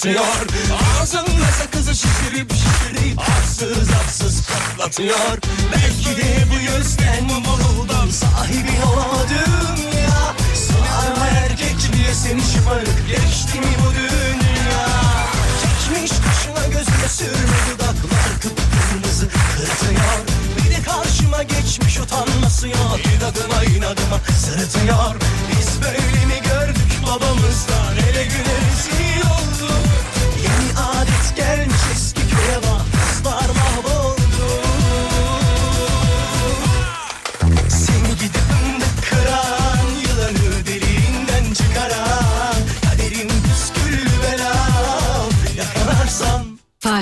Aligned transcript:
patlatıyor 0.00 0.24
Ağzında 1.00 1.52
sakızı 1.58 1.94
şişirip 1.94 2.52
şişirip 2.52 3.18
arsız 3.18 3.88
arsız 4.04 4.42
patlatıyor 4.42 5.38
Belki 5.72 6.22
de 6.22 6.44
bu 6.50 6.54
yüzden 6.54 7.28
vuruldum 7.28 8.10
sahibin 8.10 8.82
olamadım 8.82 9.76
ya. 10.02 10.34
Sana 10.54 11.26
erkek 11.28 11.92
diye 11.92 12.14
seni 12.14 12.42
şımarık 12.42 13.08
geçti 13.08 13.60
mi 13.60 13.74
bu 13.86 13.94
dünya? 13.94 14.86
Çekmiş 15.62 16.10
kaşına 16.10 16.66
gözüne 16.66 17.08
sürme 17.08 17.58
dudaklar 17.72 18.30
kıpkırmızı 18.42 19.28
kırıtıyor 19.28 20.18
Bir 20.58 20.76
de 20.76 20.82
karşıma 20.82 21.42
geçmiş 21.42 21.98
utanması 21.98 22.68
yok. 22.68 23.00
İnadıma 23.16 23.64
inadıma 23.64 24.20
sırıtıyor. 24.38 25.14
Biz 25.50 25.82
böyle 25.82 26.26
mi 26.26 26.42
gördük 26.48 26.92
babamızdan? 27.06 27.96
Ele 27.96 28.24
güne 28.24 29.09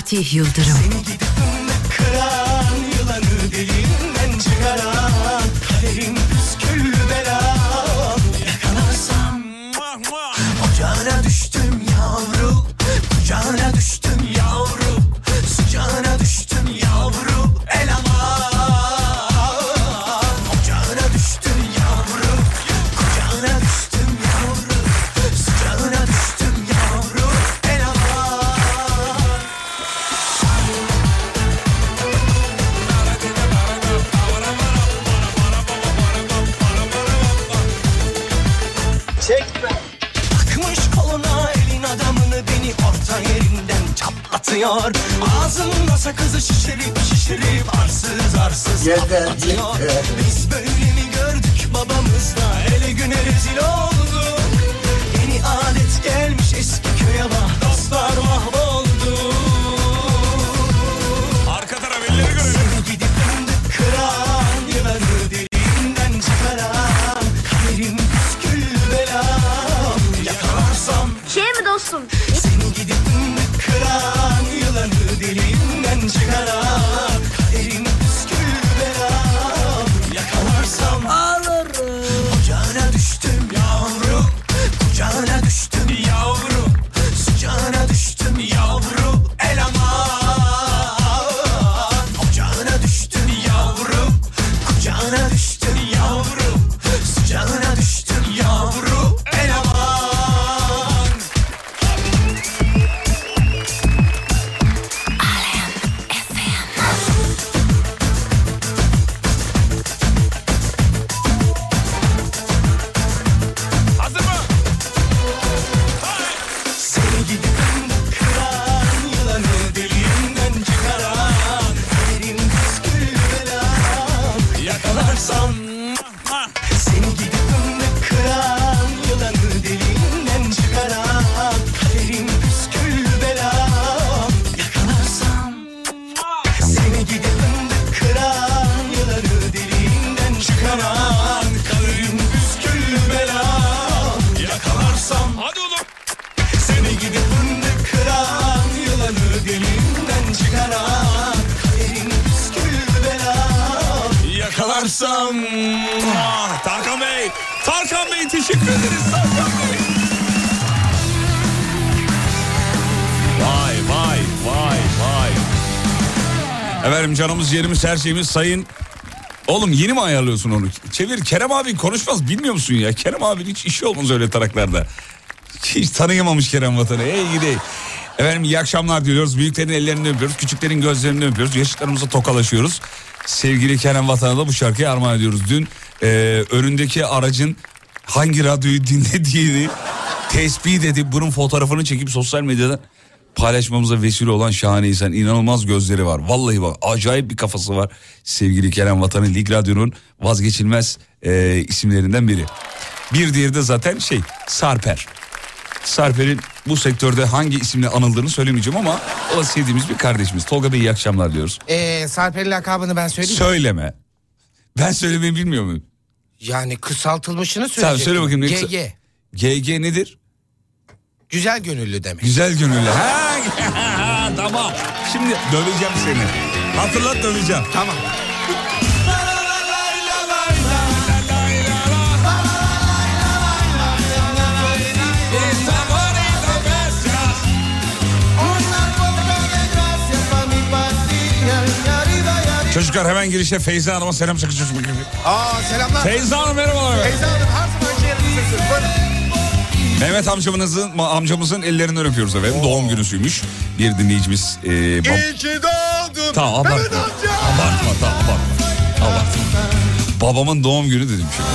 Fatih 0.08 0.34
Yıldırım. 0.34 0.64
seni 0.64 1.02
gidip 1.02 1.37
yerimiz 167.78 167.84
her 167.84 168.02
şeyimiz 168.02 168.28
sayın. 168.28 168.66
Oğlum 169.46 169.72
yeni 169.72 169.92
mi 169.92 170.00
ayarlıyorsun 170.00 170.50
onu? 170.50 170.66
Çevir 170.92 171.24
Kerem 171.24 171.52
abi 171.52 171.76
konuşmaz 171.76 172.28
bilmiyor 172.28 172.54
musun 172.54 172.74
ya? 172.74 172.92
Kerem 172.92 173.22
abi 173.22 173.44
hiç 173.44 173.66
işi 173.66 173.86
olmaz 173.86 174.10
öyle 174.10 174.30
taraklarda. 174.30 174.86
Hiç 175.64 175.90
tanıyamamış 175.90 176.50
Kerem 176.50 176.78
Vatan'ı. 176.78 177.02
Ey 177.02 177.32
gidey. 177.32 177.56
Efendim 178.18 178.44
iyi 178.44 178.58
akşamlar 178.58 179.04
diliyoruz. 179.04 179.38
Büyüklerin 179.38 179.72
ellerini 179.72 180.08
öpüyoruz. 180.08 180.36
Küçüklerin 180.36 180.80
gözlerini 180.80 181.26
öpüyoruz. 181.26 181.56
Yaşıtlarımıza 181.56 182.08
tokalaşıyoruz. 182.08 182.80
Sevgili 183.26 183.78
Kerem 183.78 184.08
Vatan'a 184.08 184.36
da 184.38 184.46
bu 184.46 184.52
şarkıyı 184.52 184.90
armağan 184.90 185.16
ediyoruz. 185.16 185.40
Dün 185.48 185.68
e, 186.02 186.06
önündeki 186.50 187.06
aracın 187.06 187.56
hangi 188.04 188.44
radyoyu 188.44 188.86
dinlediğini 188.86 189.68
tespit 190.28 190.84
edip 190.84 191.06
bunun 191.12 191.30
fotoğrafını 191.30 191.84
çekip 191.84 192.10
sosyal 192.10 192.42
medyadan 192.42 192.80
paylaşmamıza 193.38 194.02
vesile 194.02 194.30
olan 194.30 194.50
şahane 194.50 194.88
insan. 194.88 195.12
inanılmaz 195.12 195.66
gözleri 195.66 196.06
var. 196.06 196.18
Vallahi 196.18 196.62
bak 196.62 196.76
acayip 196.82 197.30
bir 197.30 197.36
kafası 197.36 197.76
var. 197.76 197.92
Sevgili 198.24 198.70
Kerem 198.70 199.00
Vatan'ın 199.00 199.34
Lig 199.34 199.50
Radyo'nun 199.50 199.92
vazgeçilmez 200.20 200.98
e, 201.22 201.64
isimlerinden 201.68 202.28
biri. 202.28 202.44
Bir 203.12 203.34
diğeri 203.34 203.54
de 203.54 203.62
zaten 203.62 203.98
şey 203.98 204.20
Sarper. 204.46 205.06
Sarper'in 205.84 206.40
bu 206.66 206.76
sektörde 206.76 207.24
hangi 207.24 207.58
isimle 207.58 207.88
anıldığını 207.88 208.30
söylemeyeceğim 208.30 208.78
ama 208.78 209.00
o 209.34 209.38
da 209.38 209.44
sevdiğimiz 209.44 209.88
bir 209.88 209.98
kardeşimiz. 209.98 210.44
Tolga 210.44 210.72
Bey 210.72 210.80
iyi 210.80 210.90
akşamlar 210.90 211.32
diyoruz. 211.34 211.58
Ee, 211.68 212.08
Sarper'in 212.08 212.50
lakabını 212.50 212.96
ben 212.96 213.08
söyleyeyim. 213.08 213.38
Söyleme. 213.38 213.94
Ben 214.78 214.92
söylemeyi 214.92 215.34
bilmiyor 215.34 215.64
muyum? 215.64 215.82
yani 216.40 216.76
kısaltılmışını 216.76 217.68
Sen 217.68 217.74
söyleyecektim. 217.82 218.04
söyle 218.14 218.22
bakayım. 218.22 218.92
GG. 219.32 219.62
GG 219.62 219.68
nedir? 219.80 220.18
Güzel 221.28 221.60
gönüllü 221.62 222.04
demek. 222.04 222.20
Güzel 222.24 222.58
gönüllü. 222.58 222.88
Ha, 222.88 223.27
tamam. 224.36 224.72
Şimdi 225.12 225.36
döveceğim 225.52 225.94
seni. 226.04 226.24
Hatırlat 226.76 227.22
döveceğim. 227.22 227.62
Tamam. 227.72 227.94
Çocuklar 242.74 243.08
hemen 243.08 243.30
girişe 243.30 243.58
Feyza 243.58 243.94
Hanım'a 243.94 244.12
selam 244.12 244.36
çocuk. 244.36 244.68
Aa 245.24 245.62
selamlar. 245.70 246.02
Feyza 246.02 246.38
Hanım 246.38 246.56
merhabalar. 246.56 247.02
Feyza 247.02 247.26
Hanım 247.26 247.46
her 247.46 247.80
zaman 247.80 248.00
şey 248.00 248.08
yanınızdasın. 248.08 248.58
Buyurun. 248.70 249.07
Mehmet 250.00 250.28
amcamızın 250.28 250.98
amcamızın 250.98 251.62
ellerinden 251.62 252.06
öpüyoruz 252.06 252.34
efendim. 252.34 252.60
Doğum 252.62 252.88
günüsüymüş. 252.88 253.42
Bir 253.78 253.98
dinleyicimiz. 253.98 254.58
E, 254.64 254.68
bab- 254.68 255.24
İyi 255.30 255.34
ki 255.36 255.48
doğdun. 255.62 256.32
Tamam 256.34 256.54
abartma. 256.54 256.76
Mehmet 256.76 256.92
amca. 256.92 257.32
Abartma 257.32 257.90
tamam 258.00 258.16
abartma. 258.24 259.06
Abartma. 259.06 259.42
Babamın 260.20 260.64
doğum 260.64 260.88
günü 260.88 261.04
dedim 261.08 261.26
şimdi. 261.36 261.48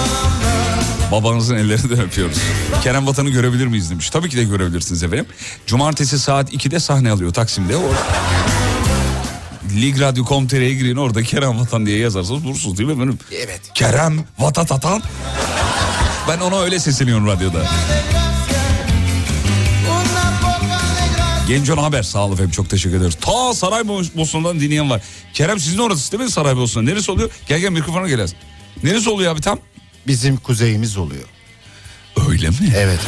Babanızın 1.12 1.56
ellerinden 1.56 2.00
öpüyoruz. 2.01 2.38
Kerem 2.84 3.07
Vatan'ı 3.07 3.30
görebilir 3.30 3.68
miyiz 3.68 3.90
demiş. 3.90 4.10
Tabii 4.10 4.30
ki 4.30 4.38
de 4.38 4.44
görebilirsiniz 4.44 5.04
efendim. 5.04 5.25
Cumartesi 5.68 6.19
saat 6.19 6.54
2'de 6.54 6.80
sahne 6.80 7.12
alıyor 7.12 7.34
Taksim'de. 7.34 7.75
O... 7.78 7.81
Ligradyo.com.tr'ye 9.81 10.74
girin 10.74 10.96
orada 10.96 11.24
Kerem 11.24 11.60
Vatan 11.60 11.86
diye 11.86 11.98
yazarsanız 12.00 12.44
bulursunuz 12.44 12.78
değil 12.78 12.89
mi 12.89 12.96
efendim? 12.96 13.19
Evet. 13.31 13.62
Kerem 13.74 14.25
Vatatatan. 14.39 15.04
Ben 16.28 16.39
ona 16.39 16.60
öyle 16.62 16.80
sesleniyorum 16.80 17.28
radyoda. 17.28 17.60
Genco 21.53 21.81
haber 21.81 22.03
sağ 22.03 22.19
olun 22.19 22.33
efendim 22.33 22.51
çok 22.51 22.69
teşekkür 22.69 22.97
ederiz. 22.97 23.17
Ta 23.21 23.53
Saraybosna'dan 23.53 24.59
dinleyen 24.59 24.89
var. 24.89 25.01
Kerem 25.33 25.59
sizin 25.59 25.77
orası 25.77 26.11
değil 26.11 26.23
mi 26.23 26.31
Saraybosna? 26.31 26.81
Neresi 26.81 27.11
oluyor? 27.11 27.29
Gel 27.47 27.59
gel 27.59 27.69
mikrofona 27.69 28.07
gel. 28.07 28.27
Neresi 28.83 29.09
oluyor 29.09 29.31
abi 29.33 29.41
tam? 29.41 29.59
Bizim 30.07 30.38
kuzeyimiz 30.38 30.97
oluyor. 30.97 31.23
Öyle 32.29 32.50
mi? 32.50 32.55
Evet. 32.77 33.00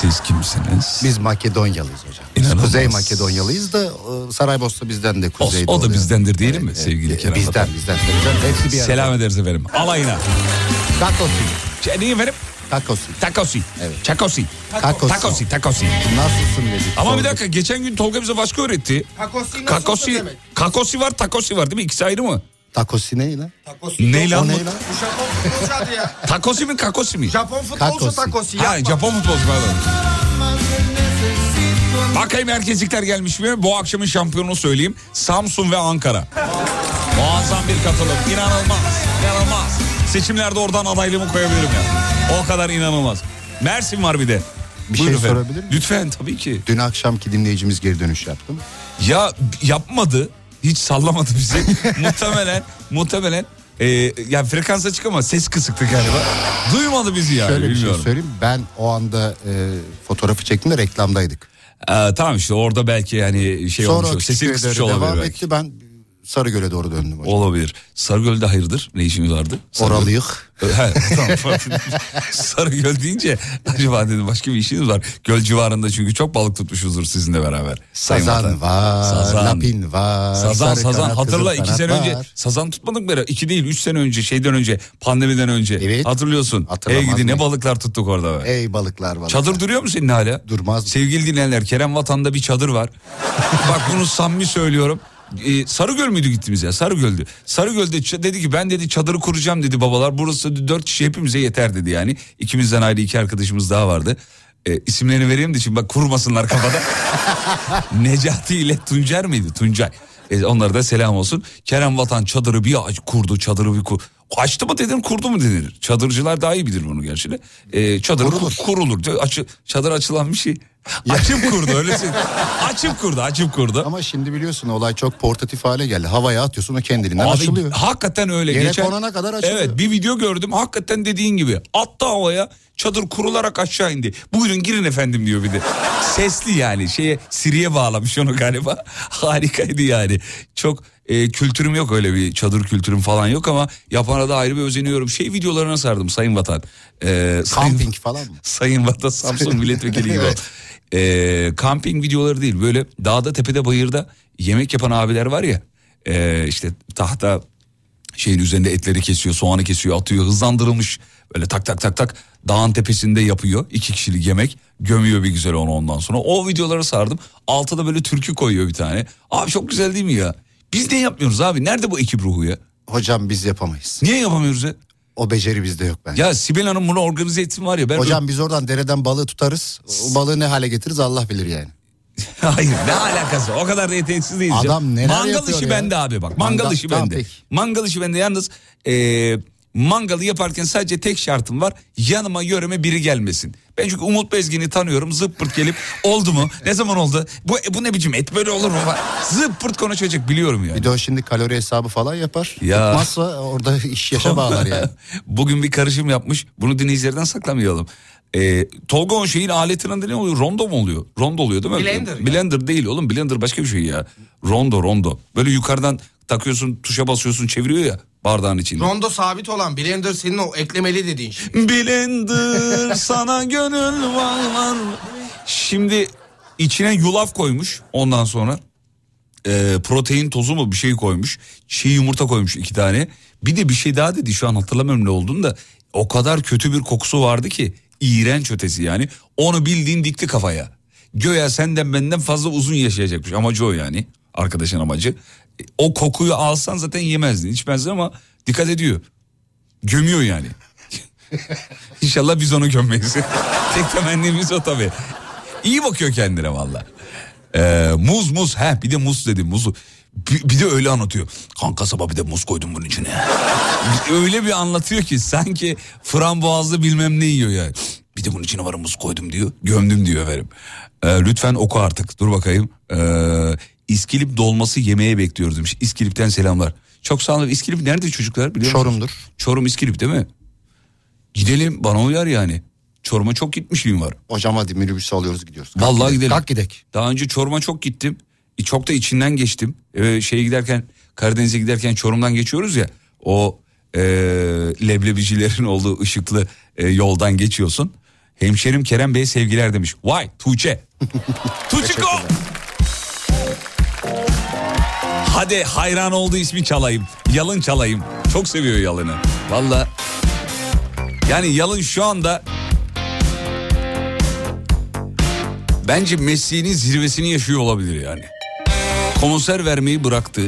Siz 0.00 0.20
kimsiniz? 0.20 1.00
Biz 1.04 1.18
Makedonyalıyız 1.18 2.00
hocam. 2.00 2.24
Biz 2.36 2.42
İnanılmaz. 2.46 2.64
Kuzey 2.64 2.88
Makedonyalıyız 2.88 3.72
da 3.72 3.84
e, 3.84 4.32
Saraybosna 4.32 4.88
bizden 4.88 5.22
de 5.22 5.30
O, 5.40 5.44
kuzeyde 5.44 5.70
o 5.70 5.74
da 5.74 5.78
oluyor. 5.78 5.92
bizdendir 5.94 6.38
diyelim 6.38 6.64
mi 6.64 6.74
sevgili 6.74 7.12
E, 7.12 7.16
Kerem? 7.16 7.34
Bizden 7.34 7.68
bizden. 7.76 7.96
bizden. 8.08 8.48
Hepsi 8.50 8.64
bir 8.72 8.76
arada. 8.76 8.86
Selam 8.86 9.14
ederiz 9.14 9.38
efendim. 9.38 9.64
Alayına. 9.74 10.18
Takosi. 11.00 11.32
Şey, 11.84 12.12
efendim? 12.12 12.34
Takosi. 12.72 13.02
Takosi. 13.20 13.62
Evet. 13.82 14.04
Çakosi. 14.04 14.44
Takosi. 14.80 15.08
Takosi. 15.14 15.48
Takosi. 15.48 15.84
Nasılsın 16.16 16.72
dedik. 16.72 16.86
Ama 16.96 17.18
bir 17.18 17.24
dakika 17.24 17.46
geçen 17.46 17.82
gün 17.82 17.96
Tolga 17.96 18.22
bize 18.22 18.36
başka 18.36 18.62
öğretti. 18.62 19.04
Takosi 19.18 19.46
nasıl 19.52 19.64
Kakosi, 19.66 20.14
demek? 20.14 20.36
kakosi 20.54 21.00
var, 21.00 21.10
takosi 21.10 21.56
var 21.56 21.70
değil 21.70 21.76
mi? 21.76 21.82
İkisi 21.82 22.04
ayrı 22.04 22.22
mı? 22.22 22.42
Takosi 22.72 23.18
ne 23.18 23.38
lan? 23.38 23.52
Takosi. 23.64 24.12
Ne 24.12 24.30
lan 24.30 24.40
O 24.40 24.44
bu? 24.44 24.48
ne 24.48 24.64
lan? 24.64 24.74
Bu 24.90 24.94
Japon 25.00 25.26
futbolcu 25.50 25.74
adı 25.74 25.94
ya. 25.94 26.14
Takosi 26.26 26.66
mi, 26.66 26.76
kakosi 26.76 27.18
mi? 27.18 27.28
Japon 27.30 27.58
futbolcu 27.62 27.78
Takosi. 27.98 28.16
takosi. 28.16 28.58
Ha, 28.58 28.76
Yapma. 28.76 28.90
Japon 28.90 29.10
futbolcu 29.10 29.42
pardon. 29.46 29.76
Bakayım 32.14 32.46
merkezlikler 32.46 33.02
gelmiş 33.02 33.40
mi? 33.40 33.62
Bu 33.62 33.76
akşamın 33.76 34.06
şampiyonunu 34.06 34.56
söyleyeyim. 34.56 34.94
Samsun 35.12 35.70
ve 35.72 35.76
Ankara. 35.76 36.28
Muazzam 37.16 37.62
bir 37.68 37.84
katılım. 37.84 38.16
İnanılmaz. 38.32 38.78
İnanılmaz. 39.24 39.78
Seçimlerde 40.12 40.58
oradan 40.58 40.84
adaylığımı 40.84 41.32
koyabilirim 41.32 41.62
ya. 41.64 42.38
O 42.42 42.46
kadar 42.46 42.70
inanılmaz. 42.70 43.22
Mersin 43.62 44.02
var 44.02 44.20
bir 44.20 44.28
de. 44.28 44.42
Bir 44.88 44.98
Buyurun 44.98 45.04
şey 45.04 45.06
efendim. 45.18 45.36
sorabilir 45.44 45.64
miyim? 45.64 45.68
Lütfen 45.72 46.10
tabii 46.10 46.36
ki. 46.36 46.60
Dün 46.66 46.78
akşamki 46.78 47.32
dinleyicimiz 47.32 47.80
geri 47.80 48.00
dönüş 48.00 48.26
yaptı 48.26 48.52
mı? 48.52 48.58
Ya 49.08 49.32
yapmadı. 49.62 50.28
Hiç 50.64 50.78
sallamadı 50.78 51.30
bizi. 51.36 51.58
muhtemelen 52.00 52.62
muhtemelen 52.90 53.44
e, 53.80 53.86
yani 54.28 54.48
frekans 54.48 54.86
açık 54.86 55.06
ama 55.06 55.22
ses 55.22 55.48
kısıktı 55.48 55.84
galiba. 55.84 56.22
Duymadı 56.74 57.14
bizi 57.14 57.34
yani 57.34 57.48
Şöyle 57.48 57.64
bir 57.64 57.70
bilmiyorum. 57.74 57.94
şey 57.96 58.04
söyleyeyim. 58.04 58.30
Ben 58.40 58.60
o 58.78 58.88
anda 58.88 59.34
e, 59.46 59.52
fotoğrafı 60.08 60.44
çektim 60.44 60.72
de 60.72 60.78
reklamdaydık. 60.78 61.48
Ee, 61.88 62.14
tamam 62.16 62.36
işte 62.36 62.54
orada 62.54 62.86
belki 62.86 63.16
yani 63.16 63.70
şey 63.70 63.86
Sonra 63.86 64.06
olmuş. 64.08 64.26
Küçüköy'de 64.26 64.52
kısmış 64.52 64.80
olabilir 64.80 65.00
devam 65.00 65.16
belki. 65.18 65.28
etti. 65.36 65.50
Ben 65.50 65.72
Sarıgöl'e 66.24 66.70
doğru 66.70 66.90
döndüm 66.90 67.18
hocam. 67.18 67.34
Olabilir. 67.34 67.74
Sarıgöl'de 67.94 68.46
hayırdır? 68.46 68.90
Ne 68.94 69.04
işiniz 69.04 69.32
vardı? 69.32 69.58
Sarıgöl- 69.72 69.84
Oralıyık. 69.84 70.52
He, 70.60 70.92
tamam. 71.16 71.58
Sarıgöl 72.30 73.00
deyince 73.02 73.38
acaba 73.74 74.06
dedim 74.08 74.26
başka 74.26 74.50
bir 74.50 74.56
işiniz 74.56 74.88
var. 74.88 75.04
Göl 75.24 75.40
civarında 75.40 75.90
çünkü 75.90 76.14
çok 76.14 76.34
balık 76.34 76.56
tutmuşuzdur 76.56 77.04
sizinle 77.04 77.42
beraber. 77.42 77.78
Sazan 77.92 78.60
var, 78.60 79.02
Sazan. 79.02 79.46
lapin 79.46 79.92
var. 79.92 80.34
Sazan 80.34 80.74
sazan 80.74 81.02
kanat, 81.02 81.18
hatırla 81.18 81.54
iki 81.54 81.72
sene 81.74 81.86
kanat 81.86 82.00
önce 82.06 82.16
var. 82.16 82.32
sazan 82.34 82.70
tutmadık 82.70 83.02
mı? 83.02 83.24
İki 83.28 83.48
değil 83.48 83.64
üç 83.64 83.80
sene 83.80 83.98
önce 83.98 84.22
şeyden 84.22 84.54
önce 84.54 84.80
pandemiden 85.00 85.48
önce. 85.48 85.74
Evet. 85.74 86.06
Hatırlıyorsun. 86.06 86.68
Hey 86.88 87.04
gidi 87.04 87.26
ne 87.26 87.38
balıklar 87.38 87.80
tuttuk 87.80 88.08
orada. 88.08 88.44
be. 88.44 88.50
Ey 88.52 88.72
balıklar 88.72 89.20
balıklar. 89.20 89.28
Çadır 89.44 89.60
duruyor 89.60 89.82
mu 89.82 89.88
senin 89.88 90.08
hala? 90.08 90.48
Durmaz. 90.48 90.86
Sevgili 90.88 91.26
dinleyenler 91.26 91.64
Kerem 91.64 91.94
Vatan'da 91.94 92.34
bir 92.34 92.40
çadır 92.40 92.68
var. 92.68 92.90
Bak 93.68 93.80
bunu 93.94 94.06
samimi 94.06 94.46
söylüyorum. 94.46 95.00
Ee, 95.46 95.66
Sarıgöl 95.66 96.08
müydü 96.08 96.28
gittiğimiz 96.28 96.62
ya 96.62 96.72
Sarıgöl'dü. 96.72 97.24
Sarıgöl'de 97.46 98.22
dedi 98.22 98.40
ki 98.40 98.52
ben 98.52 98.70
dedi 98.70 98.88
çadırı 98.88 99.18
kuracağım 99.20 99.62
dedi 99.62 99.80
babalar. 99.80 100.18
Burası 100.18 100.68
dört 100.68 100.84
kişi 100.84 101.06
hepimize 101.06 101.38
yeter 101.38 101.74
dedi 101.74 101.90
yani. 101.90 102.16
İkimizden 102.38 102.82
ayrı 102.82 103.00
iki 103.00 103.18
arkadaşımız 103.18 103.70
daha 103.70 103.88
vardı. 103.88 104.16
Ee, 104.66 104.78
isimlerini 104.86 105.28
vereyim 105.28 105.54
de 105.54 105.60
şimdi 105.60 105.76
bak 105.76 105.88
kurmasınlar 105.88 106.48
kafada. 106.48 106.82
Necati 108.02 108.56
ile 108.56 108.78
Tuncer 108.86 109.26
miydi? 109.26 109.52
Tuncay. 109.52 109.90
Ee, 110.32 110.44
onlara 110.44 110.74
da 110.74 110.82
selam 110.82 111.16
olsun. 111.16 111.42
Kerem 111.64 111.98
Vatan 111.98 112.24
çadırı 112.24 112.64
bir 112.64 112.88
aç- 112.88 112.98
kurdu 113.06 113.38
çadırı 113.38 113.74
bir 113.74 113.84
kur. 113.84 114.00
Açtı 114.36 114.66
mı 114.66 114.78
dedin 114.78 115.00
kurdu 115.00 115.30
mu 115.30 115.40
denir. 115.40 115.76
Çadırcılar 115.80 116.40
daha 116.40 116.54
iyi 116.54 116.66
bilir 116.66 116.84
bunu 116.88 117.02
gerçi 117.02 117.30
de. 117.30 117.38
Ee, 117.72 118.02
çadır 118.02 118.24
kurulur. 118.24 118.56
kurulur. 118.56 119.06
Açı, 119.20 119.46
çadır 119.64 119.90
açılan 119.92 120.32
bir 120.32 120.36
şey. 120.36 120.56
Açıp 121.10 121.50
kurdu 121.50 121.70
öyle. 121.76 121.96
Açıp 122.62 123.00
kurdu 123.00 123.20
açıp 123.22 123.54
kurdu. 123.54 123.82
Ama 123.86 124.02
şimdi 124.02 124.32
biliyorsun 124.32 124.68
olay 124.68 124.94
çok 124.94 125.20
portatif 125.20 125.64
hale 125.64 125.86
geldi. 125.86 126.06
Havaya 126.06 126.42
atıyorsun 126.42 126.74
o 126.74 126.78
kendiliğinden 126.78 127.24
Abi, 127.24 127.30
açılıyor. 127.30 127.70
Hakikaten 127.70 128.28
öyle. 128.30 128.52
Yere 128.52 128.82
konana 128.82 129.12
kadar 129.12 129.34
açılıyor. 129.34 129.58
Evet 129.58 129.78
bir 129.78 129.90
video 129.90 130.18
gördüm 130.18 130.52
hakikaten 130.52 131.04
dediğin 131.04 131.36
gibi. 131.36 131.60
Attı 131.74 132.06
havaya 132.06 132.48
çadır 132.82 133.08
kurularak 133.08 133.58
aşağı 133.58 133.92
indi. 133.92 134.12
Buyurun 134.34 134.62
girin 134.62 134.84
efendim 134.84 135.26
diyor 135.26 135.42
bir 135.42 135.52
de. 135.52 135.60
Sesli 136.16 136.58
yani 136.58 136.88
şeye 136.88 137.18
Siri'ye 137.30 137.74
bağlamış 137.74 138.18
onu 138.18 138.36
galiba. 138.36 138.84
Harikaydı 138.96 139.82
yani. 139.82 140.18
Çok 140.54 140.82
e, 141.06 141.28
kültürüm 141.28 141.74
yok 141.74 141.92
öyle 141.92 142.14
bir 142.14 142.32
çadır 142.34 142.64
kültürüm 142.64 143.00
falan 143.00 143.28
yok 143.28 143.48
ama 143.48 143.68
yapana 143.90 144.28
da 144.28 144.36
ayrı 144.36 144.56
bir 144.56 144.62
özeniyorum. 144.62 145.08
Şey 145.08 145.32
videolarına 145.32 145.76
sardım 145.76 146.10
Sayın 146.10 146.36
Vatan. 146.36 146.62
Ee, 147.02 147.42
Sayın- 147.44 147.70
Camping 147.70 147.94
falan 147.94 148.26
mı? 148.26 148.36
Sayın 148.42 148.86
Vatan 148.86 149.08
Samsun 149.08 149.56
milletvekili 149.56 150.12
gibi. 150.12 150.24
Ee, 150.94 151.52
kamping 151.56 152.04
videoları 152.04 152.40
değil 152.42 152.60
böyle 152.60 152.86
dağda 153.04 153.32
tepede 153.32 153.64
bayırda 153.64 154.08
yemek 154.38 154.72
yapan 154.72 154.90
abiler 154.90 155.26
var 155.26 155.42
ya 155.42 155.62
ee, 156.06 156.44
işte 156.48 156.70
tahta 156.94 157.40
şeyin 158.16 158.38
üzerinde 158.38 158.72
etleri 158.72 159.00
kesiyor 159.00 159.34
soğanı 159.34 159.64
kesiyor 159.64 160.00
atıyor 160.00 160.24
hızlandırılmış 160.24 161.00
böyle 161.34 161.46
tak 161.46 161.66
tak 161.66 161.80
tak 161.80 161.96
tak 161.96 162.14
dağın 162.48 162.72
tepesinde 162.72 163.20
yapıyor 163.20 163.66
iki 163.70 163.92
kişilik 163.92 164.26
yemek 164.26 164.58
gömüyor 164.80 165.22
bir 165.22 165.28
güzel 165.30 165.54
onu 165.54 165.70
ondan 165.70 165.98
sonra 165.98 166.18
o 166.18 166.48
videoları 166.48 166.84
sardım 166.84 167.18
altta 167.46 167.78
da 167.78 167.86
böyle 167.86 168.02
türkü 168.02 168.34
koyuyor 168.34 168.68
bir 168.68 168.74
tane 168.74 169.06
abi 169.30 169.50
çok 169.50 169.68
güzel 169.70 169.94
değil 169.94 170.04
mi 170.04 170.12
ya 170.12 170.34
biz 170.72 170.92
ne 170.92 170.98
yapmıyoruz 170.98 171.40
abi 171.40 171.64
nerede 171.64 171.90
bu 171.90 172.00
ekip 172.00 172.22
ruhu 172.22 172.44
ya 172.44 172.58
Hocam 172.90 173.28
biz 173.28 173.44
yapamayız. 173.44 174.00
niye 174.02 174.20
yapamıyoruz 174.20 174.62
ya 174.62 174.74
O 175.16 175.30
beceri 175.30 175.62
bizde 175.62 175.84
yok 175.84 175.98
bence. 176.06 176.22
ya 176.22 176.34
Sibel 176.34 176.66
Hanım 176.66 176.88
bunu 176.88 176.98
organize 177.00 177.42
etsin 177.42 177.66
var 177.66 177.78
ya 177.78 177.88
ben 177.88 177.98
Hocam 177.98 178.28
biz 178.28 178.40
oradan 178.40 178.68
dereden 178.68 179.04
balığı 179.04 179.26
tutarız. 179.26 179.80
O 180.10 180.14
balığı 180.14 180.40
ne 180.40 180.44
hale 180.46 180.68
getiririz 180.68 181.00
Allah 181.00 181.28
bilir 181.28 181.46
yani. 181.46 181.68
Hayır 182.40 182.70
ne 182.86 182.92
alakası 182.92 183.52
o 183.54 183.64
kadar 183.64 183.90
da 183.90 183.94
yeteneksiz 183.94 184.40
değiliz. 184.40 184.56
Adam 184.60 184.94
neler 184.96 185.08
Mangal 185.08 185.48
işi 185.48 185.64
ya? 185.64 185.70
bende 185.70 185.96
abi 185.96 186.22
bak 186.22 186.38
mangal 186.38 186.64
Mangal- 186.64 186.74
işi 186.74 186.88
Tamam, 186.88 187.10
bende. 187.10 187.14
peki. 187.16 187.30
Mangal 187.50 187.86
işi 187.86 188.00
bende 188.00 188.18
yalnız 188.18 188.50
e, 188.86 188.92
mangalı 189.74 190.24
yaparken 190.24 190.64
sadece 190.64 191.00
tek 191.00 191.18
şartım 191.18 191.60
var 191.60 191.72
yanıma 191.96 192.42
yöreme 192.42 192.82
biri 192.82 193.00
gelmesin. 193.00 193.54
Ben 193.78 193.88
çünkü 193.88 194.04
Umut 194.04 194.32
Bezgin'i 194.32 194.68
tanıyorum 194.68 195.12
zıppırt 195.12 195.56
gelip 195.56 195.74
oldu 196.02 196.32
mu 196.32 196.50
ne 196.66 196.74
zaman 196.74 196.96
oldu 196.96 197.26
bu, 197.44 197.56
bu 197.70 197.84
ne 197.84 197.94
biçim 197.94 198.14
et 198.14 198.34
böyle 198.34 198.50
olur 198.50 198.70
mu 198.70 198.76
zıppırt 199.30 199.76
konuşacak 199.76 200.28
biliyorum 200.28 200.64
yani. 200.64 200.78
Bir 200.78 200.82
de 200.82 200.90
o 200.90 200.98
şimdi 200.98 201.22
kalori 201.22 201.54
hesabı 201.56 201.88
falan 201.88 202.14
yapar. 202.14 202.56
Ya. 202.60 202.90
Tutmazsa 202.90 203.22
orada 203.40 203.76
iş 203.76 204.12
yaşa 204.12 204.36
bağlar 204.36 204.66
yani. 204.66 204.88
Bugün 205.26 205.62
bir 205.62 205.70
karışım 205.70 206.10
yapmış. 206.10 206.46
Bunu 206.58 206.78
dinleyicilerden 206.78 207.24
saklamayalım. 207.24 207.86
Ee, 208.36 208.68
Tolga 208.88 209.14
o 209.14 209.26
şeyin 209.26 209.48
aletinin 209.48 209.98
adı 209.98 210.08
ne 210.08 210.14
oluyor? 210.14 210.38
Rondo 210.38 210.68
mu 210.68 210.76
oluyor? 210.76 211.06
Rondo 211.18 211.42
oluyor 211.42 211.62
değil 211.62 211.74
mi? 211.74 211.80
Blender 211.84 212.16
ya. 212.16 212.26
Blender 212.26 212.66
değil 212.66 212.86
oğlum. 212.86 213.10
Blender 213.10 213.40
başka 213.40 213.62
bir 213.62 213.68
şey 213.68 213.82
ya. 213.82 214.06
Rondo 214.44 214.82
rondo. 214.82 215.18
Böyle 215.36 215.50
yukarıdan 215.50 215.98
takıyorsun 216.28 216.80
tuşa 216.82 217.06
basıyorsun 217.06 217.46
çeviriyor 217.46 217.84
ya 217.84 218.00
bardağın 218.24 218.58
içinde. 218.58 218.84
Rondo 218.84 219.10
sabit 219.10 219.48
olan 219.48 219.76
blender 219.76 220.12
senin 220.12 220.38
o 220.38 220.56
eklemeli 220.56 221.06
dediğin 221.06 221.30
şey. 221.30 221.54
Blender 221.54 222.94
sana 222.94 223.44
gönül 223.44 224.14
var. 224.14 224.76
Şimdi 225.46 226.08
içine 226.58 226.92
yulaf 226.92 227.34
koymuş 227.34 227.80
ondan 227.92 228.24
sonra. 228.24 228.58
Ee, 229.46 229.76
protein 229.84 230.30
tozu 230.30 230.54
mu 230.54 230.72
bir 230.72 230.76
şey 230.76 230.92
koymuş. 230.92 231.38
Çiğ 231.68 231.88
yumurta 231.88 232.26
koymuş 232.26 232.56
iki 232.56 232.74
tane. 232.74 233.08
Bir 233.42 233.56
de 233.56 233.68
bir 233.68 233.74
şey 233.74 233.96
daha 233.96 234.16
dedi 234.16 234.34
şu 234.34 234.48
an 234.48 234.54
hatırlamıyorum 234.54 235.04
ne 235.04 235.10
olduğunu 235.10 235.42
da. 235.42 235.56
O 235.92 236.08
kadar 236.08 236.42
kötü 236.42 236.72
bir 236.72 236.80
kokusu 236.80 237.22
vardı 237.22 237.48
ki. 237.48 237.74
iğrenç 238.00 238.50
ötesi 238.50 238.82
yani. 238.82 239.08
Onu 239.36 239.66
bildiğin 239.66 240.04
dikti 240.04 240.26
kafaya. 240.26 240.72
Göya 241.14 241.50
senden 241.50 241.92
benden 241.92 242.20
fazla 242.20 242.48
uzun 242.48 242.74
yaşayacakmış. 242.74 243.32
Amacı 243.32 243.66
o 243.66 243.72
yani. 243.72 244.06
Arkadaşın 244.34 244.80
amacı. 244.80 245.14
O 245.78 245.94
kokuyu 245.94 246.34
alsan 246.34 246.76
zaten 246.76 247.00
yemezdin 247.00 247.52
içmezdin 247.52 247.90
ama 247.90 248.12
dikkat 248.46 248.68
ediyor. 248.68 249.00
Gömüyor 249.82 250.20
yani. 250.20 250.46
İnşallah 252.02 252.40
biz 252.40 252.52
onu 252.52 252.70
gömmeyiz. 252.70 253.12
Tek 253.74 253.92
temennimiz 253.92 254.52
o 254.52 254.60
tabii. 254.60 254.90
İyi 255.64 255.82
bakıyor 255.82 256.12
kendine 256.12 256.52
valla. 256.52 256.86
Ee, 257.54 257.90
muz 257.98 258.30
muz. 258.30 258.56
He 258.56 258.82
bir 258.82 258.90
de 258.90 258.96
muz 258.96 259.26
dedim 259.26 259.46
muzu. 259.46 259.74
Bir, 260.16 260.48
bir 260.48 260.60
de 260.60 260.64
öyle 260.64 260.90
anlatıyor. 260.90 261.28
Kanka 261.60 261.86
sabah 261.86 262.08
bir 262.08 262.16
de 262.16 262.22
muz 262.22 262.44
koydum 262.44 262.74
bunun 262.74 262.84
içine. 262.84 263.08
öyle 264.12 264.44
bir 264.44 264.50
anlatıyor 264.50 265.02
ki 265.02 265.18
sanki 265.18 265.76
frambuazlı 266.02 266.82
bilmem 266.82 267.20
ne 267.20 267.24
yiyor 267.24 267.50
ya. 267.50 267.72
Bir 268.16 268.24
de 268.24 268.32
bunun 268.32 268.42
içine 268.42 268.64
var 268.64 268.74
muz 268.74 268.96
koydum 268.96 269.32
diyor. 269.32 269.52
Gömdüm 269.62 270.06
diyor 270.06 270.22
efendim. 270.22 270.48
Ee, 271.02 271.08
lütfen 271.20 271.54
oku 271.54 271.80
artık. 271.80 272.20
Dur 272.20 272.30
bakayım. 272.30 272.70
Ee, 272.90 272.96
İskilip 273.92 274.36
dolması 274.36 274.80
yemeğe 274.80 275.18
bekliyoruz 275.18 275.56
demiş. 275.56 275.76
İskilip'ten 275.80 276.28
selamlar. 276.28 276.74
Çok 277.02 277.22
sağ 277.22 277.36
olun. 277.36 277.48
İskilip 277.48 277.82
nerede 277.82 278.10
çocuklar 278.10 278.54
biliyor 278.54 278.72
musunuz? 278.72 278.84
Çorum'dur. 278.84 279.10
Çorum 279.38 279.66
İskilip 279.66 280.00
değil 280.00 280.12
mi? 280.12 280.26
Gidelim 281.34 281.84
bana 281.84 282.02
uyar 282.02 282.26
yani. 282.26 282.62
Çorum'a 283.02 283.34
çok 283.34 283.52
gitmişliğim 283.52 284.00
var. 284.00 284.14
Hocam 284.28 284.56
hadi 284.56 284.74
minibüsü 284.74 285.16
alıyoruz 285.16 285.46
gidiyoruz. 285.46 285.72
Kalk 285.74 285.82
Vallahi 285.82 285.98
gidek, 285.98 286.14
gidelim. 286.14 286.30
Kalk 286.30 286.46
gidek. 286.46 286.84
Daha 286.94 287.10
önce 287.10 287.28
Çorum'a 287.28 287.60
çok 287.60 287.82
gittim. 287.82 288.16
E, 288.58 288.62
Çok 288.64 288.88
da 288.88 288.92
içinden 288.92 289.36
geçtim. 289.36 289.74
Ee, 289.94 290.20
şeye 290.20 290.42
giderken 290.42 290.84
Karadeniz'e 291.14 291.58
giderken 291.58 291.94
Çorum'dan 291.94 292.34
geçiyoruz 292.34 292.76
ya. 292.76 292.86
O 293.24 293.58
e, 293.96 294.00
leblebicilerin 294.88 295.64
olduğu 295.74 296.00
ışıklı 296.00 296.46
e, 296.76 296.88
yoldan 296.88 297.36
geçiyorsun. 297.36 297.92
Hemşerim 298.34 298.82
Kerem 298.82 299.14
Bey 299.14 299.26
sevgiler 299.26 299.74
demiş. 299.74 299.94
Vay 300.04 300.30
Tuğçe. 300.38 300.80
Tuğçiko. 301.70 302.08
Hadi 305.42 305.64
hayran 305.64 306.12
olduğu 306.12 306.36
ismi 306.36 306.64
çalayım. 306.64 307.06
Yalın 307.32 307.60
çalayım. 307.60 308.04
Çok 308.32 308.48
seviyor 308.48 308.78
Yalın'ı. 308.78 309.14
Valla. 309.50 309.88
Yani 311.30 311.48
Yalın 311.48 311.80
şu 311.80 312.04
anda 312.04 312.42
bence 315.88 316.16
mesleğinin 316.16 316.72
zirvesini 316.72 317.32
yaşıyor 317.32 317.60
olabilir 317.60 318.02
yani. 318.02 318.24
Konser 319.20 319.64
vermeyi 319.64 320.04
bıraktı. 320.04 320.42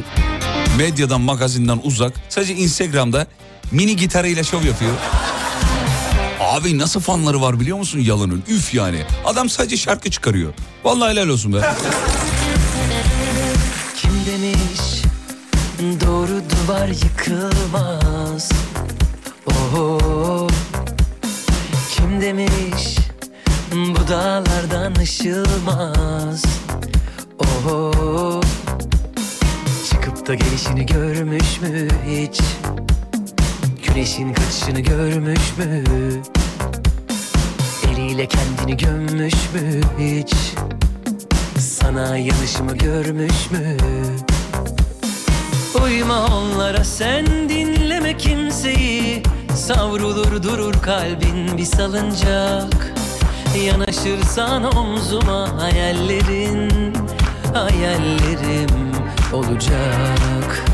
Medyadan, 0.78 1.20
magazinden 1.20 1.80
uzak. 1.82 2.14
Sadece 2.28 2.54
Instagram'da 2.54 3.26
mini 3.70 3.96
gitarıyla 3.96 4.42
şov 4.42 4.64
yapıyor. 4.64 4.92
Abi 6.40 6.78
nasıl 6.78 7.00
fanları 7.00 7.40
var 7.40 7.60
biliyor 7.60 7.78
musun 7.78 7.98
Yalın'ın? 7.98 8.42
Üf 8.48 8.74
yani. 8.74 9.02
Adam 9.24 9.48
sadece 9.48 9.76
şarkı 9.76 10.10
çıkarıyor. 10.10 10.52
Vallahi 10.84 11.10
helal 11.10 11.28
olsun 11.28 11.52
be. 11.52 11.60
Duvar 16.68 16.88
yıkılmaz. 16.88 18.50
Oho 19.46 20.48
Kim 21.90 22.20
demiş 22.20 22.98
bu 23.72 24.08
dağlardan 24.08 24.94
ışılmaz 25.02 26.42
Oho 27.38 28.40
Çıkıp 29.90 30.26
da 30.26 30.34
gelişini 30.34 30.86
görmüş 30.86 31.60
mü 31.60 31.88
hiç? 32.08 32.40
Güneşin 33.86 34.34
kaçışını 34.34 34.80
görmüş 34.80 35.58
mü? 35.58 35.84
Eliyle 37.92 38.26
kendini 38.26 38.76
gömmüş 38.76 39.34
mü 39.54 39.80
hiç? 39.98 40.34
Sana 41.58 42.16
yanışımı 42.16 42.76
görmüş 42.76 43.50
mü? 43.50 43.76
Uyma 45.82 46.26
onlara 46.26 46.84
sen 46.84 47.48
dinleme 47.48 48.16
kimseyi. 48.16 49.22
Savrulur 49.56 50.42
durur 50.42 50.72
kalbin 50.72 51.58
bir 51.58 51.64
salıncak. 51.64 52.94
Yanaşırsan 53.66 54.76
omzuma 54.76 55.62
hayallerin 55.62 56.92
Hayallerim 57.54 58.92
olacak. 59.32 60.64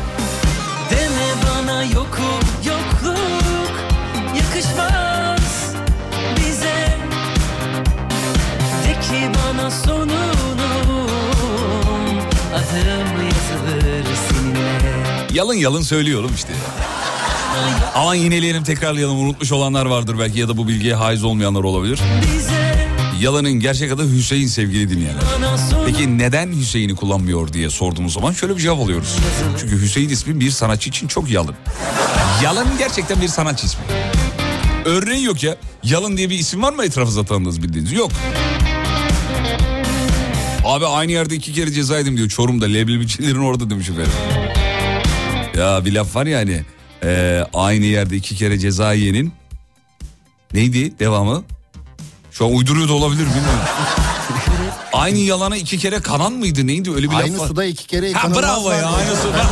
Deme 0.91 1.31
bana 1.45 1.83
yokum 1.83 2.41
yokluk 2.65 3.73
Yakışmaz 4.35 5.75
bize. 6.37 6.97
De 8.87 9.01
ki 9.01 9.31
bana 9.35 9.71
sonunu 9.71 11.00
Adım 12.71 13.25
yazılır 13.25 14.05
seninle 14.29 15.27
Yalın 15.33 15.53
yalın 15.53 15.81
söylüyorum 15.81 16.31
işte. 16.35 16.53
Aman 17.95 18.15
yineleyelim 18.15 18.63
tekrarlayalım 18.63 19.19
unutmuş 19.19 19.51
olanlar 19.51 19.85
vardır 19.85 20.15
belki 20.19 20.39
ya 20.39 20.47
da 20.47 20.57
bu 20.57 20.67
bilgiye 20.67 20.95
haiz 20.95 21.23
olmayanlar 21.23 21.63
olabilir. 21.63 21.99
Bize 22.35 22.87
Yalın'ın 23.21 23.51
gerçek 23.51 23.91
adı 23.91 24.15
Hüseyin 24.15 24.47
sevgili 24.47 24.89
dinleyenler. 24.89 25.23
Peki 25.85 26.17
neden 26.17 26.51
Hüseyin'i 26.51 26.95
kullanmıyor 26.95 27.53
diye 27.53 27.69
sorduğumuz 27.69 28.13
zaman 28.13 28.31
şöyle 28.31 28.57
bir 28.57 28.61
cevap 28.61 28.79
alıyoruz. 28.79 29.15
Çünkü 29.59 29.81
Hüseyin 29.81 30.09
ismi 30.09 30.39
bir 30.39 30.51
sanatçı 30.51 30.89
için 30.89 31.07
çok 31.07 31.29
yalın. 31.29 31.55
Yalın 32.43 32.67
gerçekten 32.79 33.21
bir 33.21 33.27
sanatçı 33.27 33.65
ismi. 33.65 33.81
Örneği 34.85 35.23
yok 35.23 35.43
ya. 35.43 35.55
Yalın 35.83 36.17
diye 36.17 36.29
bir 36.29 36.39
isim 36.39 36.63
var 36.63 36.73
mı 36.73 36.85
etrafınızda 36.85 37.25
tanıdığınız 37.25 37.63
bildiğiniz? 37.63 37.91
Yok. 37.91 38.11
Abi 40.71 40.85
aynı 40.85 41.11
yerde 41.11 41.35
iki 41.35 41.53
kere 41.53 41.71
ceza 41.71 41.97
yedim 41.97 42.17
diyor. 42.17 42.29
Çorum'da 42.29 42.65
leblebicilerin 42.65 43.39
orada 43.39 43.69
demiş 43.69 43.89
efendim. 43.89 44.11
Ya 45.57 45.85
bir 45.85 45.93
laf 45.93 46.15
var 46.15 46.25
ya 46.25 46.39
hani. 46.39 46.61
e, 47.03 47.43
aynı 47.53 47.85
yerde 47.85 48.15
iki 48.15 48.35
kere 48.35 48.59
ceza 48.59 48.93
yiyenin. 48.93 49.33
Neydi 50.53 50.99
devamı? 50.99 51.43
Şu 52.31 52.45
an 52.45 52.51
uyduruyor 52.53 52.89
da 52.89 52.93
olabilir 52.93 53.25
bilmiyorum. 53.25 53.59
Aynı 54.93 55.17
yalana 55.17 55.57
iki 55.57 55.77
kere 55.77 55.99
kanan 55.99 56.33
mıydı 56.33 56.67
neydi 56.67 56.91
öyle 56.91 57.07
bir 57.09 57.13
laf 57.13 57.23
Aynı 57.23 57.39
var. 57.39 57.47
suda 57.47 57.65
iki 57.65 57.87
kere 57.87 58.13
Ha 58.13 58.27
yıkanılmaz 58.27 58.43
bravo 58.43 58.65
var 58.65 58.77
ya 58.79 58.85
aynı 58.89 59.15
suda. 59.15 59.45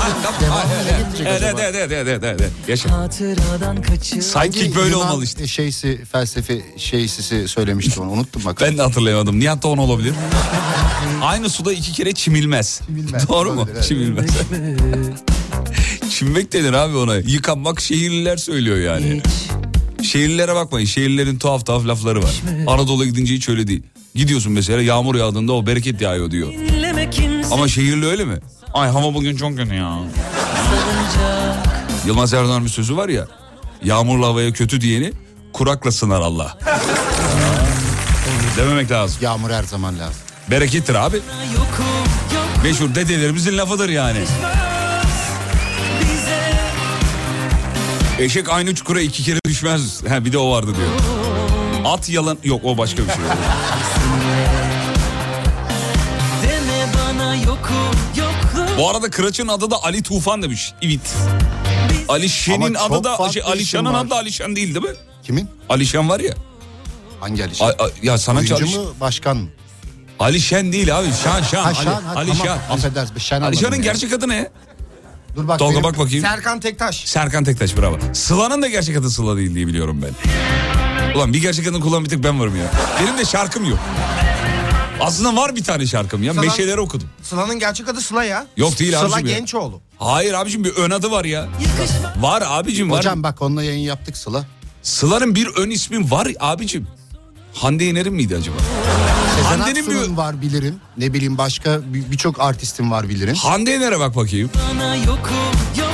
Evet 1.25 1.41
evet 1.43 1.75
evet 1.75 1.91
evet 1.91 2.07
evet 2.07 2.23
evet. 2.23 2.51
Yaşa. 2.67 2.91
hatıradan 2.91 3.81
kaçır 3.81 4.21
Sanki 4.21 4.75
böyle 4.75 4.89
Yunan 4.89 5.07
olmalı 5.07 5.23
işte. 5.23 5.47
Şeysi, 5.47 6.05
felsefe 6.11 6.61
şeysisi 6.77 7.47
söylemişti 7.47 7.99
onu 8.01 8.11
unuttum 8.11 8.41
bak. 8.45 8.57
Ben 8.61 8.77
de 8.77 8.81
hatırlayamadım. 8.81 9.39
Nihat 9.39 9.63
da 9.63 9.67
on 9.67 9.77
olabilir. 9.77 10.13
Aynı 11.21 11.49
suda 11.49 11.73
iki 11.73 11.91
kere 11.91 12.13
çimilmez. 12.13 12.81
Çimilmez, 12.85 13.29
Doğru 13.29 13.53
mu? 13.53 13.67
evet. 13.73 13.83
Çimilmez. 13.83 14.29
Çimmek 16.11 16.53
denir 16.53 16.73
abi 16.73 16.97
ona. 16.97 17.15
Yıkanmak 17.15 17.81
şehirliler 17.81 18.37
söylüyor 18.37 18.77
yani. 18.77 19.21
hiç 19.99 20.07
Şehirlilere 20.07 20.55
bakmayın. 20.55 20.85
Şehirlerin 20.85 21.39
tuhaf 21.39 21.65
tuhaf 21.65 21.85
lafları 21.87 22.23
var. 22.23 22.41
Anadolu'ya 22.67 23.09
gidince 23.09 23.33
hiç 23.33 23.49
öyle 23.49 23.67
değil. 23.67 23.83
Gidiyorsun 24.15 24.51
mesela 24.51 24.81
yağmur 24.81 25.15
yağdığında 25.15 25.53
o 25.53 25.65
bereket 25.65 26.01
yağıyor 26.01 26.31
diyor. 26.31 26.53
Ama 27.51 27.67
şehirli 27.67 28.05
öyle 28.05 28.25
mi? 28.25 28.37
Ay 28.73 28.89
hava 28.89 29.13
bugün 29.13 29.35
çok 29.37 29.57
kötü 29.57 29.73
ya. 29.75 29.99
Yılmaz 32.05 32.33
Erdoğan'ın 32.33 32.65
bir 32.65 32.69
sözü 32.69 32.97
var 32.97 33.09
ya. 33.09 33.27
Yağmurlu 33.83 34.25
havaya 34.25 34.53
kötü 34.53 34.81
diyeni 34.81 35.13
kurakla 35.53 35.91
sınar 35.91 36.21
Allah. 36.21 36.57
Dememek 38.57 38.91
lazım. 38.91 39.17
Yağmur 39.21 39.49
her 39.49 39.63
zaman 39.63 39.99
lazım. 39.99 40.21
Berekettir 40.51 40.95
abi. 40.95 41.19
Meşhur 42.63 42.95
dedelerimizin 42.95 43.57
lafıdır 43.57 43.89
yani. 43.89 44.19
Eşek 48.19 48.49
aynı 48.49 48.75
çukura 48.75 49.01
iki 49.01 49.23
kere 49.23 49.39
düşmez. 49.45 50.03
Ha, 50.09 50.25
bir 50.25 50.31
de 50.33 50.37
o 50.37 50.51
vardı 50.51 50.71
diyor. 50.77 50.89
At 51.85 52.09
yalan... 52.09 52.37
Yok 52.43 52.61
o 52.63 52.77
başka 52.77 52.97
bir 53.03 53.07
şey. 53.07 53.15
Bu 58.77 58.89
arada 58.89 59.09
Kıraç'ın 59.09 59.47
adı 59.47 59.71
da 59.71 59.83
Ali 59.83 60.03
Tufan 60.03 60.41
demiş. 60.41 60.73
Evet. 60.81 61.15
Ali 62.09 62.29
Şen'in 62.29 62.73
Ama 62.73 62.87
çok 62.87 63.07
adı 63.07 63.23
da 63.25 63.29
şey, 63.31 63.41
Alişan'ın 63.45 63.93
adı 63.93 64.09
da 64.09 64.15
Alişan 64.15 64.55
değil 64.55 64.75
değil 64.75 64.85
mi? 64.85 64.91
Kimin? 65.23 65.47
Alişan 65.69 66.09
var 66.09 66.19
ya. 66.19 66.33
Hangi 67.19 67.43
Alişan? 67.43 67.65
A- 67.67 67.83
a- 67.83 67.89
ya 68.03 68.17
sanatçı 68.17 68.55
Oyuncu 68.55 68.65
Alişan. 68.65 68.83
mu 68.83 68.93
başkan 69.01 69.37
mı? 69.37 69.47
Alişan 70.19 70.71
değil 70.71 70.99
abi. 70.99 71.07
Şan 71.23 71.41
Şan. 71.43 71.63
Ha 71.63 71.73
Şan. 71.73 71.85
Ali, 71.85 72.05
ha, 72.05 72.13
Alişan. 72.15 72.45
Tamam, 72.45 72.59
affedersin. 72.71 73.17
Şen 73.17 73.35
anladım 73.35 73.47
Alişan'ın 73.57 73.81
gerçek 73.81 74.13
adı 74.13 74.29
ne? 74.29 74.49
Dur 75.35 75.47
bak. 75.47 75.59
Tolga 75.59 75.73
benim- 75.73 75.83
bak 75.83 75.97
bakayım. 75.99 76.21
Serkan 76.25 76.59
Tektaş. 76.59 77.03
Serkan 77.05 77.43
Tektaş 77.43 77.77
bravo. 77.77 77.97
Sıla'nın 78.13 78.61
da 78.61 78.67
gerçek 78.67 78.97
adı 78.97 79.09
Sıla 79.09 79.37
değil 79.37 79.55
diye 79.55 79.67
biliyorum 79.67 80.01
ben. 80.01 80.09
Ulan 81.15 81.33
bir 81.33 81.41
gerçek 81.41 81.67
adını 81.67 81.79
kullanan 81.81 82.05
bir 82.05 82.09
tek 82.09 82.23
ben 82.23 82.39
varım 82.39 82.55
ya. 82.55 82.71
Benim 83.01 83.17
de 83.17 83.25
şarkım 83.25 83.69
yok. 83.69 83.79
Aslında 85.01 85.35
var 85.41 85.55
bir 85.55 85.63
tane 85.63 85.87
şarkım 85.87 86.23
ya. 86.23 86.33
Sıla- 86.33 86.41
Meşeleri 86.41 86.79
okudum. 86.79 87.07
Sıla'nın 87.23 87.59
gerçek 87.59 87.89
adı 87.89 88.01
Sıla 88.01 88.23
ya. 88.23 88.45
Yok 88.57 88.79
değil 88.79 88.91
Sıla 88.97 89.15
abicim 89.15 89.27
ya. 89.27 89.37
Gençoğlu. 89.37 89.81
Hayır 89.99 90.33
abicim 90.33 90.63
bir 90.63 90.69
ön 90.75 90.91
adı 90.91 91.11
var 91.11 91.25
ya. 91.25 91.39
yakışmaz 91.61 92.23
Var 92.23 92.43
abicim 92.47 92.91
var. 92.91 92.97
Hocam 92.99 93.23
bak 93.23 93.41
onunla 93.41 93.63
yayın 93.63 93.79
yaptık 93.79 94.17
Sıla. 94.17 94.45
Sıla'nın 94.81 95.35
bir 95.35 95.47
ön 95.47 95.69
ismi 95.69 96.11
var 96.11 96.27
abicim. 96.39 96.87
Hande 97.53 97.83
Yener'in 97.83 98.13
miydi 98.13 98.35
acaba? 98.35 98.55
Sezen 99.35 99.49
Hande'nin 99.49 99.79
Aksu'nun 99.85 100.11
bir- 100.11 100.17
var 100.17 100.41
bilirim. 100.41 100.75
Ne 100.97 101.13
bileyim 101.13 101.37
başka 101.37 101.79
bir- 101.93 102.11
birçok 102.11 102.41
artistin 102.41 102.91
var 102.91 103.09
bilirim. 103.09 103.35
Hande 103.35 103.71
Yener'e 103.71 103.99
bak 103.99 104.15
bakayım. 104.15 104.49
bana 104.75 104.95
yokum 104.95 105.15
yokluk 105.77 105.88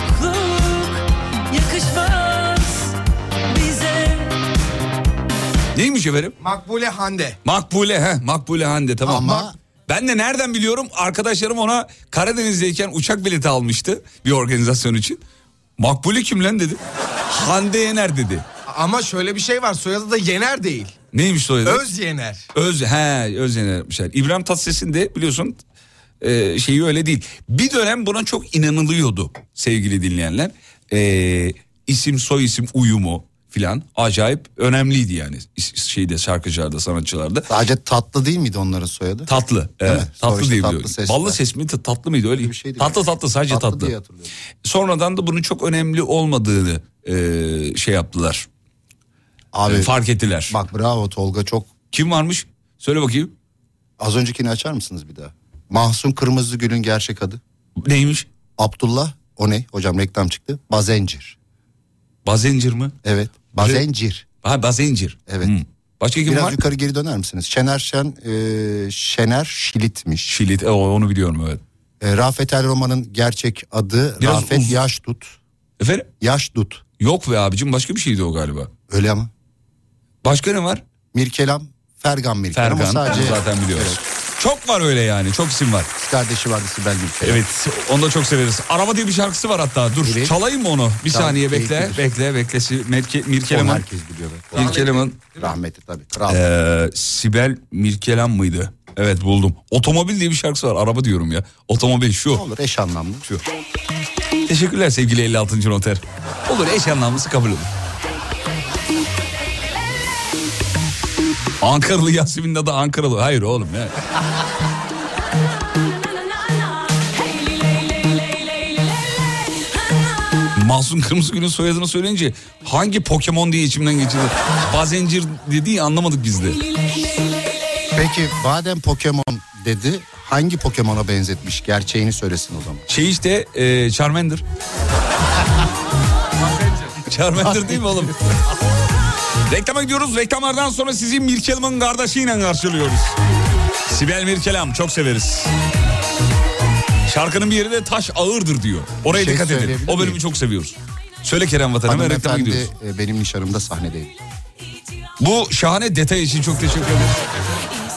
Neymiş 5.77 6.05
efendim? 6.07 6.33
Makbule 6.41 6.89
Hande. 6.89 7.35
Makbule 7.45 8.01
he 8.01 8.15
Makbule 8.23 8.65
Hande 8.65 8.95
tamam. 8.95 9.15
Ama- 9.29 9.55
ben 9.89 10.07
de 10.07 10.17
nereden 10.17 10.53
biliyorum 10.53 10.87
arkadaşlarım 10.93 11.57
ona 11.57 11.87
Karadeniz'deyken 12.11 12.89
uçak 12.93 13.25
bileti 13.25 13.49
almıştı 13.49 14.01
bir 14.25 14.31
organizasyon 14.31 14.93
için. 14.93 15.19
Makbule 15.77 16.23
kim 16.23 16.43
lan 16.43 16.59
dedi. 16.59 16.75
Hande 17.29 17.77
Yener 17.77 18.17
dedi. 18.17 18.39
Ama 18.75 19.01
şöyle 19.01 19.35
bir 19.35 19.39
şey 19.39 19.61
var 19.61 19.73
soyadı 19.73 20.11
da 20.11 20.17
Yener 20.17 20.63
değil. 20.63 20.87
Neymiş 21.13 21.43
soyadı? 21.45 21.69
Öz 21.69 21.99
Yener. 21.99 22.47
Öz 22.55 22.81
he 22.85 23.35
Öz 23.39 23.55
Yener 23.55 23.77
yapmışlar. 23.77 24.09
İbrahim 24.13 24.43
Tatlıses'in 24.43 24.93
de 24.93 25.15
biliyorsun 25.15 25.55
e, 26.21 26.59
şeyi 26.59 26.83
öyle 26.85 27.05
değil. 27.05 27.25
Bir 27.49 27.71
dönem 27.71 28.05
buna 28.05 28.25
çok 28.25 28.55
inanılıyordu 28.55 29.31
sevgili 29.53 30.01
dinleyenler. 30.01 30.51
E, 30.93 31.53
isim 31.87 32.19
soy 32.19 32.43
isim 32.45 32.67
uyumu 32.73 33.25
filan 33.55 33.83
acayip 33.95 34.49
önemliydi 34.57 35.13
yani 35.13 35.37
şeyde 35.75 36.17
şarkıcılarda 36.17 36.79
sanatçılarda. 36.79 37.41
Sadece 37.41 37.83
tatlı 37.83 38.25
değil 38.25 38.37
miydi 38.37 38.57
onların 38.57 38.85
soyadı? 38.85 39.25
Tatlı. 39.25 39.69
Evet, 39.79 39.99
mi? 40.01 40.07
tatlı 40.21 40.41
işte 40.41 40.51
diye 40.51 40.61
tatlı 40.61 40.73
biliyorum. 40.77 40.89
ses 40.95 41.09
Ballı 41.09 41.31
ses 41.33 41.55
mi 41.55 41.67
tatlı 41.67 42.11
mıydı 42.11 42.29
öyle? 42.29 42.49
bir 42.49 42.53
şeydi 42.53 42.77
tatlı 42.77 42.93
galiba. 42.93 43.11
tatlı 43.13 43.29
sadece 43.29 43.53
tatlı. 43.53 43.69
Tatlı 43.79 43.87
diye. 43.87 44.27
Sonradan 44.63 45.17
da 45.17 45.27
bunun 45.27 45.41
çok 45.41 45.63
önemli 45.63 46.01
olmadığını 46.03 46.81
e, 47.07 47.75
şey 47.77 47.93
yaptılar. 47.93 48.47
Abi 49.53 49.73
E, 49.73 49.81
fark 49.81 50.09
ettiler. 50.09 50.51
bak 50.53 50.73
bravo 50.77 51.09
Tolga 51.09 51.43
çok. 51.43 51.65
Kim 51.91 52.11
varmış? 52.11 52.45
Söyle 52.77 53.01
bakayım. 53.01 53.31
Az 53.99 54.15
öncekini 54.15 54.49
açar 54.49 54.71
mısınız 54.71 55.07
bir 55.09 55.15
daha? 55.15 55.33
Mahsun 55.69 56.11
Kırmızıgül'ün 56.11 56.81
gerçek 56.81 57.23
adı. 57.23 57.41
Neymiş? 57.87 58.27
Abdullah 58.57 59.13
o 59.37 59.49
ne? 59.49 59.65
Hocam 59.71 59.99
reklam 59.99 60.27
çıktı. 60.27 60.59
Bazencir. 60.71 61.37
Bazencir 62.27 62.73
mi? 62.73 62.91
Evet. 63.05 63.29
Bazencir. 63.57 64.27
Ha 64.41 64.63
Bazencir. 64.63 65.17
Evet. 65.27 65.47
Hmm. 65.47 65.61
Başka 66.01 66.21
kim 66.21 66.31
Biraz 66.31 66.43
var? 66.43 66.51
yukarı 66.51 66.75
geri 66.75 66.95
döner 66.95 67.17
misiniz? 67.17 67.45
Şener 67.45 67.79
Şen, 67.79 68.05
e, 68.25 68.91
Şener 68.91 69.45
Şilit'miş. 69.45 70.25
Şilit. 70.25 70.63
E, 70.63 70.69
onu 70.69 71.09
biliyorum 71.09 71.45
evet. 71.47 71.59
E, 72.01 72.17
Rafet 72.17 72.53
El 72.53 72.63
Roman'ın 72.67 73.13
gerçek 73.13 73.63
adı 73.71 74.17
Biraz 74.21 74.35
Rafet 74.35 74.59
uz- 74.59 74.71
Yaşdut. 74.71 75.25
Efendim? 75.79 76.05
Yaşdut. 76.21 76.83
Yok 76.99 77.31
be 77.31 77.39
abicim 77.39 77.73
başka 77.73 77.95
bir 77.95 77.99
şeydi 77.99 78.23
o 78.23 78.33
galiba. 78.33 78.67
Öyle 78.91 79.11
ama. 79.11 79.29
Başka 80.25 80.51
ne 80.53 80.63
var? 80.63 80.83
Mirkelam, 81.13 81.67
Fergan 81.97 82.37
Mirkelam. 82.37 82.77
Fergan. 82.77 82.91
Sadece 82.91 83.23
Zaten 83.29 83.57
biliyoruz. 83.63 83.99
Çok 84.45 84.69
var 84.69 84.81
öyle 84.81 85.01
yani. 85.01 85.31
Çok 85.33 85.47
isim 85.49 85.73
var. 85.73 85.83
kız 85.99 86.07
kardeşi 86.11 86.51
vardı 86.51 86.63
Sibel 86.75 86.95
Mirkelam. 86.95 87.35
Evet 87.35 87.67
onu 87.89 88.01
da 88.01 88.09
çok 88.09 88.25
severiz. 88.25 88.59
Araba 88.69 88.95
diye 88.95 89.07
bir 89.07 89.11
şarkısı 89.11 89.49
var 89.49 89.59
hatta. 89.59 89.95
Dur 89.95 90.05
Evet. 90.15 90.27
çalayım 90.27 90.61
mı 90.61 90.69
onu? 90.69 90.91
Bir 91.05 91.11
Tamam, 91.11 91.27
saniye 91.27 91.51
bekle. 91.51 91.67
keyiflidir. 91.67 91.97
Bekle 91.97 92.35
beklesi. 92.35 92.83
Mirke, 93.27 93.57
Onu 93.61 93.73
herkes 93.73 93.99
biliyor. 94.13 94.29
be. 94.29 94.61
Mirkelam'ın. 94.63 95.13
Rahmetli 95.41 95.81
tabii. 95.81 96.05
Kral. 96.05 96.35
Ee, 96.35 96.89
Sibel 96.95 97.57
Mirkelam 97.71 98.31
mıydı? 98.31 98.73
Evet 98.97 99.21
buldum. 99.21 99.55
Otomobil 99.71 100.19
diye 100.19 100.29
bir 100.29 100.35
şarkısı 100.35 100.67
var. 100.67 100.83
Araba 100.83 101.03
diyorum 101.03 101.31
ya. 101.31 101.43
Otomobil 101.67 102.11
şu. 102.13 102.31
Olur 102.31 102.59
eş 102.59 102.79
anlamlı. 102.79 103.13
Şu. 103.23 103.37
Teşekkürler 104.47 104.89
sevgili 104.89 105.21
56. 105.21 105.69
noter. 105.69 105.97
Olur 106.49 106.67
eş 106.67 106.87
anlamlısı 106.87 107.29
kabul 107.29 107.49
olur. 107.49 107.57
Ankaralı 111.65 112.11
Yasemin'in 112.11 112.55
adı 112.55 112.73
Ankaralı. 112.73 113.19
Hayır 113.19 113.41
oğlum 113.41 113.67
ya. 113.75 113.87
Mahsun 120.65 121.01
Kırmızıgül'ün 121.01 121.47
soyadını 121.47 121.87
söyleyince 121.87 122.33
hangi 122.63 123.03
Pokemon 123.03 123.51
diye 123.51 123.63
içimden 123.63 123.93
geçirdi. 123.93 124.23
Bazencir 124.73 125.23
dediği 125.51 125.81
anlamadık 125.81 126.23
biz 126.23 126.43
de. 126.43 126.47
Peki 127.97 128.29
madem 128.43 128.81
Pokemon 128.81 129.23
dedi 129.65 129.99
hangi 130.29 130.57
Pokemon'a 130.57 131.07
benzetmiş? 131.07 131.63
Gerçeğini 131.65 132.13
söylesin 132.13 132.55
o 132.59 132.61
zaman. 132.61 132.79
Şey 132.87 133.09
işte 133.09 133.45
e, 133.55 133.91
Charmander. 133.91 134.39
Charmander 137.09 137.69
değil 137.69 137.79
mi 137.79 137.87
oğlum? 137.87 138.09
Reklama 139.51 139.83
gidiyoruz. 139.83 140.15
Reklamlardan 140.15 140.69
sonra 140.69 140.93
sizi 140.93 141.19
Mirkelam'ın 141.19 141.79
kardeşiyle 141.79 142.39
karşılıyoruz. 142.39 142.99
Sibel 143.89 144.23
Mirkelam 144.23 144.73
çok 144.73 144.91
severiz. 144.91 145.45
Şarkının 147.13 147.51
bir 147.51 147.55
yeri 147.55 147.71
de 147.71 147.83
taş 147.83 148.11
ağırdır 148.15 148.61
diyor. 148.61 148.79
Oraya 149.05 149.25
şey 149.25 149.33
dikkat 149.33 149.51
edin. 149.51 149.79
O 149.87 149.97
bölümü 149.97 150.11
miyim? 150.11 150.21
çok 150.21 150.37
seviyoruz. 150.37 150.75
Söyle 151.23 151.45
Kerem 151.45 151.73
Vatan 151.73 151.89
hemen 151.89 152.09
reklama 152.09 152.37
gidiyoruz. 152.37 152.69
E, 152.85 152.97
benim 152.97 153.19
nişanımda 153.19 153.59
sahnedeydi. 153.59 154.15
Bu 155.21 155.47
şahane 155.51 155.95
detay 155.95 156.23
için 156.23 156.41
çok 156.41 156.59
teşekkür 156.59 156.81
ederiz. 156.81 157.15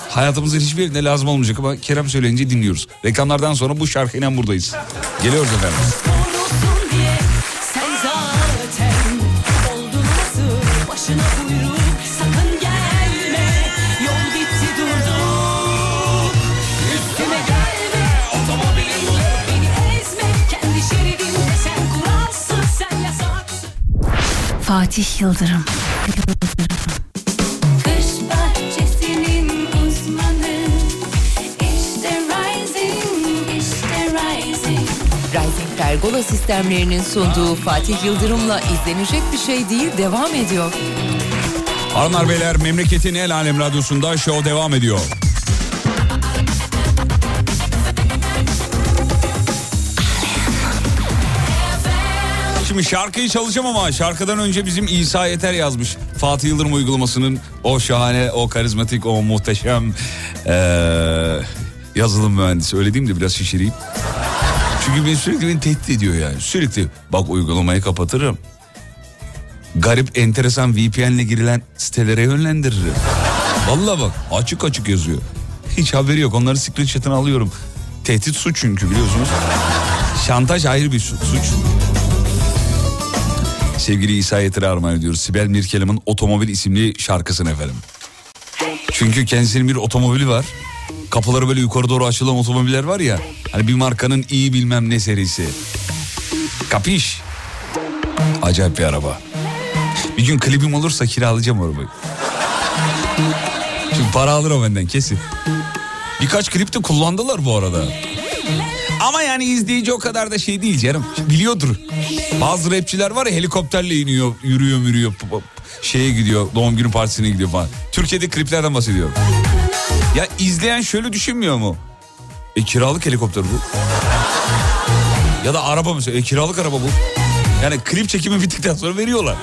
Hayatımızın 0.08 0.60
hiçbir 0.60 0.82
yerinde 0.82 1.04
lazım 1.04 1.28
olmayacak 1.28 1.58
ama 1.58 1.76
Kerem 1.76 2.08
söyleyince 2.08 2.50
dinliyoruz. 2.50 2.86
Reklamlardan 3.04 3.54
sonra 3.54 3.80
bu 3.80 3.86
şarkıyla 3.86 4.36
buradayız. 4.36 4.74
Geliyoruz 5.22 5.48
efendim. 5.52 5.78
Fatih 24.88 25.20
Yıldırım. 25.20 25.64
Uzmanı 29.86 30.58
işte 31.60 32.10
rising 32.28 33.62
işte 33.62 34.06
rising 34.12 34.88
Rising 35.32 35.78
Pergola 35.78 36.22
sistemlerinin 36.22 37.02
sunduğu 37.02 37.54
Fatih 37.54 38.04
Yıldırım'la 38.04 38.60
izlenecek 38.60 39.22
bir 39.32 39.38
şey 39.38 39.68
değil 39.68 39.88
devam 39.98 40.34
ediyor. 40.34 40.72
Hanımlar 41.94 42.28
beyler 42.28 42.56
memleketin 42.56 43.14
el 43.14 43.34
alem 43.34 43.58
radyosunda 43.58 44.16
show 44.16 44.50
devam 44.50 44.74
ediyor. 44.74 45.00
Şimdi 52.68 52.84
şarkıyı 52.84 53.28
çalacağım 53.28 53.66
ama 53.66 53.92
şarkıdan 53.92 54.38
önce 54.38 54.66
bizim 54.66 54.86
İsa 54.90 55.26
Yeter 55.26 55.52
yazmış. 55.52 55.96
Fatih 56.18 56.48
Yıldırım 56.48 56.72
uygulamasının 56.74 57.38
o 57.64 57.80
şahane, 57.80 58.30
o 58.32 58.48
karizmatik, 58.48 59.06
o 59.06 59.22
muhteşem 59.22 59.94
eee, 60.46 61.40
yazılım 61.94 62.32
mühendisi. 62.32 62.76
Öyle 62.76 62.94
diyeyim 62.94 63.14
de 63.14 63.20
biraz 63.20 63.32
şişireyim. 63.32 63.72
Çünkü 64.86 65.06
beni 65.06 65.16
sürekli 65.16 65.48
beni 65.48 65.60
tehdit 65.60 65.90
ediyor 65.90 66.14
yani. 66.14 66.40
Sürekli 66.40 66.86
bak 67.12 67.30
uygulamayı 67.30 67.80
kapatırım 67.80 68.38
garip 69.76 70.18
enteresan 70.18 70.76
VPN'le 70.76 71.22
girilen 71.28 71.62
sitelere 71.76 72.22
yönlendiririm. 72.22 72.94
Vallahi 73.70 74.00
bak 74.00 74.12
açık 74.32 74.64
açık 74.64 74.88
yazıyor. 74.88 75.18
Hiç 75.76 75.94
haberi 75.94 76.20
yok 76.20 76.34
onların 76.34 76.58
screenshot'ını 76.58 77.14
alıyorum. 77.14 77.52
Tehdit 78.04 78.36
suç 78.36 78.58
çünkü 78.60 78.90
biliyorsunuz. 78.90 79.28
Şantaj 80.26 80.66
ayrı 80.66 80.92
bir 80.92 81.00
su- 81.00 81.16
suç. 81.16 81.52
Sevgili 83.78 84.16
İsa 84.16 84.40
Yeter'e 84.40 84.68
armağan 84.68 84.96
ediyoruz. 84.96 85.20
Sibel 85.20 85.46
Mirkelam'ın 85.46 86.00
Otomobil 86.06 86.48
isimli 86.48 87.00
şarkısını 87.00 87.50
efendim. 87.50 87.76
Çünkü 88.92 89.24
kendisinin 89.26 89.68
bir 89.68 89.74
otomobili 89.74 90.28
var. 90.28 90.44
Kapıları 91.10 91.48
böyle 91.48 91.60
yukarı 91.60 91.88
doğru 91.88 92.06
açılan 92.06 92.36
otomobiller 92.36 92.84
var 92.84 93.00
ya. 93.00 93.18
Hani 93.52 93.68
bir 93.68 93.74
markanın 93.74 94.24
iyi 94.30 94.52
bilmem 94.52 94.90
ne 94.90 95.00
serisi. 95.00 95.48
Kapiş. 96.70 97.20
Acayip 98.42 98.78
bir 98.78 98.84
araba. 98.84 99.20
Bir 100.18 100.26
gün 100.26 100.38
klibim 100.38 100.74
olursa 100.74 101.06
kiralayacağım 101.06 101.62
arabayı. 101.62 101.88
Çünkü 103.90 104.12
para 104.12 104.30
alır 104.30 104.50
o 104.50 104.62
benden 104.62 104.86
kesin. 104.86 105.18
Birkaç 106.20 106.50
klip 106.50 106.74
de 106.74 106.78
kullandılar 106.82 107.44
bu 107.44 107.56
arada. 107.56 107.84
Ama 109.00 109.22
yani 109.22 109.44
izleyici 109.44 109.92
o 109.92 109.98
kadar 109.98 110.30
da 110.30 110.38
şey 110.38 110.62
değil 110.62 110.78
canım. 110.78 111.06
Biliyordur. 111.30 111.76
Bazı 112.40 112.70
rapçiler 112.70 113.10
var 113.10 113.26
ya 113.26 113.32
helikopterle 113.32 113.94
iniyor, 113.94 114.34
yürüyor, 114.42 114.78
yürüyor. 114.78 115.14
Şeye 115.82 116.10
gidiyor, 116.10 116.48
doğum 116.54 116.76
günü 116.76 116.90
partisine 116.90 117.28
gidiyor 117.30 117.50
falan. 117.50 117.68
Türkiye'de 117.92 118.28
kliplerden 118.28 118.74
bahsediyorum. 118.74 119.14
Ya 120.16 120.26
izleyen 120.38 120.80
şöyle 120.80 121.12
düşünmüyor 121.12 121.56
mu? 121.56 121.76
E 122.56 122.62
kiralık 122.62 123.06
helikopter 123.06 123.44
bu. 123.44 123.78
Ya 125.46 125.54
da 125.54 125.64
araba 125.64 125.94
mesela. 125.94 126.18
E 126.18 126.22
kiralık 126.22 126.58
araba 126.58 126.76
bu. 126.76 126.88
Yani 127.62 127.78
klip 127.80 128.08
çekimi 128.08 128.42
bittikten 128.42 128.74
sonra 128.74 128.96
veriyorlar. 128.96 129.36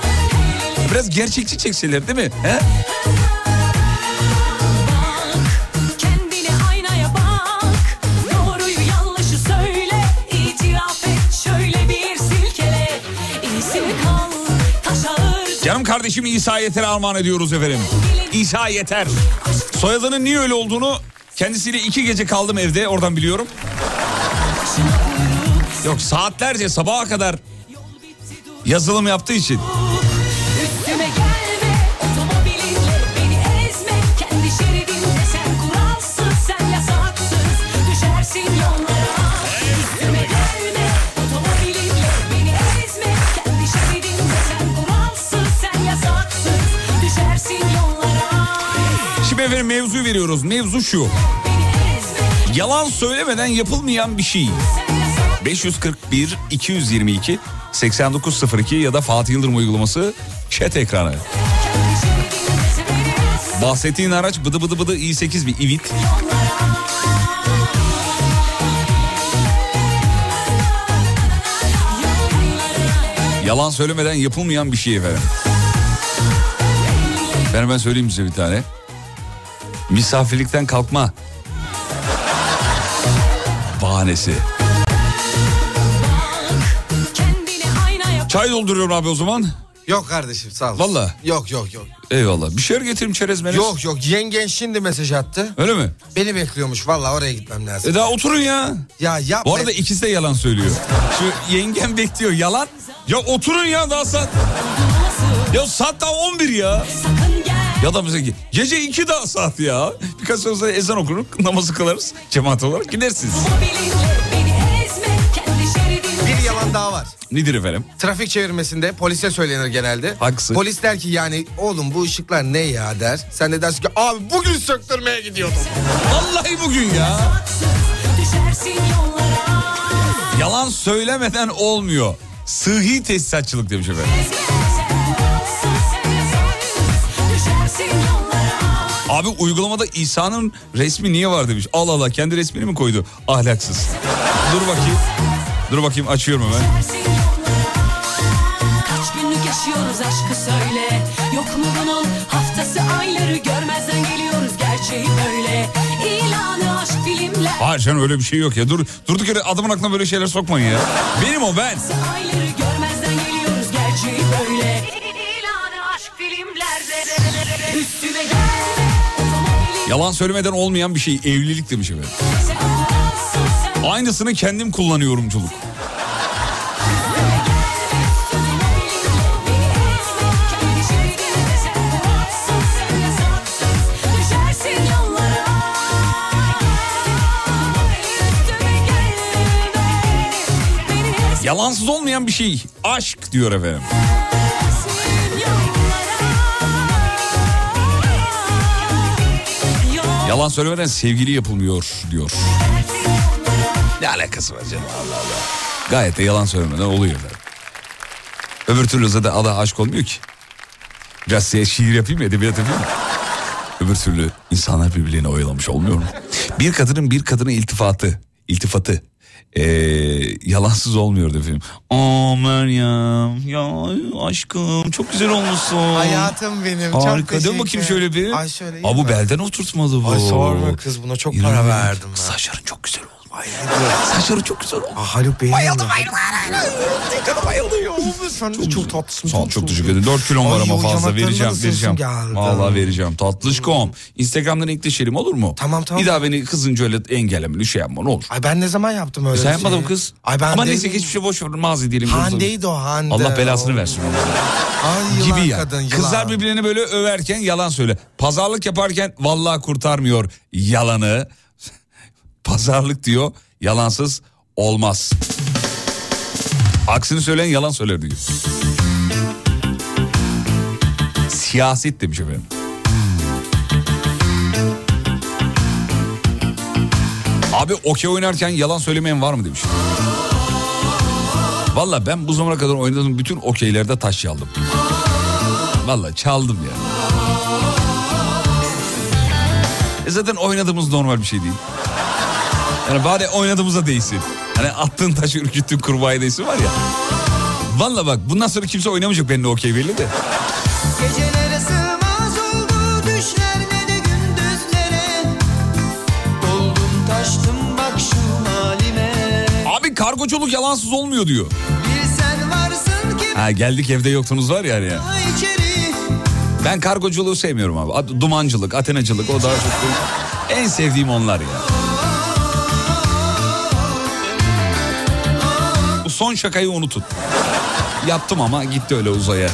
Biraz 0.90 1.10
gerçekçi 1.10 1.58
çekseler 1.58 2.06
değil 2.08 2.18
mi? 2.18 2.30
He? 2.42 2.58
Kardeşim 15.86 16.26
İsa 16.26 16.58
Yeter'e 16.58 16.86
armağan 16.86 17.16
ediyoruz 17.16 17.52
efendim. 17.52 17.80
İsa 18.32 18.68
Yeter. 18.68 19.06
Soyadının 19.78 20.24
niye 20.24 20.38
öyle 20.38 20.54
olduğunu 20.54 20.96
kendisiyle 21.36 21.78
iki 21.78 22.04
gece 22.04 22.26
kaldım 22.26 22.58
evde 22.58 22.88
oradan 22.88 23.16
biliyorum. 23.16 23.46
Yok 25.84 26.00
saatlerce 26.00 26.68
sabaha 26.68 27.08
kadar 27.08 27.36
yazılım 28.64 29.06
yaptığı 29.06 29.32
için. 29.32 29.60
Efendim 49.46 49.66
mevzuyu 49.66 50.04
veriyoruz. 50.04 50.42
Mevzu 50.42 50.82
şu. 50.82 51.08
Yalan 52.54 52.84
söylemeden 52.84 53.46
yapılmayan 53.46 54.18
bir 54.18 54.22
şey. 54.22 54.48
541 55.44 56.38
222 56.50 57.38
8902 57.72 58.76
ya 58.76 58.92
da 58.92 59.00
Fatih 59.00 59.34
Yıldırım 59.34 59.56
uygulaması 59.56 60.14
chat 60.50 60.76
ekranı. 60.76 61.14
Bahsettiğin 63.62 64.10
araç 64.10 64.44
bıdı 64.44 64.60
bıdı 64.60 64.78
bıdı 64.78 64.96
i8 64.96 65.46
bir 65.46 65.58
Ivit. 65.58 65.92
Yalan 73.46 73.70
söylemeden 73.70 74.14
yapılmayan 74.14 74.72
bir 74.72 74.76
şey 74.76 74.96
efendim. 74.96 75.22
Ben 77.54 77.62
hemen 77.62 77.78
söyleyeyim 77.78 78.10
size 78.10 78.24
bir 78.24 78.32
tane. 78.32 78.62
Misafirlikten 79.90 80.66
kalkma. 80.66 81.12
Bahanesi. 83.82 84.34
Çay 88.28 88.50
dolduruyorum 88.50 88.92
abi 88.92 89.08
o 89.08 89.14
zaman. 89.14 89.46
Yok 89.86 90.08
kardeşim 90.08 90.50
sağ 90.50 90.72
ol. 90.74 90.78
Valla. 90.78 91.14
Yok 91.24 91.50
yok 91.50 91.74
yok. 91.74 91.86
Eyvallah. 92.10 92.50
Bir 92.50 92.62
şeyler 92.62 92.82
getireyim 92.82 93.12
çerez 93.12 93.40
merez. 93.40 93.56
Yok 93.56 93.84
yok 93.84 94.06
yengen 94.06 94.46
şimdi 94.46 94.80
mesaj 94.80 95.12
attı. 95.12 95.54
Öyle 95.56 95.74
mi? 95.74 95.90
Beni 96.16 96.34
bekliyormuş 96.34 96.88
valla 96.88 97.14
oraya 97.14 97.32
gitmem 97.32 97.66
lazım. 97.66 97.90
E 97.90 97.94
daha 97.94 98.08
oturun 98.10 98.40
ya. 98.40 98.76
Ya 99.00 99.18
yapma. 99.18 99.52
Bu 99.52 99.56
arada 99.56 99.72
ikisi 99.72 100.02
de 100.02 100.08
yalan 100.08 100.32
söylüyor. 100.32 100.70
Şu 101.18 101.54
yengem 101.56 101.96
bekliyor 101.96 102.32
yalan. 102.32 102.68
Ya 103.08 103.18
oturun 103.18 103.64
ya 103.64 103.90
daha 103.90 104.04
saat. 104.04 104.28
Ya 105.54 105.66
saat 105.66 106.00
daha 106.00 106.10
11 106.10 106.48
ya. 106.48 106.86
Ya 107.84 107.94
da 107.94 108.02
mesela 108.02 108.32
gece 108.52 108.80
2 108.82 109.08
daha 109.08 109.26
saat 109.26 109.60
ya. 109.60 109.92
Birkaç 110.20 110.40
sonra 110.40 110.56
sonra 110.56 110.70
ezan 110.72 110.96
okunur 110.98 111.24
namazı 111.40 111.74
kılarız. 111.74 112.12
Cemaat 112.30 112.62
olarak 112.64 112.90
gidersiniz. 112.92 113.34
Bir 116.26 116.44
yalan 116.44 116.74
daha 116.74 116.92
var. 116.92 117.06
Nedir 117.32 117.54
efendim? 117.54 117.84
Trafik 117.98 118.30
çevirmesinde 118.30 118.92
polise 118.92 119.30
söylenir 119.30 119.66
genelde. 119.66 120.14
Haklısın. 120.18 120.54
Polis 120.54 120.82
der 120.82 120.98
ki 120.98 121.08
yani 121.08 121.46
oğlum 121.58 121.94
bu 121.94 122.02
ışıklar 122.02 122.42
ne 122.42 122.58
ya 122.58 123.00
der. 123.00 123.20
Sen 123.30 123.52
de 123.52 123.62
dersin 123.62 123.82
ki 123.82 123.88
abi 123.96 124.18
bugün 124.30 124.54
söktürmeye 124.58 125.20
gidiyordum. 125.20 125.58
Vallahi 126.12 126.58
bugün 126.64 126.94
ya. 126.94 127.18
Yalan 130.40 130.68
söylemeden 130.68 131.48
olmuyor. 131.48 132.14
Sıhhi 132.46 133.02
tesisatçılık 133.02 133.70
demiş 133.70 133.88
efendim. 133.88 134.10
Abi 139.16 139.28
uygulamada 139.28 139.84
İsa'nın 139.94 140.52
resmi 140.74 141.12
niye 141.12 141.28
var 141.28 141.48
demiş. 141.48 141.66
Allah 141.72 141.92
Allah 141.92 142.10
kendi 142.10 142.36
resmini 142.36 142.64
mi 142.64 142.74
koydu? 142.74 143.04
Ahlaksız. 143.28 143.86
Dur 144.52 144.60
bakayım. 144.68 144.98
Dur 145.70 145.82
bakayım 145.82 146.08
açıyorum 146.08 146.44
hemen. 146.44 146.82
Kaç 148.88 149.12
günlük 149.22 149.46
yaşıyoruz 149.46 150.00
aşkı 150.00 150.40
söyle. 150.44 151.02
Yok 151.36 151.58
mu 151.58 151.64
bunun 151.82 152.06
haftası 152.28 152.80
ayları 153.00 153.36
görmezden 153.36 154.02
geliyoruz 154.16 154.52
gerçeği 154.58 155.06
böyle. 155.26 155.70
İlanı 156.08 156.80
aşk 156.80 156.92
filmler. 157.04 157.52
Hayır 157.60 157.80
canım 157.80 158.02
öyle 158.02 158.18
bir 158.18 158.24
şey 158.24 158.38
yok 158.38 158.56
ya. 158.56 158.68
Dur 158.68 158.86
durduk 159.08 159.28
yere 159.28 159.40
adamın 159.40 159.70
aklına 159.70 159.92
böyle 159.92 160.06
şeyler 160.06 160.26
sokmayın 160.26 160.72
ya. 160.72 160.78
Benim 161.26 161.42
o 161.42 161.56
ben. 161.56 161.78
Ayları 162.14 162.45
Yalan 169.90 170.12
söylemeden 170.12 170.52
olmayan 170.52 170.94
bir 170.94 171.00
şey 171.00 171.14
evlilik 171.14 171.70
demiş 171.70 171.90
efendim. 171.90 172.10
Aynısını 173.84 174.34
kendim 174.34 174.70
kullanıyorumculuk. 174.70 175.50
Yalansız 191.44 191.88
olmayan 191.88 192.26
bir 192.26 192.32
şey 192.32 192.62
aşk 192.84 193.32
diyor 193.32 193.52
efendim. 193.52 193.82
Yalan 200.28 200.48
söylemeden 200.48 200.86
sevgili 200.86 201.30
yapılmıyor 201.30 201.86
diyor. 202.10 202.30
Ne 204.00 204.08
alakası 204.08 204.54
var 204.54 204.64
canım 204.70 204.84
Allah 204.96 205.16
Allah. 205.16 205.40
Gayet 205.90 206.16
de 206.16 206.22
yalan 206.22 206.44
söylemeden 206.44 206.82
oluyor 206.82 207.14
efendim. 207.14 207.36
Öbür 208.68 208.88
türlü 208.88 209.08
zaten 209.08 209.30
ada 209.30 209.56
aşk 209.58 209.80
olmuyor 209.80 210.04
ki. 210.04 210.14
Biraz 211.28 211.44
size 211.46 211.64
şiir 211.64 211.94
yapayım 211.94 212.20
mı 212.20 212.26
edebiyat 212.26 212.58
yapayım 212.58 212.80
mı? 212.80 212.86
Öbür 213.80 213.94
türlü 213.94 214.30
insanlar 214.50 214.94
birbirlerini 214.94 215.28
oyalamış 215.28 215.68
olmuyor 215.68 215.96
mu? 215.96 216.04
Bir 216.58 216.72
kadının 216.72 217.10
bir 217.10 217.24
kadına 217.24 217.52
iltifatı, 217.52 218.20
iltifatı 218.48 219.02
ee, 219.56 219.62
yalansız 220.44 220.96
olmuyordu 220.96 221.38
efendim. 221.38 221.60
Aa 221.90 222.36
Meryem 222.36 223.48
ya 223.48 223.86
aşkım 224.26 224.90
çok 224.90 225.12
güzel 225.12 225.28
olmuşsun. 225.30 225.76
Hayatım 225.94 226.64
benim. 226.64 226.92
çok 226.92 227.06
Harika. 227.06 227.44
Dön 227.44 227.58
bakayım 227.58 227.86
şöyle 227.86 228.12
bir. 228.12 228.32
Ay 228.32 228.48
şöyle 228.48 228.88
Aa, 228.88 228.96
bu 228.96 229.08
belden 229.08 229.38
oturtmalı 229.38 230.04
bu. 230.04 230.08
Ay 230.10 230.20
sorma 230.20 230.76
kız 230.76 231.02
buna 231.02 231.16
çok 231.16 231.32
para 231.32 231.40
İnanamıyorum. 231.40 231.70
verdim 231.70 232.08
ben. 232.10 232.14
Saçların 232.14 232.64
çok 232.64 232.82
güzel 232.82 233.02
oldu. 233.42 233.92
Saçların 234.14 234.40
çok 234.42 234.60
güzel 234.60 234.78
oldu. 234.80 234.88
Ah 234.96 235.06
Haluk 235.14 235.40
Bey. 235.40 235.52
Bayıldım 235.52 235.86
Bayılıyor. 237.46 237.94
Sen 238.30 238.54
de 238.54 238.70
çok 238.70 238.90
tatlısın. 238.90 239.28
Sağ 239.28 239.36
ol 239.38 239.48
çok 239.48 239.68
teşekkür 239.68 239.88
ederim. 239.90 240.06
4 240.06 240.28
kilom 240.28 240.50
var 240.50 240.60
ama 240.60 240.78
fazla 240.78 241.14
vereceğim 241.14 241.52
vereceğim. 241.62 241.96
geldi. 241.96 242.34
Vallahi 242.34 242.74
vereceğim. 242.74 243.16
Tatlışkom. 243.16 243.90
Instagram'dan 244.16 244.68
linkleşelim 244.68 245.16
olur 245.16 245.34
mu? 245.34 245.54
Tamam, 245.58 245.84
tamam. 245.84 246.02
Bir 246.02 246.08
daha 246.08 246.22
beni 246.22 246.44
kızınca 246.44 246.84
öyle 246.84 246.96
engelleme. 247.10 247.64
Şey 247.64 247.80
yapma 247.80 248.02
ne 248.02 248.08
olur. 248.08 248.24
Ay 248.30 248.42
ben 248.42 248.60
ne 248.60 248.68
zaman 248.68 248.90
yaptım 248.90 249.26
öyle 249.26 249.36
Sen 249.36 249.52
bir 249.52 249.58
şey? 249.58 249.62
yapmadın 249.62 249.82
kız. 249.88 250.12
Ay 250.24 250.40
ben 250.40 250.52
Ama 250.52 250.66
de- 250.66 250.70
neyse 250.70 250.88
geçmişe 250.88 251.22
boş 251.22 251.42
ver. 251.42 251.48
Mazi 251.48 251.90
diyelim. 251.90 252.08
Hande'ydi 252.08 252.66
o 252.66 252.74
Hande. 252.76 253.14
Allah 253.14 253.36
belasını 253.36 253.76
versin. 253.76 254.00
Ay 254.84 255.26
yılan 255.26 255.38
gibi 255.40 255.48
ya. 255.48 255.58
kadın 255.58 255.80
yılan. 255.80 255.90
Kızlar 255.96 256.28
birbirlerini 256.28 256.64
böyle 256.64 256.80
överken 256.80 257.38
yalan 257.38 257.68
söyle. 257.68 257.98
Pazarlık 258.18 258.66
yaparken 258.66 259.14
vallahi 259.18 259.60
kurtarmıyor 259.60 260.30
yalanı. 260.52 261.28
Pazarlık 262.56 263.04
diyor 263.04 263.32
yalansız 263.60 264.22
olmaz. 264.56 265.12
Aksini 266.88 267.20
söyleyen 267.20 267.48
yalan 267.48 267.70
söyler 267.70 268.02
diyor. 268.02 268.12
Siyaset 271.28 272.00
demiş 272.00 272.20
efendim. 272.20 272.42
Abi 277.54 277.74
okey 277.84 278.10
oynarken 278.10 278.48
yalan 278.48 278.78
söylemeyen 278.78 279.22
var 279.22 279.34
mı 279.34 279.44
demiş. 279.44 279.60
Valla 281.74 282.06
ben 282.06 282.28
bu 282.28 282.32
zamana 282.32 282.58
kadar 282.58 282.74
oynadığım 282.74 283.18
bütün 283.18 283.36
okeylerde 283.36 283.98
taş 283.98 284.20
çaldım. 284.20 284.48
Valla 285.86 286.14
çaldım 286.14 286.58
ya. 286.64 286.72
E 290.06 290.10
zaten 290.10 290.34
oynadığımız 290.34 290.88
normal 290.92 291.18
bir 291.18 291.24
şey 291.24 291.42
değil. 291.42 291.54
Yani 292.90 293.04
bari 293.04 293.28
oynadığımıza 293.28 293.86
değsin. 293.86 294.18
Hani 294.56 294.70
attığın 294.72 295.12
taşı 295.12 295.38
ürküttüğün 295.38 295.78
kurbağaya 295.78 296.20
değsin 296.20 296.46
var 296.46 296.56
ya. 296.56 296.70
Valla 297.78 298.06
bak 298.06 298.18
bundan 298.28 298.46
sonra 298.46 298.66
kimse 298.66 298.90
oynamayacak 298.90 299.28
benimle 299.28 299.48
okey 299.48 299.74
belli 299.74 299.98
de. 299.98 300.06
Gecelere 301.00 301.60
sığmaz 301.60 302.38
oldu 302.38 303.02
düşler 303.06 303.56
ne 303.72 303.88
de 303.88 303.98
gündüzlere 303.98 305.24
Doldum 306.42 307.06
taştım 307.08 307.56
bak 307.78 308.00
şu 308.00 308.50
halime 308.50 309.12
Abi 309.78 309.94
kargoculuk 309.94 310.52
yalansız 310.52 310.92
olmuyor 310.92 311.26
diyor. 311.26 311.46
Bir 311.46 312.08
sen 312.22 312.50
varsın 312.50 313.18
ki 313.18 313.24
Ha 313.34 313.50
geldik 313.50 313.90
evde 313.90 314.10
yoktunuz 314.10 314.50
var 314.50 314.64
ya 314.64 314.74
hani 314.74 314.86
ya. 314.86 315.00
içeri 315.36 315.92
Ben 316.64 316.80
kargoculuğu 316.80 317.36
sevmiyorum 317.36 317.78
abi. 317.78 318.20
Dumancılık, 318.20 318.74
Atenacılık 318.74 319.30
o 319.30 319.42
daha 319.42 319.54
çok 319.54 319.72
en 320.50 320.66
sevdiğim 320.66 321.08
onlar 321.10 321.40
ya. 321.40 321.75
Son 326.16 326.34
şakayı 326.34 326.70
unutun. 326.70 327.02
Yaptım 328.06 328.40
ama 328.40 328.64
gitti 328.64 328.96
öyle 328.96 329.10
uzaya. 329.10 329.48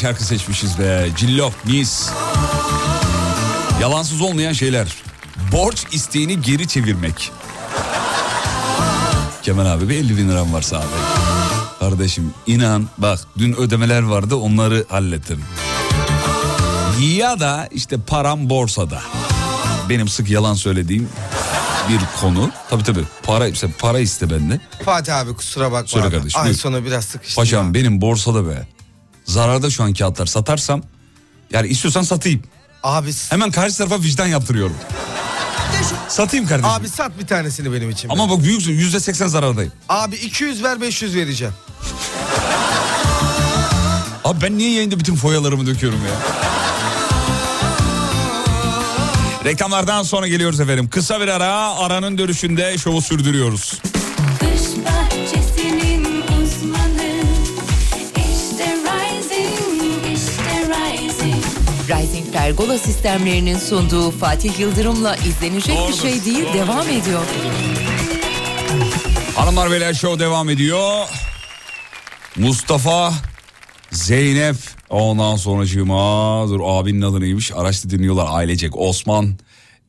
Şarkı 0.00 0.24
seçmişiz 0.24 0.78
be. 0.78 1.08
Cillop, 1.16 1.64
mis. 1.66 2.08
Yalansız 3.80 4.20
olmayan 4.20 4.52
şeyler. 4.52 4.88
Borç 5.52 5.86
isteğini 5.92 6.42
geri 6.42 6.68
çevirmek. 6.68 7.32
Kemal 9.42 9.66
abi 9.66 9.88
bir 9.88 9.94
50 9.96 10.16
bin 10.16 10.28
liram 10.28 10.52
varsa 10.52 10.76
abi. 10.78 10.86
Kardeşim 11.80 12.34
inan 12.46 12.88
bak 12.98 13.18
dün 13.38 13.52
ödemeler 13.52 14.02
vardı 14.02 14.36
onları 14.36 14.84
hallettim. 14.88 15.44
Ya 17.16 17.40
da 17.40 17.68
işte 17.72 17.96
param 18.06 18.50
borsada. 18.50 19.02
Benim 19.88 20.08
sık 20.08 20.30
yalan 20.30 20.54
söylediğim 20.54 21.08
bir 21.88 22.00
konu. 22.20 22.50
Tabii 22.70 22.82
tabii 22.82 23.04
para, 23.22 23.46
işte 23.48 23.68
para 23.78 23.98
iste 23.98 24.30
bende. 24.30 24.60
Fatih 24.84 25.16
abi 25.16 25.34
kusura 25.34 25.72
bakma. 25.72 25.86
Söyle 25.88 26.06
abi. 26.06 26.14
kardeşim, 26.16 26.40
Ay 26.40 26.46
buyur. 26.46 26.56
sonu 26.58 26.84
biraz 26.84 27.04
sıkıştım. 27.04 27.42
Paşam 27.42 27.66
ya. 27.66 27.74
benim 27.74 28.00
borsada 28.00 28.48
be. 28.48 28.66
Zararda 29.24 29.70
şu 29.70 29.82
an 29.84 29.92
kağıtlar 29.94 30.26
satarsam 30.26 30.82
yani 31.52 31.68
istiyorsan 31.68 32.02
satayım. 32.02 32.42
Abi, 32.82 33.10
Hemen 33.30 33.50
karşı 33.50 33.76
tarafa 33.78 34.00
vicdan 34.02 34.26
yaptırıyorum. 34.26 34.76
Satayım 36.08 36.46
kardeşim. 36.46 36.70
abi 36.70 36.88
sat 36.88 37.18
bir 37.18 37.26
tanesini 37.26 37.72
benim 37.72 37.90
için. 37.90 38.08
Ama 38.08 38.30
bak 38.30 38.42
büyüksün 38.42 38.72
yüzde 38.72 39.00
seksen 39.00 39.26
zarardayım. 39.26 39.72
Abi 39.88 40.16
200 40.16 40.62
ver 40.62 40.80
500 40.80 41.14
vereceğim. 41.16 41.54
Abi 44.24 44.40
ben 44.42 44.58
niye 44.58 44.70
yayında 44.74 44.98
bütün 45.00 45.16
foyalarımı 45.16 45.66
döküyorum 45.66 46.00
ya? 46.06 46.12
Reklamlardan 49.44 50.02
sonra 50.02 50.28
geliyoruz 50.28 50.60
efendim. 50.60 50.88
Kısa 50.88 51.20
bir 51.20 51.28
ara 51.28 51.74
aranın 51.78 52.18
dönüşünde 52.18 52.78
şovu 52.78 53.02
sürdürüyoruz. 53.02 53.78
Pergola 62.50 62.78
sistemlerinin 62.78 63.58
sunduğu 63.58 64.10
Fatih 64.10 64.60
Yıldırım'la 64.60 65.16
izlenecek 65.16 65.74
bir 65.74 65.80
Doğrudur, 65.80 66.02
şey 66.02 66.24
değil 66.24 66.44
devam 66.54 66.88
ediyor. 66.88 67.20
Hanımlar 69.36 69.70
beyler 69.70 69.94
show 69.94 70.24
devam 70.24 70.50
ediyor. 70.50 71.06
Mustafa, 72.36 73.12
Zeynep, 73.92 74.56
ondan 74.88 75.36
sonracığıma 75.36 76.48
dur 76.48 76.60
abinin 76.64 77.02
adı 77.02 77.20
neymiş 77.20 77.52
araçta 77.52 77.90
dinliyorlar 77.90 78.26
ailecek. 78.30 78.76
Osman, 78.76 79.38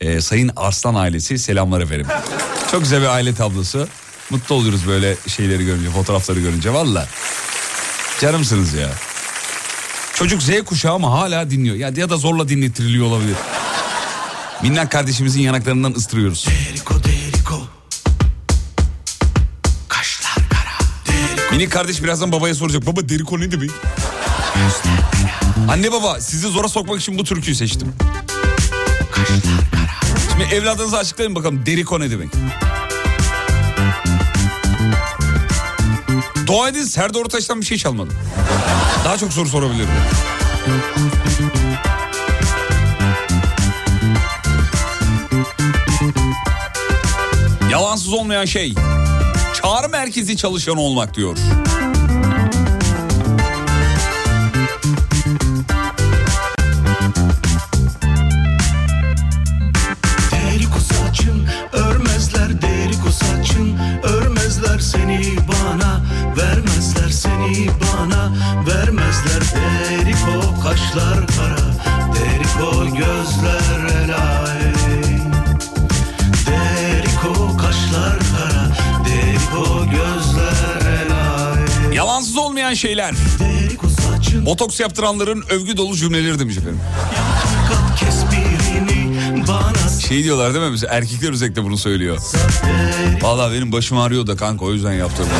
e, 0.02 0.22
Sayın 0.22 0.52
Arslan 0.56 0.96
ailesi 0.96 1.40
selamlar 1.40 1.82
efendim. 1.82 2.08
Çok 2.72 2.82
güzel 2.82 3.02
bir 3.02 3.08
aile 3.08 3.36
tablosu. 3.36 3.88
Mutlu 4.30 4.56
oluyoruz 4.56 4.88
böyle 4.88 5.16
şeyleri 5.28 5.66
görünce 5.66 5.90
fotoğrafları 5.90 6.40
görünce 6.40 6.74
valla. 6.74 7.08
Canımsınız 8.20 8.74
ya. 8.74 8.90
Çocuk 10.14 10.42
Z 10.42 10.50
kuşağı 10.66 10.94
ama 10.94 11.12
hala 11.12 11.50
dinliyor. 11.50 11.76
Ya, 11.76 11.92
ya 11.96 12.10
da 12.10 12.18
zorla 12.18 12.50
dinletiriliyor 12.50 13.06
olabilir. 13.06 13.36
Minnak 14.64 14.92
kardeşimizin 14.92 15.42
yanaklarından 15.42 15.94
ıstırıyoruz. 15.94 16.48
Minik 21.52 21.72
kardeş 21.72 22.04
birazdan 22.04 22.32
babaya 22.32 22.56
soracak. 22.56 22.86
Baba 22.88 23.10
deriko 23.10 23.40
ne 23.40 23.52
demek? 23.52 23.72
Anne 25.70 25.92
baba 25.92 26.22
sizi 26.22 26.48
zora 26.48 26.68
sokmak 26.68 27.02
için 27.02 27.18
bu 27.18 27.24
türküyü 27.24 27.56
seçtim. 27.56 27.94
Şimdi 30.32 30.56
evladınıza 30.56 30.98
açıklayın 30.98 31.36
bakalım 31.36 31.66
deriko 31.66 32.00
ne 32.00 32.12
demek? 32.12 32.30
Dua 36.48 36.70
edin 36.70 36.84
Serdar 36.84 37.20
Ortaç'tan 37.20 37.62
bir 37.62 37.66
şey 37.66 37.78
çalmadım. 37.78 38.14
Daha 39.06 39.18
çok 39.18 39.34
soru 39.34 39.50
sorabilirim. 39.50 39.90
Yalansız 47.72 48.14
olmayan 48.14 48.46
şey. 48.46 48.74
Çağrı 49.62 49.90
merkezi 49.90 50.38
çalışan 50.38 50.78
olmak 50.78 51.14
diyor. 51.16 51.38
Olmayan 82.72 82.80
şeyler. 82.80 83.16
Botoks 84.46 84.80
yaptıranların 84.80 85.44
övgü 85.50 85.78
dolu 85.78 85.96
cümleleri 85.96 86.40
demiş 86.40 86.58
efendim. 86.58 86.80
Şey 90.08 90.24
diyorlar 90.24 90.54
değil 90.54 90.66
mi? 90.66 90.72
Mesela 90.72 90.94
erkekler 90.94 91.32
özellikle 91.32 91.64
bunu 91.64 91.78
söylüyor. 91.78 92.18
Vallahi 93.22 93.54
benim 93.54 93.72
başım 93.72 93.98
ağrıyor 93.98 94.28
da 94.28 94.36
kanka 94.36 94.66
o 94.66 94.74
yüzden 94.74 94.94
yaptırdım. 94.94 95.32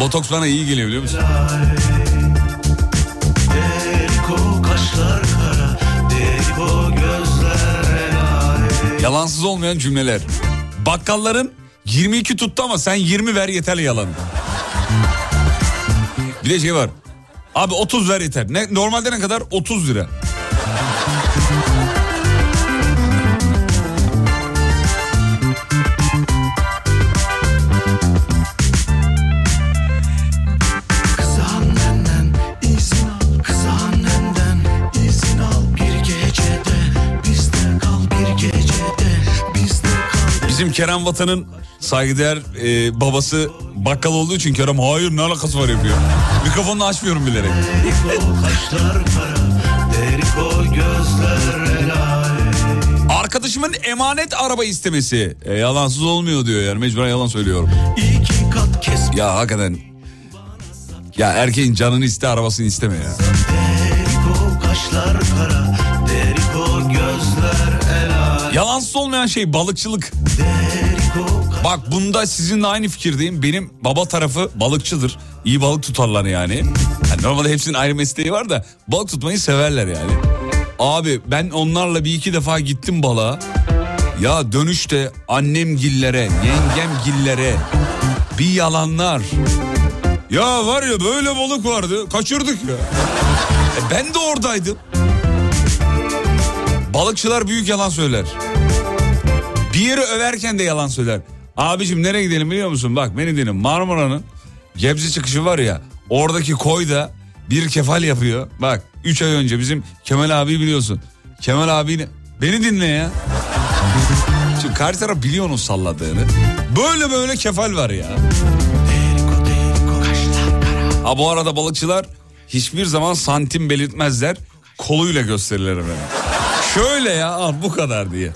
Botoks 0.00 0.30
bana 0.30 0.46
iyi 0.46 0.66
geliyor 0.66 0.86
biliyor 0.88 1.02
musun? 1.02 1.20
Yalansız 9.02 9.44
olmayan 9.44 9.78
cümleler. 9.78 10.20
Bakkalların 10.86 11.52
22 11.84 12.36
tuttu 12.36 12.62
ama 12.62 12.78
sen 12.78 12.94
20 12.94 13.34
ver 13.34 13.48
yeter 13.48 13.76
yalan. 13.76 14.06
Bir 16.46 16.50
de 16.50 16.60
şey 16.60 16.74
var. 16.74 16.90
Abi 17.54 17.74
30 17.74 18.10
ver 18.10 18.20
yeter. 18.20 18.46
Ne, 18.48 18.74
normalde 18.74 19.10
ne 19.10 19.20
kadar? 19.20 19.42
30 19.50 19.88
lira. 19.90 20.06
Bizim 40.56 40.72
Kerem 40.72 41.06
Vatan'ın 41.06 41.46
saygıdeğer 41.80 42.38
e, 42.62 43.00
babası 43.00 43.50
bakkal 43.74 44.12
olduğu 44.12 44.34
için 44.34 44.54
Kerem 44.54 44.78
hayır 44.78 45.16
ne 45.16 45.22
alakası 45.22 45.60
var 45.60 45.68
yapıyor. 45.68 45.94
Mikrofonunu 46.44 46.84
açmıyorum 46.84 47.26
bilerek. 47.26 47.50
Arkadaşımın 53.08 53.72
emanet 53.84 54.34
araba 54.34 54.64
istemesi. 54.64 55.36
E, 55.44 55.54
yalansız 55.54 56.02
olmuyor 56.02 56.46
diyor 56.46 56.62
yani 56.62 56.78
mecburen 56.78 57.08
yalan 57.08 57.26
söylüyorum. 57.26 57.70
Ya 59.16 59.34
hakikaten 59.34 59.76
ya 61.16 61.32
erkeğin 61.32 61.74
canını 61.74 62.04
iste 62.04 62.28
arabasını 62.28 62.66
isteme 62.66 62.96
ya. 62.96 63.12
Kaşlar 64.62 65.20
kara 65.20 65.65
Yalansız 68.56 68.96
olmayan 68.96 69.26
şey 69.26 69.52
balıkçılık. 69.52 70.12
Bak 71.64 71.80
bunda 71.92 72.26
sizinle 72.26 72.66
aynı 72.66 72.88
fikirdeyim. 72.88 73.42
Benim 73.42 73.70
baba 73.80 74.04
tarafı 74.04 74.50
balıkçıdır. 74.54 75.18
İyi 75.44 75.60
balık 75.60 75.82
tutarlar 75.82 76.24
yani. 76.24 76.56
yani 77.10 77.22
normalde 77.22 77.52
hepsinin 77.52 77.74
ayrı 77.74 77.94
mesleği 77.94 78.32
var 78.32 78.48
da 78.48 78.64
balık 78.88 79.08
tutmayı 79.08 79.40
severler 79.40 79.86
yani. 79.86 80.12
Abi 80.78 81.20
ben 81.26 81.50
onlarla 81.50 82.04
bir 82.04 82.14
iki 82.14 82.32
defa 82.32 82.60
gittim 82.60 83.02
balığa. 83.02 83.38
Ya 84.20 84.52
dönüşte 84.52 85.12
annem 85.28 85.76
gillere, 85.76 86.20
yengem 86.20 86.90
gillere 87.04 87.54
bir 88.38 88.52
yalanlar. 88.52 89.22
Ya 90.30 90.66
var 90.66 90.82
ya 90.82 91.00
böyle 91.00 91.36
balık 91.36 91.64
vardı 91.64 92.08
kaçırdık 92.08 92.58
ya. 92.68 92.76
E 93.76 93.80
ben 93.90 94.14
de 94.14 94.18
oradaydım. 94.18 94.78
Balıkçılar 96.94 97.48
büyük 97.48 97.68
yalan 97.68 97.88
söyler. 97.88 98.24
Bir 99.76 99.80
yeri 99.80 100.00
överken 100.00 100.58
de 100.58 100.62
yalan 100.62 100.88
söyler. 100.88 101.20
Abicim 101.56 102.02
nereye 102.02 102.22
gidelim 102.24 102.50
biliyor 102.50 102.68
musun? 102.68 102.96
Bak 102.96 103.18
beni 103.18 103.36
dinle 103.36 103.50
Marmara'nın 103.50 104.22
Gebze 104.76 105.10
çıkışı 105.10 105.44
var 105.44 105.58
ya 105.58 105.82
oradaki 106.10 106.52
koyda 106.52 107.10
bir 107.50 107.68
kefal 107.68 108.02
yapıyor. 108.02 108.48
Bak 108.58 108.82
3 109.04 109.22
ay 109.22 109.28
önce 109.28 109.58
bizim 109.58 109.84
Kemal 110.04 110.42
abi 110.42 110.60
biliyorsun. 110.60 111.00
Kemal 111.40 111.80
abi 111.80 112.08
beni 112.42 112.64
dinle 112.64 112.86
ya. 112.86 113.10
Şimdi 114.62 114.74
karşı 114.74 114.98
taraf 114.98 115.22
biliyor 115.22 115.46
onun 115.46 115.56
salladığını. 115.56 116.24
Böyle 116.76 117.10
böyle 117.10 117.36
kefal 117.36 117.74
var 117.74 117.90
ya. 117.90 118.06
Ha 121.02 121.18
bu 121.18 121.30
arada 121.30 121.56
balıkçılar 121.56 122.06
hiçbir 122.48 122.84
zaman 122.84 123.14
santim 123.14 123.70
belirtmezler. 123.70 124.36
Koluyla 124.78 125.22
gösterirler 125.22 125.72
efendim. 125.72 125.96
Şöyle 126.74 127.10
ya 127.10 127.28
al 127.30 127.54
bu 127.62 127.72
kadar 127.72 128.12
diye. 128.12 128.32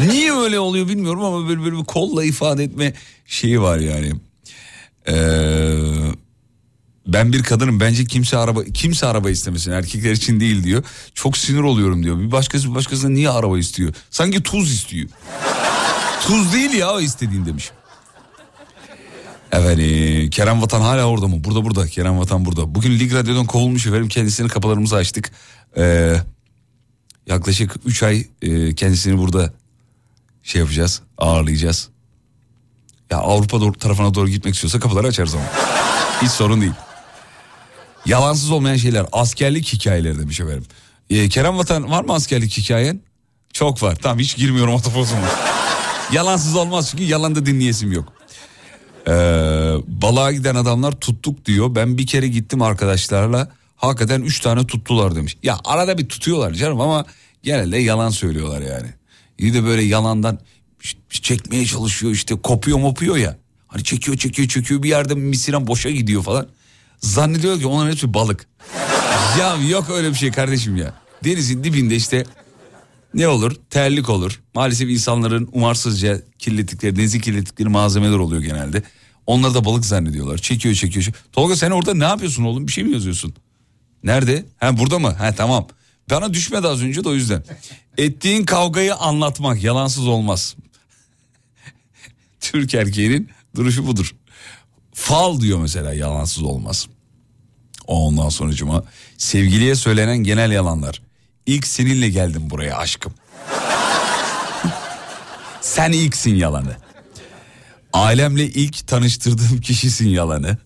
Niye 0.00 0.32
öyle 0.32 0.58
oluyor 0.58 0.88
bilmiyorum 0.88 1.24
ama 1.24 1.48
böyle, 1.48 1.64
böyle 1.64 1.76
bir 1.76 1.84
kolla 1.84 2.24
ifade 2.24 2.64
etme 2.64 2.92
şeyi 3.26 3.60
var 3.60 3.78
yani. 3.78 4.12
Ee, 5.08 6.12
ben 7.06 7.32
bir 7.32 7.42
kadınım 7.42 7.80
bence 7.80 8.04
kimse 8.04 8.36
araba 8.36 8.64
kimse 8.64 9.06
araba 9.06 9.30
istemesin 9.30 9.72
erkekler 9.72 10.12
için 10.12 10.40
değil 10.40 10.64
diyor. 10.64 10.84
Çok 11.14 11.36
sinir 11.38 11.60
oluyorum 11.60 12.02
diyor. 12.04 12.18
Bir 12.18 12.32
başkası 12.32 12.70
bir 12.70 12.74
başkasına 12.74 13.10
niye 13.10 13.30
araba 13.30 13.58
istiyor? 13.58 13.94
Sanki 14.10 14.42
tuz 14.42 14.72
istiyor. 14.72 15.08
tuz 16.26 16.52
değil 16.52 16.72
ya 16.72 17.00
istediğin 17.00 17.46
demiş. 17.46 17.70
Efendim 19.52 20.30
Kerem 20.30 20.62
Vatan 20.62 20.80
hala 20.80 21.04
orada 21.04 21.26
mı? 21.26 21.44
Burada 21.44 21.64
burada 21.64 21.86
Kerem 21.86 22.18
Vatan 22.18 22.44
burada. 22.44 22.74
Bugün 22.74 22.98
Lig 22.98 23.14
Radyo'dan 23.14 23.46
kovulmuş 23.46 23.86
efendim 23.86 24.08
kendisinin 24.08 24.48
kapılarımızı 24.48 24.96
açtık. 24.96 25.30
Ee, 25.76 26.16
yaklaşık 27.26 27.76
3 27.84 28.02
ay 28.02 28.26
e, 28.42 28.74
kendisini 28.74 29.18
burada 29.18 29.52
şey 30.46 30.60
yapacağız 30.60 31.02
ağırlayacağız. 31.18 31.88
Ya 33.10 33.18
Avrupa 33.18 33.60
doğru, 33.60 33.72
tarafına 33.72 34.14
doğru 34.14 34.28
gitmek 34.28 34.54
istiyorsa 34.54 34.80
kapıları 34.80 35.06
açarız 35.06 35.34
ama. 35.34 35.44
Hiç 36.22 36.30
sorun 36.30 36.60
değil. 36.60 36.72
Yalansız 38.06 38.50
olmayan 38.50 38.76
şeyler 38.76 39.06
askerlik 39.12 39.72
hikayeleri 39.72 40.18
demiş 40.18 40.40
efendim. 40.40 40.66
Ee, 41.10 41.28
Kerem 41.28 41.58
Vatan 41.58 41.90
var 41.90 42.04
mı 42.04 42.12
askerlik 42.12 42.58
hikayen? 42.58 43.00
Çok 43.52 43.82
var. 43.82 43.96
Tamam 44.02 44.18
hiç 44.18 44.36
girmiyorum 44.36 44.74
o 44.74 44.82
topozuma. 44.82 45.28
Yalansız 46.12 46.56
olmaz 46.56 46.88
çünkü 46.90 47.04
yalan 47.04 47.34
da 47.34 47.46
dinleyesim 47.46 47.92
yok. 47.92 48.12
Ee, 49.08 49.12
balığa 49.86 50.32
giden 50.32 50.54
adamlar 50.54 50.92
tuttuk 50.92 51.44
diyor. 51.44 51.74
Ben 51.74 51.98
bir 51.98 52.06
kere 52.06 52.28
gittim 52.28 52.62
arkadaşlarla. 52.62 53.50
Hakikaten 53.76 54.22
üç 54.22 54.40
tane 54.40 54.66
tuttular 54.66 55.16
demiş. 55.16 55.36
Ya 55.42 55.58
arada 55.64 55.98
bir 55.98 56.08
tutuyorlar 56.08 56.52
canım 56.52 56.80
ama 56.80 57.06
genelde 57.42 57.78
yalan 57.78 58.10
söylüyorlar 58.10 58.60
yani. 58.60 58.88
İyi 59.38 59.54
de 59.54 59.64
böyle 59.64 59.82
yalandan 59.82 60.38
çekmeye 61.10 61.66
çalışıyor 61.66 62.12
işte 62.12 62.34
kopuyor 62.34 62.78
mopuyor 62.78 63.16
ya. 63.16 63.36
Hani 63.66 63.84
çekiyor 63.84 64.16
çekiyor 64.16 64.48
çekiyor 64.48 64.82
bir 64.82 64.88
yerde 64.88 65.14
misiren 65.14 65.66
boşa 65.66 65.90
gidiyor 65.90 66.22
falan. 66.22 66.46
Zannediyor 67.00 67.60
ki 67.60 67.66
onların 67.66 67.90
hepsi 67.90 68.14
balık. 68.14 68.46
ya 69.38 69.56
yok 69.70 69.90
öyle 69.90 70.10
bir 70.10 70.14
şey 70.14 70.30
kardeşim 70.30 70.76
ya. 70.76 70.94
Denizin 71.24 71.64
dibinde 71.64 71.96
işte 71.96 72.24
ne 73.14 73.28
olur? 73.28 73.56
Terlik 73.70 74.08
olur. 74.08 74.40
Maalesef 74.54 74.90
insanların 74.90 75.48
umarsızca 75.52 76.22
kirlettikleri, 76.38 76.96
denizi 76.96 77.20
kirlettikleri 77.20 77.68
malzemeler 77.68 78.18
oluyor 78.18 78.42
genelde. 78.42 78.82
Onları 79.26 79.54
da 79.54 79.64
balık 79.64 79.84
zannediyorlar. 79.84 80.38
Çekiyor. 80.38 80.74
çekiyor. 80.74 81.06
Tolga 81.32 81.56
sen 81.56 81.70
orada 81.70 81.94
ne 81.94 82.04
yapıyorsun 82.04 82.44
oğlum? 82.44 82.66
Bir 82.66 82.72
şey 82.72 82.84
mi 82.84 82.92
yazıyorsun? 82.92 83.34
Nerede? 84.04 84.44
Ha 84.56 84.78
burada 84.78 84.98
mı? 84.98 85.08
Ha 85.08 85.34
tamam. 85.34 85.66
Bana 86.10 86.34
düşmedi 86.34 86.68
az 86.68 86.82
önce 86.82 87.04
de 87.04 87.08
o 87.08 87.14
yüzden. 87.14 87.44
Ettiğin 87.98 88.44
kavgayı 88.44 88.94
anlatmak 88.94 89.62
yalansız 89.62 90.06
olmaz. 90.06 90.56
Türk 92.40 92.74
erkeğinin 92.74 93.30
duruşu 93.56 93.86
budur. 93.86 94.14
Fal 94.94 95.40
diyor 95.40 95.58
mesela 95.58 95.94
yalansız 95.94 96.42
olmaz. 96.42 96.86
Ondan 97.86 98.28
sonucuma 98.28 98.84
sevgiliye 99.18 99.74
söylenen 99.74 100.18
genel 100.18 100.50
yalanlar. 100.50 101.02
İlk 101.46 101.66
seninle 101.66 102.08
geldim 102.08 102.50
buraya 102.50 102.76
aşkım. 102.76 103.14
Sen 105.60 105.92
ilksin 105.92 106.34
yalanı. 106.34 106.76
Ailemle 107.92 108.44
ilk 108.44 108.86
tanıştırdığım 108.86 109.60
kişisin 109.60 110.08
yalanı. 110.08 110.58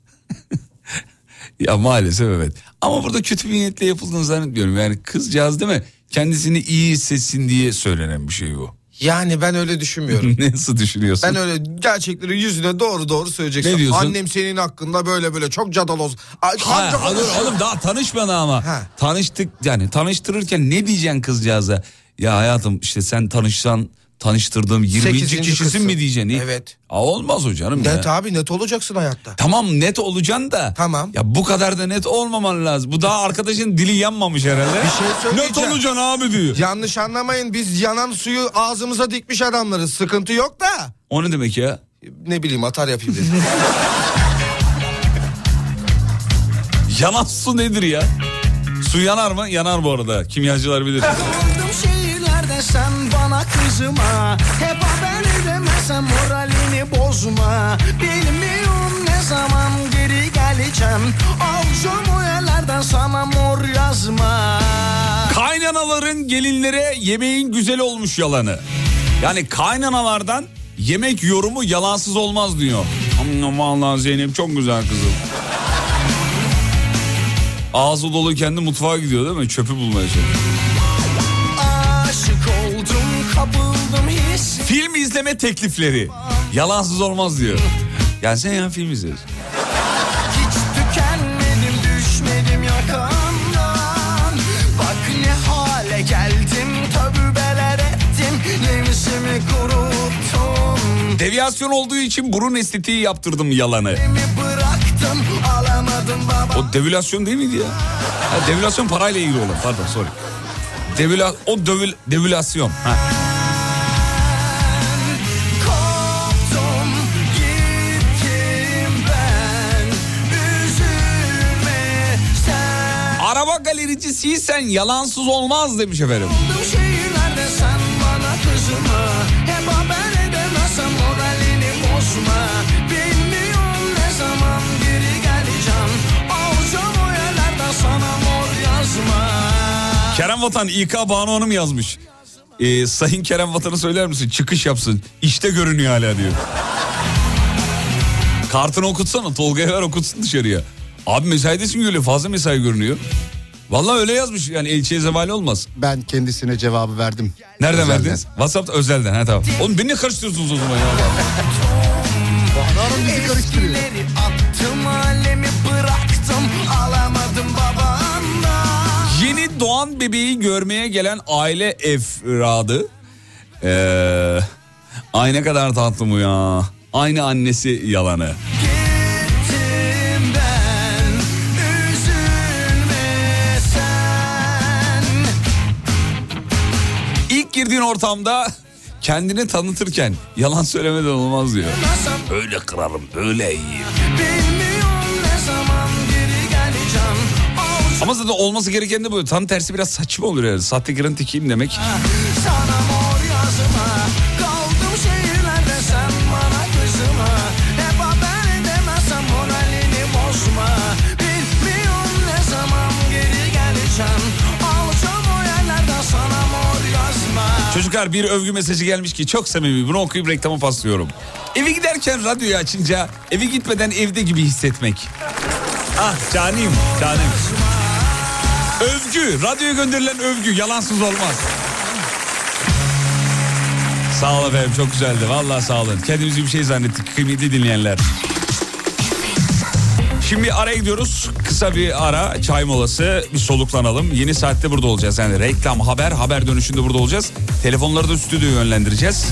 ya 1.61 1.77
maalesef 1.77 2.27
evet. 2.27 2.55
Ama 2.81 3.05
burada 3.05 3.23
kötü 3.23 3.49
bir 3.49 3.55
niyetle 3.55 3.87
yapıldığını 3.87 4.25
zannetmiyorum. 4.25 4.77
Yani 4.77 5.03
kızcağız 5.03 5.61
değil 5.61 5.71
mi? 5.71 5.83
Kendisini 6.11 6.59
iyi 6.59 6.93
hissetsin 6.93 7.49
diye 7.49 7.73
söylenen 7.73 8.29
bir 8.29 8.33
şey 8.33 8.57
bu. 8.57 8.81
Yani 9.01 9.41
ben 9.41 9.55
öyle 9.55 9.81
düşünmüyorum. 9.81 10.37
Nasıl 10.53 10.77
düşünüyorsun? 10.77 11.29
Ben 11.29 11.37
öyle 11.37 11.65
gerçekleri 11.79 12.41
yüzüne 12.41 12.81
doğru 12.81 13.09
doğru 13.09 13.31
söyleyeceksin. 13.31 13.73
Ne 13.73 13.79
diyorsun? 13.79 14.07
Annem 14.07 14.29
senin 14.29 14.57
hakkında 14.57 15.07
böyle 15.07 15.35
böyle 15.35 15.51
çok 15.51 15.73
cadaloz. 15.73 16.17
Ha, 16.41 16.53
ha, 16.61 17.11
dur 17.15 17.43
oğlum 17.43 17.61
daha 17.61 17.81
tanışmadı 17.81 18.33
ama. 18.33 18.67
Ha. 18.67 18.87
Tanıştık 18.97 19.49
yani 19.65 19.91
tanıştırırken 19.91 20.71
ne 20.71 20.87
diyeceksin 20.87 21.21
kızcağıza? 21.21 21.83
Ya 22.19 22.37
hayatım 22.37 22.79
işte 22.83 23.03
sen 23.03 23.29
tanışsan 23.29 23.89
tanıştırdığım 24.21 24.85
20. 24.85 25.01
Sekizinci 25.03 25.51
kişisin 25.51 25.65
kızsın. 25.65 25.83
mi 25.83 25.99
diyeceksin? 25.99 26.41
Evet. 26.45 26.77
Aa, 26.91 27.05
olmaz 27.05 27.47
o 27.47 27.55
canım 27.55 27.85
ya. 27.85 27.95
Net 27.95 28.07
abi 28.07 28.35
net 28.35 28.51
olacaksın 28.51 28.95
hayatta. 28.95 29.37
Tamam 29.37 29.81
net 29.81 29.99
olacaksın 29.99 30.51
da. 30.51 30.75
Tamam. 30.77 31.11
Ya 31.15 31.35
bu 31.35 31.45
kadar 31.45 31.79
da 31.79 31.87
net 31.87 32.07
olmaman 32.07 32.67
lazım. 32.67 32.93
Bu 32.93 33.03
daha 33.03 33.23
arkadaşın 33.23 33.79
dili 33.79 33.93
yanmamış 33.97 34.45
herhalde. 34.45 34.75
Bir 34.85 34.89
şey 34.89 35.07
söyleyeceğim. 35.23 35.51
Net 35.51 35.59
olacaksın 35.59 36.01
abi 36.01 36.33
diyor. 36.33 36.57
Yanlış 36.57 36.99
anlamayın 36.99 37.53
biz 37.53 37.81
yanan 37.81 38.13
suyu 38.13 38.51
ağzımıza 38.55 39.11
dikmiş 39.11 39.43
adamlarız. 39.43 39.95
Sıkıntı 39.95 40.33
yok 40.33 40.61
da. 40.61 40.93
O 41.11 41.25
ne 41.25 41.33
demek 41.33 41.59
ya? 41.59 41.79
Ne 42.27 42.43
bileyim 42.43 42.65
atar 42.65 42.89
yapayım 42.89 43.15
dedim. 43.15 43.27
Yanan 47.01 47.25
su 47.25 47.57
nedir 47.57 47.83
ya? 47.83 48.03
Su 48.91 49.01
yanar 49.01 49.31
mı? 49.33 49.49
Yanar 49.49 49.85
bu 49.85 49.91
arada. 49.93 50.25
Kimyacılar 50.25 50.87
bilir. 50.87 51.05
Sen 52.61 52.93
bana 53.13 53.45
kızma 53.45 54.37
Hep 54.61 54.83
haber 54.83 55.43
edemezsem 55.43 56.05
moralini 56.05 56.91
bozma 56.91 57.79
Bilmiyorum 58.03 59.07
ne 59.09 59.23
zaman 59.23 59.73
geri 59.93 60.33
geleceğim 60.33 61.15
Alacağım 61.41 62.25
yerlerden 62.25 62.83
sana 62.83 63.27
mor 63.27 63.65
yazma 63.77 64.61
Kaynanaların 65.35 66.29
gelinlere 66.29 66.95
yemeğin 67.01 67.53
güzel 67.53 67.81
olmuş 67.81 68.19
yalanı. 68.19 68.59
Yani 69.23 69.47
kaynanalardan 69.47 70.45
yemek 70.79 71.23
yorumu 71.23 71.65
yalansız 71.65 72.17
olmaz 72.17 72.59
diyor. 72.59 72.85
Aman 73.47 73.97
Zeynep 73.97 74.35
çok 74.35 74.57
güzel 74.57 74.83
kızım. 74.83 75.13
Ağzı 77.75 78.13
dolu 78.13 78.35
kendi 78.35 78.61
mutfağa 78.61 78.99
gidiyor 78.99 79.25
değil 79.25 79.37
mi? 79.37 79.49
Çöpü 79.49 79.77
bulmaya 79.77 80.09
çalışıyor. 80.09 80.50
Film 84.71 84.95
izleme 84.95 85.39
teklifleri. 85.39 86.09
Yalansız 86.53 87.01
olmaz 87.01 87.41
diyor. 87.41 87.59
Gelsene 88.23 88.55
ya 88.55 88.71
film 88.71 88.93
izleriz. 88.93 89.19
Hiç 90.33 90.55
tükenmedim 90.55 91.75
düşmedim 91.83 92.63
yakandan 92.63 94.35
Bak 94.79 94.97
ne 95.25 95.33
hale 95.33 96.01
geldim 96.01 96.69
tövbeler 96.93 97.79
ettim 97.79 98.63
Nefsimi 98.63 99.41
kurup 99.51 101.19
Deviyasyon 101.19 101.71
olduğu 101.71 101.97
için 101.97 102.33
burun 102.33 102.55
estetiği 102.55 103.01
yaptırdım 103.01 103.53
yalanı. 103.53 103.97
Bıraktım 104.43 105.25
O 106.59 106.73
devülasyon 106.73 107.27
değil 107.27 107.37
miydi 107.37 107.57
ya? 107.57 107.69
Ha, 108.31 108.47
devülasyon 108.49 108.89
parayla 108.89 109.21
ilgili 109.21 109.39
olan. 109.39 109.57
Pardon 109.63 109.87
sorry. 109.95 110.09
Devüla, 110.99 111.35
o 111.47 111.67
dövül, 111.67 111.93
devülasyon. 112.07 112.69
Ha. 112.69 113.20
O 137.01 137.13
yerlerden 137.13 137.73
sana 137.83 138.17
mor 138.19 138.49
yazma 138.65 139.31
Kerem 140.17 140.43
Vatan 140.43 140.69
İK 140.69 140.95
Banu 140.95 141.33
Hanım 141.35 141.53
yazmış. 141.53 141.99
Ee, 142.61 142.87
Sayın 142.87 143.23
Kerem 143.23 143.55
Vatan'ı 143.55 143.79
söyler 143.79 144.07
misin? 144.07 144.29
Çıkış 144.29 144.67
yapsın. 144.67 145.03
İşte 145.23 145.51
görünüyor 145.51 145.91
hala 145.91 146.19
diyor. 146.19 146.33
Kartını 148.53 148.87
okutsana. 148.87 149.35
Tolga'ya 149.35 149.69
ver 149.69 149.83
okutsun 149.83 150.23
dışarıya. 150.23 150.61
Abi 151.07 151.29
mesaidesin 151.29 151.85
öyle 151.85 152.01
fazla 152.01 152.29
mesai 152.29 152.63
görünüyor. 152.63 152.97
Vallahi 153.71 153.99
öyle 153.99 154.13
yazmış 154.13 154.49
yani 154.49 154.69
elçiye 154.69 155.01
zevali 155.01 155.33
olmaz. 155.33 155.67
Ben 155.77 156.03
kendisine 156.03 156.59
cevabı 156.59 156.99
verdim. 156.99 157.33
Nereden 157.61 157.83
Özelden. 157.83 157.99
verdiniz? 157.99 158.23
WhatsApp'ta 158.23 158.73
özelden 158.73 159.15
ha 159.15 159.25
tamam. 159.25 159.43
Oğlum 159.61 159.79
beni 159.79 159.95
karıştırıyorsunuz 159.95 160.53
o 160.53 160.57
zaman 160.57 160.77
ya? 160.77 160.87
Hanım 162.77 163.07
bizi 163.07 163.27
karıştırıyor. 163.27 163.75
Attım 163.75 164.87
alemi 164.87 165.47
bıraktım 165.71 166.45
Alamadım 166.81 167.47
babandan 167.55 169.09
Yeni 169.27 169.61
doğan 169.61 170.01
bebeği 170.01 170.39
görmeye 170.41 170.89
gelen 170.89 171.21
aile 171.27 171.77
efradı. 171.83 172.89
Ee, 173.65 174.39
ay 175.13 175.33
ne 175.33 175.43
kadar 175.43 175.75
tatlı 175.75 176.11
bu 176.11 176.19
ya. 176.19 176.63
Aynı 176.93 177.23
annesi 177.25 177.83
yalanı. 177.87 178.33
Girdiğin 187.65 187.81
ortamda 187.81 188.47
kendini 189.01 189.47
tanıtırken 189.47 190.15
yalan 190.37 190.63
söylemeden 190.63 191.09
olmaz 191.09 191.55
diyor. 191.55 191.69
Öyle 192.35 192.59
kırarım, 192.59 193.03
öyle 193.17 193.45
yiyeyim. 193.45 193.87
Ama 198.03 198.15
zaten 198.15 198.29
olması 198.31 198.71
gereken 198.71 199.05
de 199.05 199.13
bu. 199.13 199.25
Tam 199.25 199.47
tersi 199.47 199.75
biraz 199.75 199.91
saçma 199.91 200.27
olur 200.27 200.45
yani. 200.45 200.63
Sahtekarın 200.63 201.15
tekiyim 201.15 201.51
demek. 201.51 201.81
Çocuklar 217.91 218.13
bir 218.13 218.25
övgü 218.25 218.53
mesajı 218.53 218.85
gelmiş 218.85 219.13
ki 219.13 219.27
çok 219.27 219.49
samimi. 219.49 219.89
Bunu 219.89 219.99
okuyup 219.99 220.29
reklama 220.29 220.59
paslıyorum. 220.59 221.09
Eve 221.57 221.71
giderken 221.71 222.25
radyoyu 222.25 222.57
açınca 222.57 223.09
eve 223.31 223.45
gitmeden 223.45 223.91
evde 223.91 224.23
gibi 224.23 224.43
hissetmek. 224.43 225.09
Ah 225.99 226.15
canim, 226.35 226.71
canim. 227.01 227.31
Övgü, 228.81 229.43
radyoya 229.43 229.73
gönderilen 229.73 230.19
övgü 230.19 230.53
yalansız 230.53 231.03
olmaz. 231.03 231.37
Sağ 234.21 234.41
olun 234.41 234.49
efendim 234.49 234.73
çok 234.77 234.93
güzeldi. 234.93 235.29
Vallahi 235.29 235.63
sağ 235.63 235.83
olun. 235.83 236.01
Kendimizi 236.07 236.43
bir 236.43 236.49
şey 236.49 236.65
zannettik 236.65 237.17
kıymetli 237.17 237.53
dinleyenler. 237.53 237.99
Şimdi 240.31 240.43
bir 240.43 240.63
araya 240.63 240.77
gidiyoruz. 240.77 241.31
Kısa 241.45 241.75
bir 241.75 242.09
ara 242.09 242.43
çay 242.43 242.65
molası 242.65 243.25
bir 243.33 243.39
soluklanalım. 243.39 244.13
Yeni 244.13 244.35
saatte 244.35 244.71
burada 244.71 244.87
olacağız. 244.87 245.19
Yani 245.19 245.39
reklam, 245.39 245.81
haber, 245.81 246.13
haber 246.13 246.47
dönüşünde 246.47 246.83
burada 246.83 246.99
olacağız. 246.99 247.33
Telefonları 247.63 248.09
da 248.09 248.19
stüdyoya 248.19 248.55
yönlendireceğiz. 248.55 249.27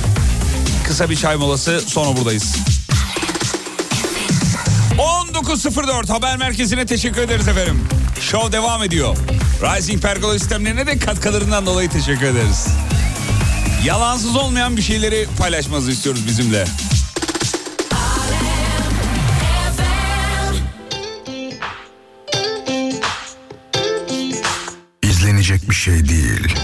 Kısa 0.87 1.11
bir 1.11 1.17
çay 1.17 1.37
molası 1.37 1.81
sonra 1.87 2.17
buradayız. 2.17 2.57
19.04 4.99 6.13
haber 6.13 6.37
merkezine 6.37 6.87
teşekkür 6.87 7.23
ederiz 7.23 7.49
efendim. 7.49 7.89
Show 8.21 8.53
devam 8.53 8.83
ediyor. 8.83 9.17
Rising 9.63 10.03
Pergola 10.03 10.39
sistemlerine 10.39 10.87
de 10.87 10.99
katkılarından 10.99 11.67
dolayı 11.67 11.91
teşekkür 11.91 12.27
ederiz. 12.27 12.67
Yalansız 13.85 14.37
olmayan 14.37 14.77
bir 14.77 14.83
şeyleri 14.83 15.27
paylaşmanızı 15.39 15.91
istiyoruz 15.91 16.27
bizimle. 16.27 16.65
İzlenecek 25.49 25.71
bir 25.71 25.75
şey 25.75 26.09
değil. 26.09 26.55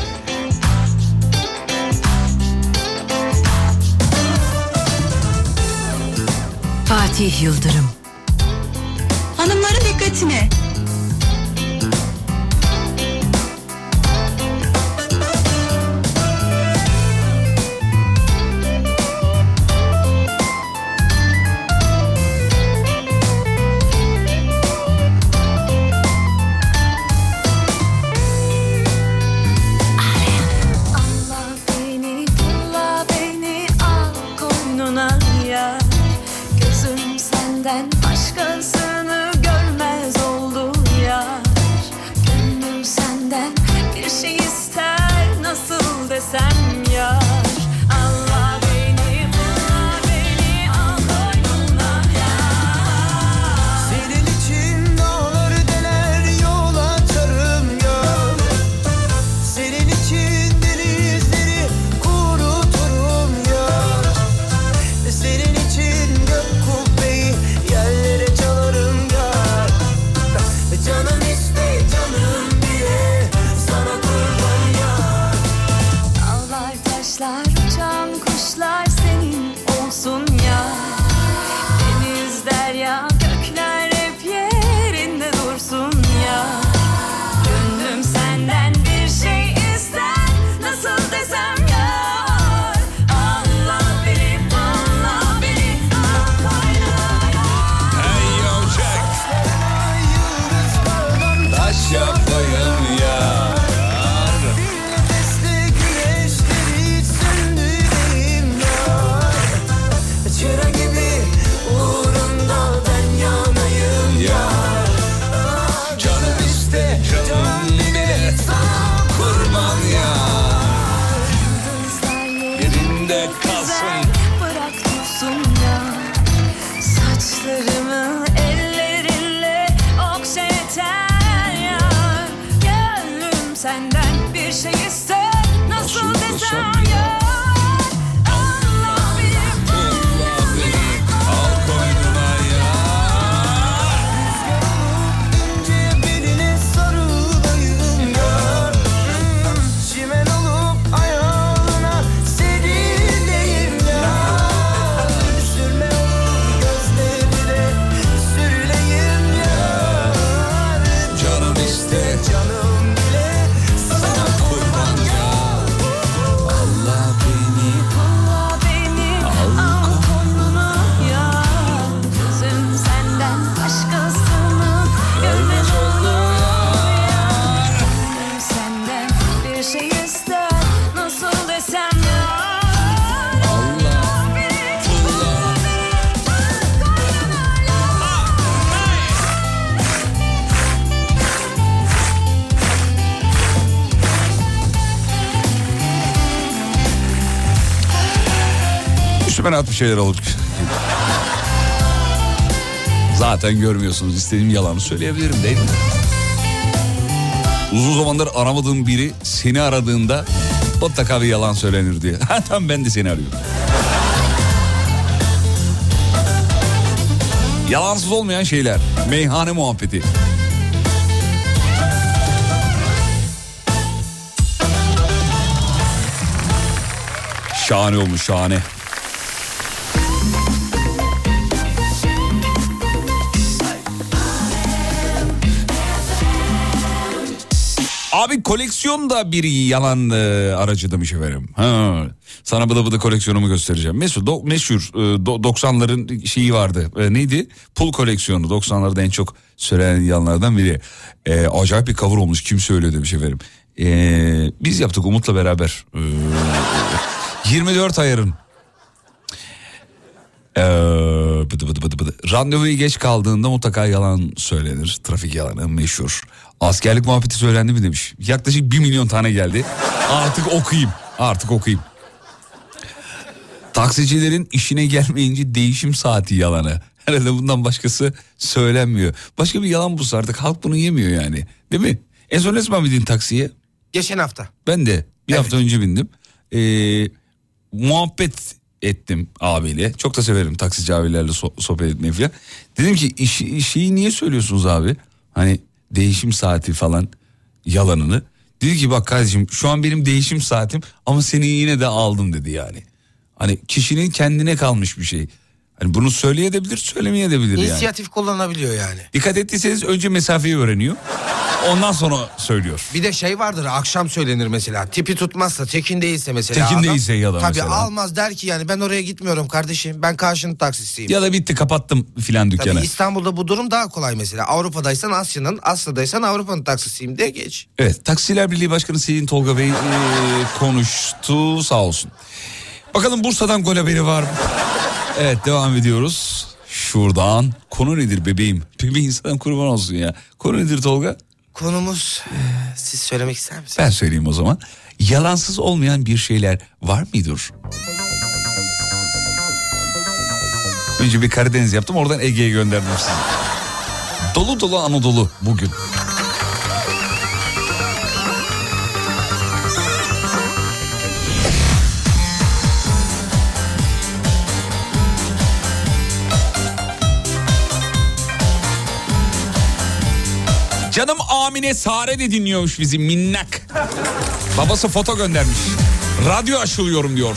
Fatih 6.87 7.43
Yıldırım. 7.43 7.91
Hanımların 9.37 9.81
dikkatine. 9.95 10.49
Üstüme 199.45 199.57
rahat 199.57 199.71
bir 199.71 199.75
şeyler 199.75 199.97
alıp. 199.97 200.17
Zaten 203.19 203.61
görmüyorsunuz 203.61 204.17
istediğim 204.17 204.51
yalanı 204.51 204.81
söyleyebilirim 204.81 205.43
değil 205.43 205.57
mi? 205.57 205.67
Uzun 207.73 207.99
zamandır 207.99 208.29
aramadığım 208.35 208.87
biri 208.87 209.13
seni 209.23 209.61
aradığında 209.61 210.25
mutlaka 210.81 211.23
bir 211.23 211.27
yalan 211.27 211.53
söylenir 211.53 212.03
diye. 212.03 212.15
Ha 212.29 212.41
tamam 212.49 212.69
ben 212.69 212.85
de 212.85 212.91
seni 212.91 213.11
arıyorum. 213.11 213.39
Yalansız 217.71 218.13
olmayan 218.13 218.43
şeyler. 218.43 218.81
Meyhane 219.11 219.53
muhabbeti. 219.53 220.03
Şahane 227.69 227.97
olmuş 227.97 228.23
şahane. 228.23 228.59
Abi 238.35 238.43
koleksiyon 238.43 239.11
da 239.11 239.33
bir 239.33 239.45
yalan 239.45 240.11
e, 240.11 240.15
aracı 240.55 240.91
demiş 240.91 241.13
efendim. 241.13 241.49
Ha, 241.57 242.07
sana 242.45 242.71
bıdı 242.71 242.87
bıdı 242.87 242.99
koleksiyonumu 242.99 243.49
göstereceğim. 243.49 243.97
Mesut 243.97 244.27
do, 244.27 244.43
meşhur 244.45 244.91
e, 244.95 244.99
do- 244.99 245.43
90'ların 245.43 246.27
şeyi 246.27 246.55
vardı. 246.55 246.91
E, 246.97 247.13
neydi? 247.13 247.49
Pul 247.75 247.93
koleksiyonu 247.93 248.47
90'larda 248.47 249.03
en 249.03 249.11
çok 249.11 249.35
söylenen 249.57 250.01
yalanlardan 250.01 250.59
biri. 250.59 250.81
E, 251.27 251.47
acayip 251.47 251.87
bir 251.89 251.95
cover 251.95 252.17
olmuş 252.17 252.43
kim 252.43 252.61
söylüyor 252.61 252.93
demiş 252.93 253.13
efendim. 253.13 253.39
E, 253.79 253.87
biz 254.61 254.81
yaptık 254.81 255.07
Umut'la 255.07 255.35
beraber. 255.35 255.85
E, 255.95 256.01
24 257.55 257.99
ayarın 257.99 258.35
ee, 260.57 260.63
bıdı 261.51 261.69
bıdı 261.69 261.83
bıdı 261.83 261.99
bıdı. 261.99 262.15
Randevuya 262.33 262.73
geç 262.73 262.99
kaldığında 262.99 263.51
mutlaka 263.51 263.87
yalan 263.87 264.33
söylenir. 264.37 264.99
Trafik 265.05 265.35
yalanı 265.35 265.69
meşhur. 265.69 266.23
Askerlik 266.65 267.07
muhabbeti 267.07 267.35
söylendi 267.35 267.73
mi 267.73 267.83
demiş. 267.83 268.15
Yaklaşık 268.19 268.73
bir 268.73 268.79
milyon 268.79 269.07
tane 269.07 269.33
geldi. 269.33 269.65
Artık 270.11 270.53
okuyayım. 270.53 270.91
Artık 271.19 271.53
okuyayım. 271.53 271.85
Taksicilerin 273.73 274.49
işine 274.53 274.87
gelmeyince 274.87 275.55
değişim 275.55 275.95
saati 275.95 276.35
yalanı. 276.35 276.81
Herhalde 277.05 277.33
bundan 277.33 277.65
başkası 277.65 278.13
söylenmiyor. 278.39 279.15
Başka 279.39 279.63
bir 279.63 279.69
yalan 279.69 279.99
bulsa 279.99 280.19
artık 280.19 280.37
halk 280.37 280.65
bunu 280.65 280.77
yemiyor 280.77 281.23
yani. 281.23 281.47
Değil 281.73 281.83
mi? 281.83 281.99
En 282.31 282.39
son 282.39 282.55
ne 282.55 282.61
zaman 282.61 282.85
bindin 282.85 283.05
taksiye? 283.05 283.51
Geçen 283.93 284.19
hafta. 284.19 284.49
Ben 284.67 284.87
de 284.87 285.07
bir 285.29 285.35
hafta 285.35 285.57
önce 285.57 285.81
bindim. 285.81 286.09
Ee, 286.55 287.09
muhabbet 287.73 288.55
ettim 288.83 289.29
abiyle. 289.41 289.93
Çok 289.93 290.17
da 290.17 290.23
severim 290.23 290.55
taksici 290.55 290.95
abilerle 290.95 291.31
so- 291.31 291.63
sohbet 291.63 291.95
etmeyi 291.95 292.13
falan. 292.13 292.31
Dedim 292.79 292.95
ki 292.95 293.13
işi, 293.17 293.63
şeyi 293.63 293.95
niye 293.95 294.11
söylüyorsunuz 294.11 294.67
abi? 294.67 294.97
Hani 295.33 295.61
değişim 295.95 296.33
saati 296.33 296.73
falan 296.73 297.09
yalanını. 297.67 298.23
Dedi 298.63 298.77
ki 298.77 298.91
bak 298.91 299.07
kardeşim 299.07 299.47
şu 299.51 299.69
an 299.69 299.83
benim 299.83 300.07
değişim 300.07 300.41
saatim 300.41 300.81
ama 301.07 301.23
seni 301.23 301.47
yine 301.47 301.81
de 301.81 301.87
aldım 301.87 302.33
dedi 302.33 302.51
yani. 302.51 302.83
Hani 303.37 303.59
kişinin 303.69 304.11
kendine 304.11 304.57
kalmış 304.57 304.99
bir 304.99 305.05
şey. 305.05 305.27
Hani 305.85 305.95
bunu 305.95 306.11
söyleyebilir 306.11 306.77
söylemeyebilir 306.77 307.59
yani. 307.59 307.69
İnisiyatif 307.69 308.09
kullanabiliyor 308.09 308.75
yani. 308.75 309.01
Dikkat 309.13 309.37
ettiyseniz 309.37 309.85
önce 309.85 310.09
mesafeyi 310.09 310.59
öğreniyor. 310.59 310.97
Ondan 311.69 311.93
sonra 311.93 312.17
söylüyor. 312.37 312.89
Bir 312.95 313.03
de 313.03 313.13
şey 313.13 313.39
vardır 313.39 313.65
akşam 313.65 314.11
söylenir 314.11 314.47
mesela. 314.47 314.87
Tipi 314.87 315.15
tutmazsa, 315.15 315.67
tekin 315.67 316.03
değilse 316.03 316.33
mesela. 316.33 316.67
Tekin 316.67 316.81
adam, 316.81 316.85
değilse 316.85 317.13
ya 317.13 317.35
da 317.35 317.39
Tabii 317.39 317.49
mesela. 317.49 317.75
almaz 317.75 318.17
der 318.17 318.35
ki 318.35 318.47
yani 318.47 318.69
ben 318.69 318.81
oraya 318.81 319.03
gitmiyorum 319.03 319.49
kardeşim. 319.49 320.03
Ben 320.03 320.17
karşının 320.17 320.55
taksisiyim. 320.55 321.11
Ya 321.11 321.23
da 321.23 321.33
bitti 321.33 321.55
kapattım 321.55 322.07
filan 322.21 322.51
dükkanı. 322.51 322.75
Tabii 322.75 322.85
İstanbul'da 322.85 323.37
bu 323.37 323.49
durum 323.49 323.71
daha 323.71 323.89
kolay 323.89 324.15
mesela. 324.15 324.45
Avrupa'daysan 324.45 325.11
Asya'nın, 325.11 325.59
Asya'daysan 325.63 326.23
Avrupa'nın 326.23 326.65
taksisiyim 326.65 327.19
diye 327.19 327.31
geç. 327.31 327.67
Evet 327.79 328.05
Taksiler 328.05 328.51
Birliği 328.51 328.71
Başkanı 328.71 328.99
Sayın 328.99 329.27
Tolga 329.27 329.59
Bey 329.59 329.69
e, 329.69 329.73
konuştu 330.59 331.63
sağ 331.63 331.83
olsun. 331.83 332.11
Bakalım 332.95 333.25
Bursa'dan 333.25 333.63
gol 333.63 333.77
haberi 333.77 334.05
var 334.05 334.23
mı? 334.23 334.29
Evet 335.21 335.47
devam 335.47 335.77
ediyoruz. 335.77 336.47
Şuradan 336.69 337.53
konu 337.71 337.99
nedir 337.99 338.27
bebeğim? 338.27 338.63
Bebeğin 338.83 339.07
insan 339.07 339.39
kurban 339.39 339.67
olsun 339.67 339.95
ya. 339.95 340.15
Konu 340.39 340.59
nedir 340.59 340.83
Tolga? 340.83 341.17
Konumuz 341.53 342.23
e, 342.27 342.37
siz 342.77 343.01
söylemek 343.01 343.37
ister 343.37 343.61
misiniz? 343.61 343.79
Ben 343.79 343.91
söyleyeyim 343.91 344.27
o 344.27 344.33
zaman. 344.33 344.59
Yalansız 344.99 345.59
olmayan 345.59 346.07
bir 346.07 346.17
şeyler 346.17 346.59
var 346.83 347.05
mıdır? 347.15 347.51
Önce 351.01 351.23
bir 351.23 351.31
Karadeniz 351.31 351.73
yaptım 351.73 351.97
oradan 351.97 352.21
Ege'ye 352.21 352.51
gönderdim 352.51 352.89
sizi. 352.99 353.11
Dolu 354.35 354.61
dolu 354.61 354.79
Anadolu 354.79 355.31
bugün. 355.43 355.71
Amine 371.65 371.75
Sare 371.75 372.19
de 372.19 372.31
dinliyormuş 372.31 372.79
bizi 372.81 372.99
minnak. 372.99 373.67
Babası 374.59 374.89
foto 374.89 375.17
göndermiş. 375.17 375.59
Radyo 376.29 376.59
aşılıyorum 376.59 377.17
diyor. 377.17 377.37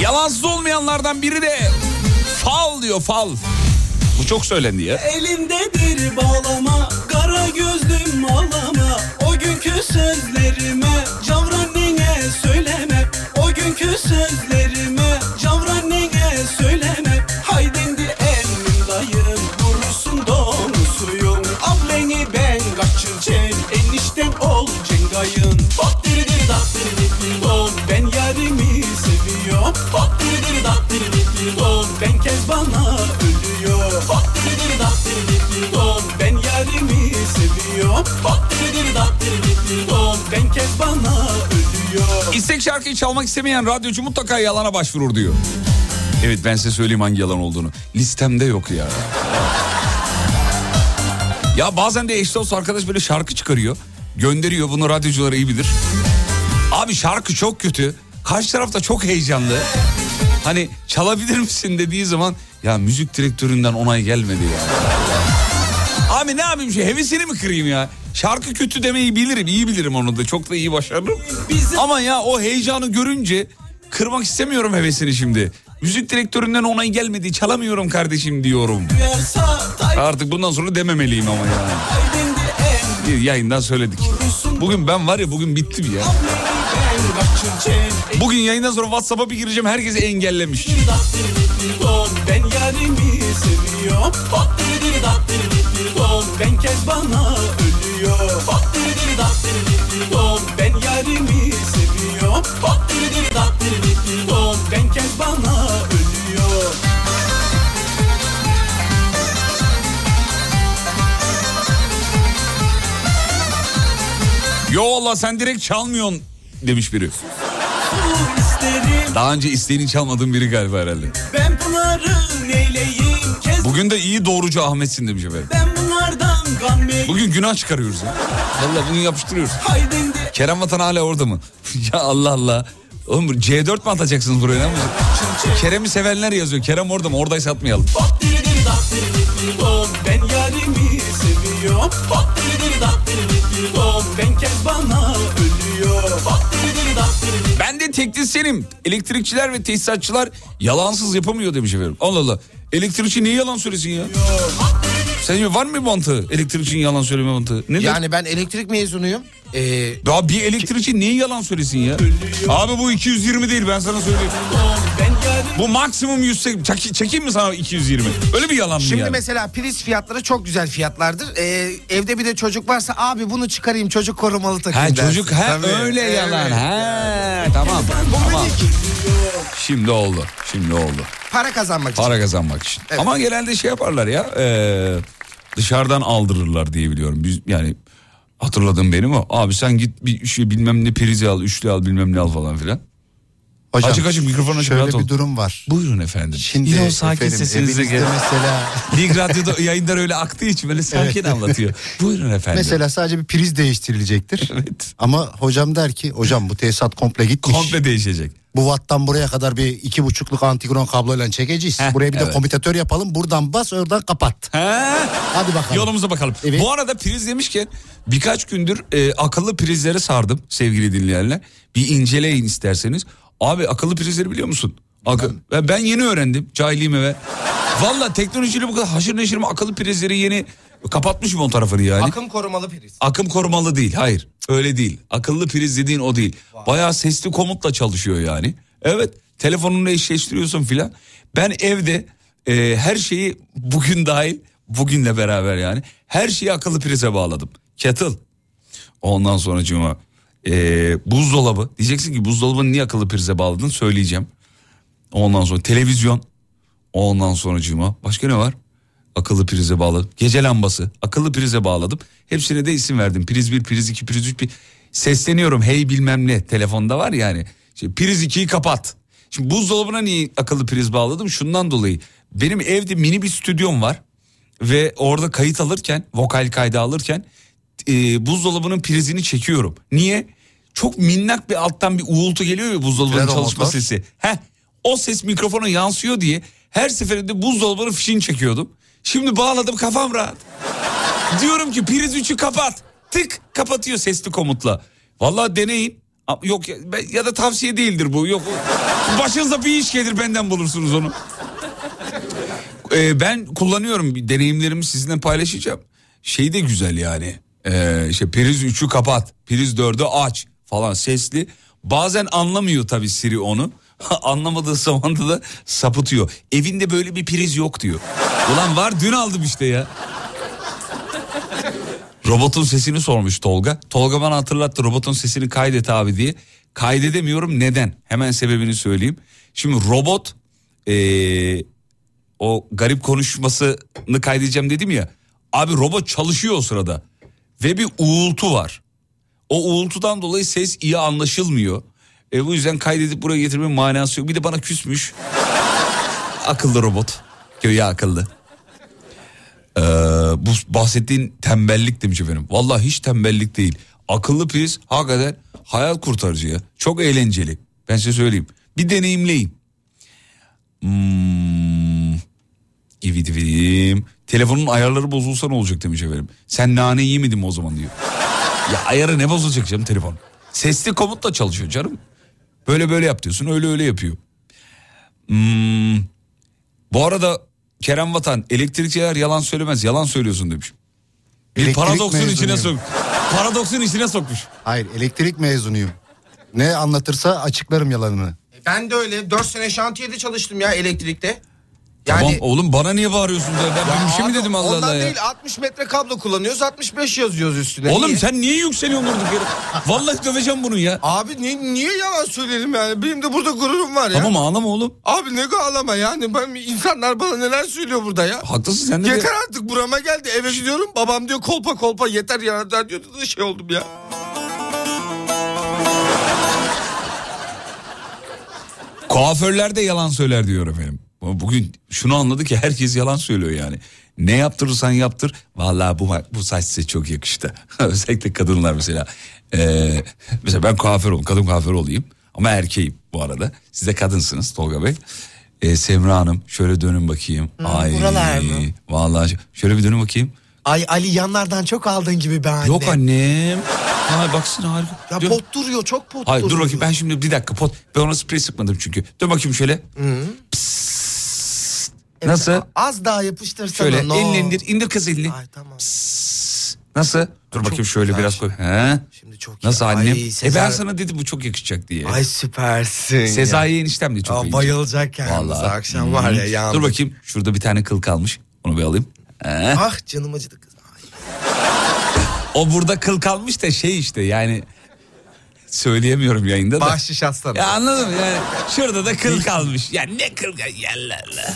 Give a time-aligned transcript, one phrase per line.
[0.00, 1.58] Yalansız olmayanlardan biri de
[2.44, 3.28] fal diyor fal.
[4.18, 4.96] Bu çok söylendi ya.
[4.96, 13.10] Elindedir bağlama Kara gözlüm ağlama O günkü sözlerime Cavrannene söyleme
[13.42, 14.51] O günkü sözlerime
[32.52, 38.94] bana ölüyor Hop diri diri dat diri diri don Ben yarimi seviyorum Hop diri diri
[38.94, 44.38] dat diri diri don Ben kez bana ölüyor İstek şarkı Gerçeği çalmak istemeyen radyocu mutlaka
[44.38, 45.34] yalana başvurur diyor.
[46.24, 47.70] Evet ben size söyleyeyim hangi yalan olduğunu.
[47.96, 48.86] Listemde yok ya.
[51.56, 53.76] Ya bazen de eş dost arkadaş böyle şarkı çıkarıyor.
[54.16, 55.66] Gönderiyor bunu radyocular iyi bilir.
[56.72, 57.94] Abi şarkı çok kötü.
[58.24, 59.58] Karşı tarafta çok heyecanlı.
[60.44, 64.60] Hani çalabilir misin dediği zaman ya müzik direktöründen onay gelmedi ya.
[66.16, 67.88] Abi ne yapayım şey hevesini mi kırayım ya?
[68.14, 71.18] Şarkı kötü demeyi bilirim iyi bilirim onu da çok da iyi başarırım.
[71.78, 73.46] Ama ya o heyecanı görünce
[73.90, 75.52] kırmak istemiyorum hevesini şimdi.
[75.82, 78.82] Müzik direktöründen onay gelmedi çalamıyorum kardeşim diyorum.
[79.98, 81.68] Artık bundan sonra dememeliyim ama ya.
[83.08, 83.98] Bir yayından söyledik.
[84.60, 86.02] Bugün ben var ya bugün bittim ya.
[88.20, 89.66] Bugün yayından sonra WhatsApp'a bir gireceğim.
[89.66, 90.68] Herkesi engellemiş.
[92.28, 94.12] Ben yarimi seviyorum.
[96.40, 98.42] Ben kez bana ölüyor
[100.58, 102.44] Ben yarimi seviyorum.
[104.72, 106.74] Ben kez bana ölüyor
[114.72, 116.31] Yo valla sen direkt çalmıyorsun
[116.66, 117.10] demiş biri.
[119.14, 121.06] Daha önce isteğini çalmadığın biri galiba herhalde.
[121.34, 122.14] Ben bunları
[122.46, 125.48] neyleyim Kez Bugün de iyi doğrucu Ahmet'sin demiş efendim.
[125.54, 128.14] ben bunlardan gam Bugün günah çıkarıyoruz ya.
[128.62, 129.52] Valla bugün yapıştırıyoruz.
[129.52, 131.40] Haydindi Kerem Vatan hala orada mı?
[131.92, 132.66] ya Allah Allah.
[133.06, 134.70] Oğlum bu C4 mi atacaksınız buraya?
[135.60, 136.62] Kerem'i sevenler yazıyor.
[136.62, 137.16] Kerem orada mı?
[137.16, 137.86] Oradaysa atmayalım.
[140.06, 141.90] Ben yarimi seviyorum
[144.18, 144.66] Ben kez
[147.92, 148.66] teknisyenim.
[148.84, 150.28] Elektrikçiler ve tesisatçılar
[150.60, 151.96] yalansız yapamıyor demiş efendim.
[152.00, 152.38] Allah Allah.
[152.72, 154.04] Elektrikçi niye yalan söylesin ya?
[155.22, 156.26] Sence var mı bir mantığı?
[156.30, 157.64] Elektrikçinin yalan söyleme mantığı.
[157.68, 157.84] Nedir?
[157.84, 159.22] Yani ben elektrik mezunuyum.
[159.54, 159.60] Ee,
[160.06, 161.96] Ya bir elektrikçi niye yalan söylesin ya?
[162.48, 164.30] Abi bu 220 değil ben sana söyleyeyim.
[165.58, 166.62] Bu maksimum 180.
[166.76, 168.08] Çek, çekeyim mi sana 220?
[168.36, 169.10] Öyle bir yalan mı Şimdi yani?
[169.10, 171.36] mesela priz fiyatları çok güzel fiyatlardır.
[171.36, 175.08] Ee, evde bir de çocuk varsa abi bunu çıkarayım çocuk korumalı takayım Ha dersin.
[175.08, 175.66] çocuk ha Tabii.
[175.66, 176.18] öyle Evet.
[176.18, 176.50] yalan.
[176.50, 177.84] Ha tamam.
[178.30, 178.46] tamam.
[179.58, 180.24] Şimdi oldu.
[180.52, 181.02] Şimdi oldu.
[181.32, 182.02] Para kazanmak için.
[182.02, 182.82] Para kazanmak için.
[182.90, 183.00] Evet.
[183.00, 184.22] Ama genelde şey yaparlar ya.
[184.38, 184.46] e,
[185.56, 187.24] dışarıdan aldırırlar diye biliyorum.
[187.24, 187.74] Biz, yani
[188.42, 189.26] hatırladığım benim o.
[189.30, 192.56] Abi sen git bir şey bilmem ne prizi al, üçlü al bilmem ne al falan
[192.56, 192.80] filan.
[193.74, 195.00] Hocam, Açık açık mikrofon açık, Şöyle rahat ol.
[195.00, 195.66] bir durum var.
[195.70, 196.38] Buyurun efendim.
[196.38, 198.06] Şimdi Yine o sakin efendim, sesinizle evinizde gel.
[198.12, 201.74] mesela Lig Radyo'da yayınlar öyle aktığı için böyle sakin anlatıyor.
[202.00, 202.58] Buyurun efendim.
[202.60, 204.50] mesela sadece bir priz değiştirilecektir.
[204.54, 204.94] Evet.
[204.98, 207.56] Ama hocam der ki hocam bu tesisat komple gitmiş.
[207.56, 208.32] Komple değişecek.
[208.56, 211.80] Bu watttan buraya kadar bir iki buçukluk antikron kabloyla çekeceğiz.
[211.80, 212.34] Heh, Buraya bir de evet.
[212.34, 213.14] komütatör yapalım.
[213.14, 214.54] Buradan bas oradan kapat.
[214.54, 214.58] He?
[215.34, 215.76] Hadi bakalım.
[215.76, 216.34] Yolumuza bakalım.
[216.44, 216.60] Evet.
[216.60, 217.66] Bu arada priz demişken
[218.06, 221.40] birkaç gündür e, akıllı prizlere sardım sevgili dinleyenler.
[221.76, 223.04] Bir inceleyin isterseniz.
[223.40, 224.76] Abi akıllı prizleri biliyor musun?
[225.06, 225.34] Akı-
[225.68, 227.14] ben, yeni öğrendim cahilliğime ve.
[227.82, 230.44] Valla teknolojiyle bu kadar haşır neşir mi akıllı prizleri yeni
[230.90, 232.04] kapatmışım on tarafını yani.
[232.04, 232.96] Akım korumalı priz.
[233.00, 235.00] Akım korumalı değil hayır öyle değil.
[235.10, 236.36] Akıllı priz dediğin o değil.
[236.66, 238.54] Bayağı sesli komutla çalışıyor yani.
[238.82, 240.92] Evet telefonunu eşleştiriyorsun filan.
[241.36, 242.06] Ben evde
[242.46, 247.48] e, her şeyi bugün dahil bugünle beraber yani her şeyi akıllı prize bağladım.
[247.76, 248.06] Kettle.
[249.02, 249.96] Ondan sonra cuma
[251.06, 254.26] buzdolabı diyeceksin ki buzdolabını niye akıllı prize bağladın söyleyeceğim.
[255.12, 256.22] Ondan sonra televizyon.
[256.92, 258.54] Ondan sonra cuma başka ne var?
[259.16, 260.10] Akıllı prize bağladım.
[260.16, 261.98] Gece lambası akıllı prize bağladım.
[262.26, 263.26] Hepsine de isim verdim.
[263.26, 264.40] Priz 1, priz 2, priz 3.
[264.40, 264.50] Bir...
[264.92, 267.46] Sesleniyorum hey bilmem ne telefonda var yani.
[267.74, 268.94] İşte priz 2'yi kapat.
[269.30, 271.30] Şimdi buzdolabına niye akıllı priz bağladım?
[271.30, 272.00] Şundan dolayı.
[272.32, 274.02] Benim evde mini bir stüdyom var.
[274.62, 277.24] Ve orada kayıt alırken, vokal kaydı alırken
[277.88, 279.74] e, buzdolabının prizini çekiyorum.
[279.92, 280.26] Niye?
[280.74, 283.78] Çok minnak bir alttan bir uğultu geliyor ya buzdolabının Fredo çalışma motor.
[283.80, 284.02] sesi.
[284.18, 284.36] Heh,
[284.84, 288.72] o ses mikrofona yansıyor diye her seferinde buzdolabının fişini çekiyordum.
[289.02, 290.36] Şimdi bağladım kafam rahat.
[291.40, 292.82] Diyorum ki priz 3'ü kapat.
[293.10, 294.82] Tık kapatıyor sesli komutla.
[295.20, 296.02] Vallahi deneyin.
[296.42, 296.68] Yok
[297.12, 298.26] ya, da tavsiye değildir bu.
[298.26, 298.42] Yok.
[299.18, 301.12] Başınıza bir iş gelir benden bulursunuz onu.
[302.94, 305.80] Ee, ben kullanıyorum deneyimlerimi sizinle paylaşacağım.
[306.22, 307.38] Şey de güzel yani.
[307.66, 311.46] Ee, işte priz 3'ü kapat, priz 4'ü aç falan sesli.
[311.84, 313.72] Bazen anlamıyor tabii Siri onu.
[314.22, 316.30] Anlamadığı zaman da sapıtıyor.
[316.52, 318.00] Evinde böyle bir priz yok diyor.
[318.52, 319.86] Ulan var dün aldım işte ya.
[322.26, 323.80] Robotun sesini sormuş Tolga.
[323.90, 326.34] Tolga bana hatırlattı robotun sesini kaydet abi diye.
[326.74, 327.94] Kaydedemiyorum neden?
[328.04, 329.16] Hemen sebebini söyleyeyim.
[329.54, 330.34] Şimdi robot
[330.88, 331.64] ee,
[332.38, 335.08] o garip konuşmasını kaydedeceğim dedim ya.
[335.52, 337.02] Abi robot çalışıyor o sırada.
[337.64, 338.82] Ve bir uğultu var.
[339.48, 341.82] O uğultudan dolayı ses iyi anlaşılmıyor.
[342.32, 344.28] E, bu yüzden kaydedip buraya getirmenin manası yok.
[344.28, 345.12] Bir de bana küsmüş.
[346.46, 347.20] akıllı robot.
[347.62, 348.26] Göğe akıllı.
[349.76, 349.80] Ee,
[350.36, 352.46] bu bahsettiğin tembellik demiş efendim.
[352.50, 353.78] Vallahi hiç tembellik değil.
[354.08, 356.58] Akıllı priz hakikaten hayal kurtarıcı ya.
[356.78, 357.58] Çok eğlenceli.
[357.88, 358.46] Ben size söyleyeyim.
[358.76, 359.54] Bir deneyimleyin.
[360.80, 362.14] Hmm.
[363.02, 364.04] İvidim.
[364.26, 366.28] Telefonun ayarları bozulsa ne olacak demiş efendim.
[366.46, 367.90] Sen nane yemedin mi o zaman diyor.
[368.72, 370.18] ya ayarı ne bozulacak canım telefon?
[370.52, 371.98] Sesli komutla çalışıyor canım.
[372.68, 374.16] Böyle böyle yap diyorsun öyle öyle yapıyor.
[375.28, 375.96] Hmm.
[376.92, 377.42] Bu arada
[377.82, 380.72] Kerem Vatan elektrikçiler yalan söylemez yalan söylüyorsun demiş.
[381.56, 382.78] Bir Elektrik paradoksun içine sok.
[383.32, 384.38] Paradoksun içine sokmuş.
[384.64, 385.90] Hayır elektrik mezunuyum.
[386.54, 388.34] Ne anlatırsa açıklarım yalanını.
[388.66, 391.40] Ben de öyle 4 sene şantiyede çalıştım ya elektrikte.
[392.06, 394.94] Yani Tamam oğlum bana niye bağırıyorsun da ben, ben bir şey mi dedim Allah Allah
[394.94, 395.02] ya.
[395.04, 397.90] değil 60 metre kablo kullanıyoruz 65 yazıyoruz üstüne.
[397.90, 398.16] Oğlum Niye?
[398.18, 399.44] sen niye yükseliyorsun durduk yere?
[399.86, 400.98] Vallahi döveceğim bunu ya.
[401.02, 403.02] Abi niye, niye yalan söyledim yani?
[403.02, 404.22] Benim de burada gururum var ya.
[404.22, 404.94] Tamam ağlama oğlum.
[405.04, 406.34] Abi ne ağlama yani.
[406.34, 408.42] Ben insanlar bana neler söylüyor burada ya.
[408.50, 409.08] Haklısın sen de.
[409.08, 410.90] Yeter bir- artık burama geldi eve gidiyorum.
[410.96, 413.82] Babam diyor kolpa kolpa yeter ya diyor da şey oldum ya.
[419.08, 421.01] Kuaförler de yalan söyler diyor efendim.
[421.22, 423.78] Bugün şunu anladı ki herkes yalan söylüyor yani.
[424.18, 425.32] Ne yaptırırsan yaptır.
[425.56, 427.54] Vallahi bu bu saç size çok yakıştı.
[427.78, 429.06] Özellikle kadınlar mesela.
[429.54, 430.04] Ee,
[430.42, 432.04] mesela ben kuaför olayım, kadın kuaför olayım.
[432.34, 433.52] Ama erkeğim bu arada.
[433.72, 434.94] Siz de kadınsınız Tolga Bey.
[435.62, 437.50] Ee, Semra Hanım şöyle dönün bakayım.
[437.64, 438.52] Ay, buralar mı?
[438.88, 440.32] Vallahi şöyle bir dönün bakayım.
[440.64, 442.66] Ay Ali yanlardan çok aldın gibi be anne.
[442.66, 443.58] Yok annem.
[444.18, 444.98] Ay baksana harika.
[445.10, 445.28] Ya Dön.
[445.28, 446.64] pot duruyor çok pot Hayır dur duruyor.
[446.64, 447.74] bakayım ben şimdi bir dakika pot.
[447.96, 449.04] Ben ona sprey sıkmadım çünkü.
[449.20, 449.82] Dön bakayım şöyle.
[452.26, 452.52] Nasıl?
[452.74, 453.90] Az daha yapıştırsana.
[453.90, 454.14] Şöyle no.
[454.16, 454.62] elini indir.
[454.68, 455.32] indir kız elini.
[455.32, 455.78] Ay tamam.
[456.96, 457.26] Nasıl?
[457.52, 458.50] Dur bakayım şöyle güzel biraz koy.
[458.50, 459.00] He?
[459.20, 459.88] Şimdi çok Nasıl iyi.
[459.88, 460.12] annem?
[460.12, 462.06] Ay, E ben sana dedim bu çok yakışacak diye.
[462.06, 463.26] Ay süpersin.
[463.26, 464.52] Sezai eniştem de çok Aa, iyi.
[464.52, 465.36] bayılacak kendisi.
[465.36, 465.66] Vallahi.
[465.66, 466.76] Akşam var ya yandı.
[466.78, 468.40] Dur bakayım şurada bir tane kıl kalmış.
[468.64, 469.06] Onu bir alayım.
[469.42, 469.74] He?
[469.78, 470.72] Ah canım acıdı kız.
[472.54, 474.62] O burada kıl kalmış da şey işte yani
[475.70, 476.80] söyleyemiyorum yayında da.
[476.80, 477.56] Bahşiş aslanım.
[477.56, 478.38] Ya anladın mı yani
[478.76, 479.92] şurada da kıl kalmış.
[479.92, 481.54] Ya ne kıl yerlerle.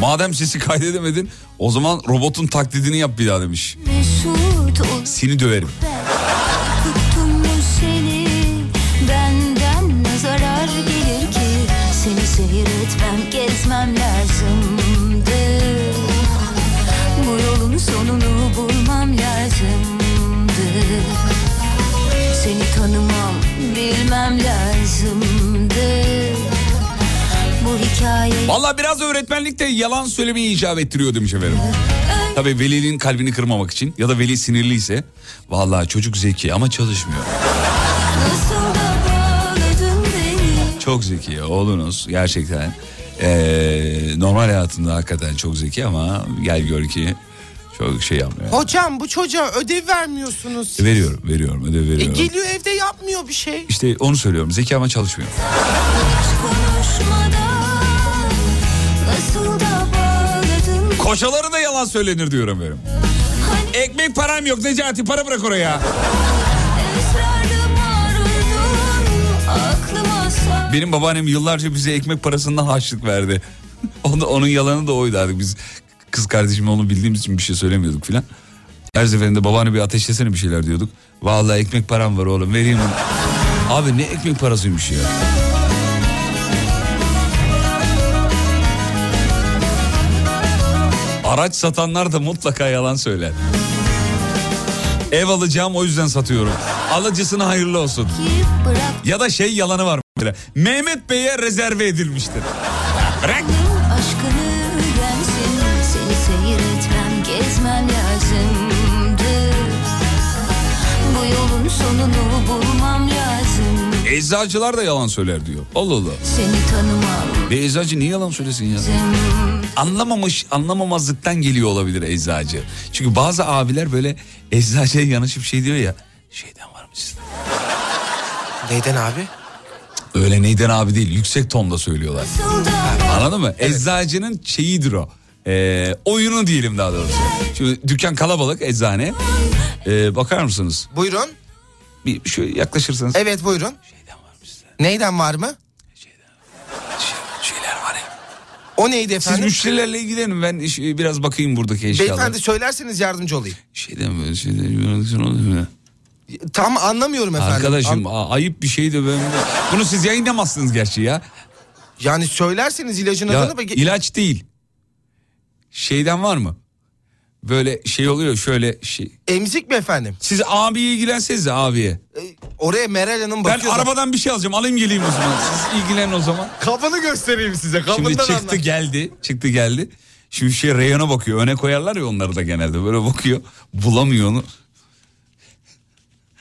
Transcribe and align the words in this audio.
Madem 0.00 0.34
sesi 0.34 0.58
kaydedemedin 0.58 1.30
o 1.58 1.70
zaman 1.70 2.00
robotun 2.08 2.46
taklidini 2.46 2.96
yap 2.98 3.18
bir 3.18 3.26
daha 3.26 3.40
demiş. 3.40 3.78
Seni 5.04 5.38
döverim. 5.38 5.68
Vallahi 28.46 28.78
biraz 28.78 29.00
öğretmenlik 29.00 29.58
de 29.58 29.64
yalan 29.64 30.04
söylemeyi 30.04 30.54
icap 30.56 30.78
ettiriyor 30.78 31.14
demiş 31.14 31.34
efendim. 31.34 31.58
Tabii 32.34 32.58
velinin 32.58 32.98
kalbini 32.98 33.32
kırmamak 33.32 33.70
için 33.70 33.94
ya 33.98 34.08
da 34.08 34.18
veli 34.18 34.36
sinirliyse 34.36 35.04
vallahi 35.50 35.88
çocuk 35.88 36.16
zeki 36.16 36.54
ama 36.54 36.70
çalışmıyor. 36.70 37.20
Çok 40.84 41.04
zeki 41.04 41.32
ya, 41.32 41.46
oğlunuz 41.46 42.06
gerçekten 42.10 42.74
eee, 43.22 44.12
normal 44.20 44.40
hayatında 44.44 44.94
hakikaten 44.94 45.34
çok 45.34 45.56
zeki 45.56 45.84
ama 45.86 46.26
gel 46.42 46.60
gör 46.60 46.88
ki 46.88 47.14
çok 47.78 48.02
şey 48.02 48.18
yapmıyor. 48.18 48.52
Hocam 48.52 49.00
bu 49.00 49.08
çocuğa 49.08 49.50
ödev 49.50 49.88
vermiyorsunuz. 49.88 50.68
siz. 50.68 50.84
Veriyorum 50.86 51.20
veriyorum 51.24 51.64
ödev 51.64 51.86
E, 51.86 51.90
veriyorum. 51.90 52.14
geliyor 52.14 52.46
evde 52.60 52.70
yapmıyor 52.70 53.28
bir 53.28 53.32
şey. 53.32 53.66
İşte 53.68 53.96
onu 54.00 54.16
söylüyorum 54.16 54.52
zeki 54.52 54.76
ama 54.76 54.88
çalışmıyor. 54.88 55.30
konuşmadan 56.42 57.57
Koşaları 61.08 61.52
da 61.52 61.58
yalan 61.58 61.84
söylenir 61.84 62.30
diyorum 62.30 62.60
benim. 62.60 62.78
Ekmek 63.74 64.16
param 64.16 64.46
yok 64.46 64.62
Necati 64.62 65.04
para 65.04 65.26
bırak 65.26 65.44
oraya. 65.44 65.80
Benim 70.72 70.92
babaannem 70.92 71.26
yıllarca 71.26 71.74
bize 71.74 71.92
ekmek 71.92 72.22
parasından 72.22 72.66
harçlık 72.66 73.04
verdi. 73.04 73.42
Onu, 74.04 74.26
onun 74.26 74.46
yalanı 74.46 74.86
da 74.86 74.92
oydu 74.92 75.18
artık. 75.18 75.38
Biz 75.38 75.56
kız 76.10 76.26
kardeşimle 76.26 76.70
onu 76.70 76.90
bildiğimiz 76.90 77.20
için 77.20 77.38
bir 77.38 77.42
şey 77.42 77.56
söylemiyorduk 77.56 78.04
filan. 78.04 78.24
Her 78.94 79.06
seferinde 79.06 79.44
babaanne 79.44 79.74
bir 79.74 79.80
ateşlesene 79.80 80.32
bir 80.32 80.38
şeyler 80.38 80.66
diyorduk. 80.66 80.90
Vallahi 81.22 81.58
ekmek 81.58 81.88
param 81.88 82.18
var 82.18 82.26
oğlum 82.26 82.54
vereyim 82.54 82.78
onu. 82.80 83.74
Abi 83.74 83.96
ne 83.96 84.02
ekmek 84.02 84.38
parasıymış 84.40 84.90
ya. 84.90 84.98
Araç 91.28 91.54
satanlar 91.54 92.12
da 92.12 92.20
mutlaka 92.20 92.66
yalan 92.68 92.96
söyler. 92.96 93.32
Ev 95.12 95.28
alacağım 95.28 95.76
o 95.76 95.84
yüzden 95.84 96.06
satıyorum. 96.06 96.52
Alıcısına 96.92 97.46
hayırlı 97.46 97.78
olsun. 97.78 98.08
Ya 99.04 99.20
da 99.20 99.30
şey 99.30 99.54
yalanı 99.54 99.86
var 99.86 100.00
mesela. 100.16 100.34
Mehmet 100.54 101.10
Bey'e 101.10 101.38
rezerve 101.38 101.88
edilmiştir. 101.88 102.42
Bırak. 103.22 103.44
gezmem 107.26 107.88
lazımdı 107.88 109.24
Bu 111.14 111.24
yolun 111.24 111.68
sonunu 111.68 112.48
lazım 112.48 112.57
Eczacılar 114.10 114.76
da 114.76 114.82
yalan 114.82 115.06
söyler 115.06 115.46
diyor. 115.46 115.66
Allah 115.74 115.94
Allah. 115.94 116.10
Seni 116.36 116.66
tanımam 116.70 117.50
Bir 117.50 117.62
eczacı 117.62 117.98
niye 117.98 118.10
yalan 118.10 118.30
söylesin 118.30 118.64
ya? 118.64 118.78
Anlamamış, 119.76 120.46
anlamamazlıktan 120.50 121.34
geliyor 121.34 121.68
olabilir 121.68 122.02
eczacı. 122.02 122.62
Çünkü 122.92 123.16
bazı 123.16 123.46
abiler 123.46 123.92
böyle 123.92 124.16
eczacıya 124.52 125.04
yanaşıp 125.04 125.42
şey 125.44 125.64
diyor 125.64 125.76
ya. 125.76 125.94
Şeyden 126.30 126.68
var 126.74 126.82
mı 126.82 126.90
sizde? 126.92 127.20
Neyden 128.70 128.96
abi? 128.96 129.20
Öyle 130.14 130.42
neyden 130.42 130.70
abi 130.70 130.94
değil 130.94 131.10
yüksek 131.12 131.50
tonda 131.50 131.78
söylüyorlar. 131.78 132.26
Anladın 133.16 133.40
mı? 133.40 133.54
Eczacının 133.58 134.40
şeyidir 134.44 134.92
o. 134.92 135.08
Ee, 135.46 135.94
oyunu 136.04 136.46
diyelim 136.46 136.78
daha 136.78 136.92
doğrusu. 136.92 137.14
Şimdi 137.54 137.88
dükkan 137.88 138.14
kalabalık 138.14 138.62
eczane. 138.62 139.12
Ee, 139.86 140.14
bakar 140.16 140.44
mısınız? 140.44 140.88
Buyurun. 140.96 141.28
Bir 142.06 142.28
şöyle 142.28 142.58
yaklaşırsanız. 142.58 143.16
Evet 143.16 143.44
buyurun. 143.44 143.72
Neyden 144.80 145.18
var 145.18 145.34
mı? 145.34 145.54
Şeyler 147.42 147.76
var 147.82 147.94
ya. 147.94 148.18
O 148.76 148.90
neydi 148.90 149.12
Siz 149.14 149.26
efendim? 149.26 149.44
müşterilerle 149.44 150.00
ilgilenin 150.00 150.42
ben 150.42 150.58
iş- 150.58 150.78
biraz 150.78 151.22
bakayım 151.22 151.56
buradaki 151.56 151.88
eşyalara. 151.88 152.16
Beyefendi 152.16 152.40
söylerseniz 152.40 153.00
yardımcı 153.00 153.38
olayım. 153.38 153.56
Şeyden 153.72 154.20
böyle 154.20 154.34
şeyden 154.34 155.66
Tam 156.52 156.76
anlamıyorum 156.76 157.34
efendim. 157.34 157.54
Arkadaşım 157.54 158.06
An- 158.06 158.30
ayıp 158.30 158.62
bir 158.62 158.68
şeydi 158.68 159.06
ben. 159.06 159.20
Bunu 159.72 159.84
siz 159.84 160.04
yayınlamazsınız 160.04 160.72
gerçi 160.72 161.00
ya. 161.02 161.22
yani 162.00 162.26
söylerseniz 162.26 162.98
ilacın 162.98 163.28
Ya 163.28 163.42
adını... 163.42 163.62
ilaç 163.62 164.14
değil. 164.14 164.44
Şeyden 165.70 166.22
var 166.22 166.36
mı? 166.36 166.56
Böyle 167.48 167.82
şey 167.84 168.08
oluyor 168.08 168.36
şöyle 168.36 168.78
şey. 168.82 169.12
Emzik 169.28 169.68
mi 169.70 169.74
efendim? 169.76 170.16
Siz 170.20 170.40
abiye 170.46 170.94
ilgilensenize 170.94 171.52
abiye. 171.52 171.90
E, 171.90 172.20
Oraya 172.58 172.88
Meral 172.88 173.20
Hanım 173.20 173.44
Ben 173.44 173.54
bakıyor. 173.54 173.72
da- 173.72 173.76
arabadan 173.76 174.12
bir 174.12 174.18
şey 174.18 174.32
alacağım 174.32 174.54
alayım 174.54 174.76
geleyim 174.76 175.02
o 175.08 175.10
zaman. 175.10 175.36
Siz 175.40 175.82
ilgilenin 175.82 176.12
o 176.12 176.20
zaman. 176.20 176.48
Kapını 176.60 176.98
göstereyim 177.02 177.54
size. 177.54 177.82
Kapından 177.82 178.08
Şimdi 178.10 178.18
çıktı 178.26 178.34
anlar. 178.56 178.64
geldi. 178.64 179.10
Çıktı 179.22 179.48
geldi. 179.48 179.88
Şimdi 180.30 180.52
şey 180.52 180.74
reyona 180.74 181.08
bakıyor. 181.08 181.38
Öne 181.40 181.54
koyarlar 181.54 181.96
ya 181.96 182.06
onları 182.06 182.36
da 182.36 182.42
genelde. 182.42 182.84
Böyle 182.84 183.04
bakıyor. 183.04 183.40
Bulamıyor 183.74 184.28
onu. 184.28 184.44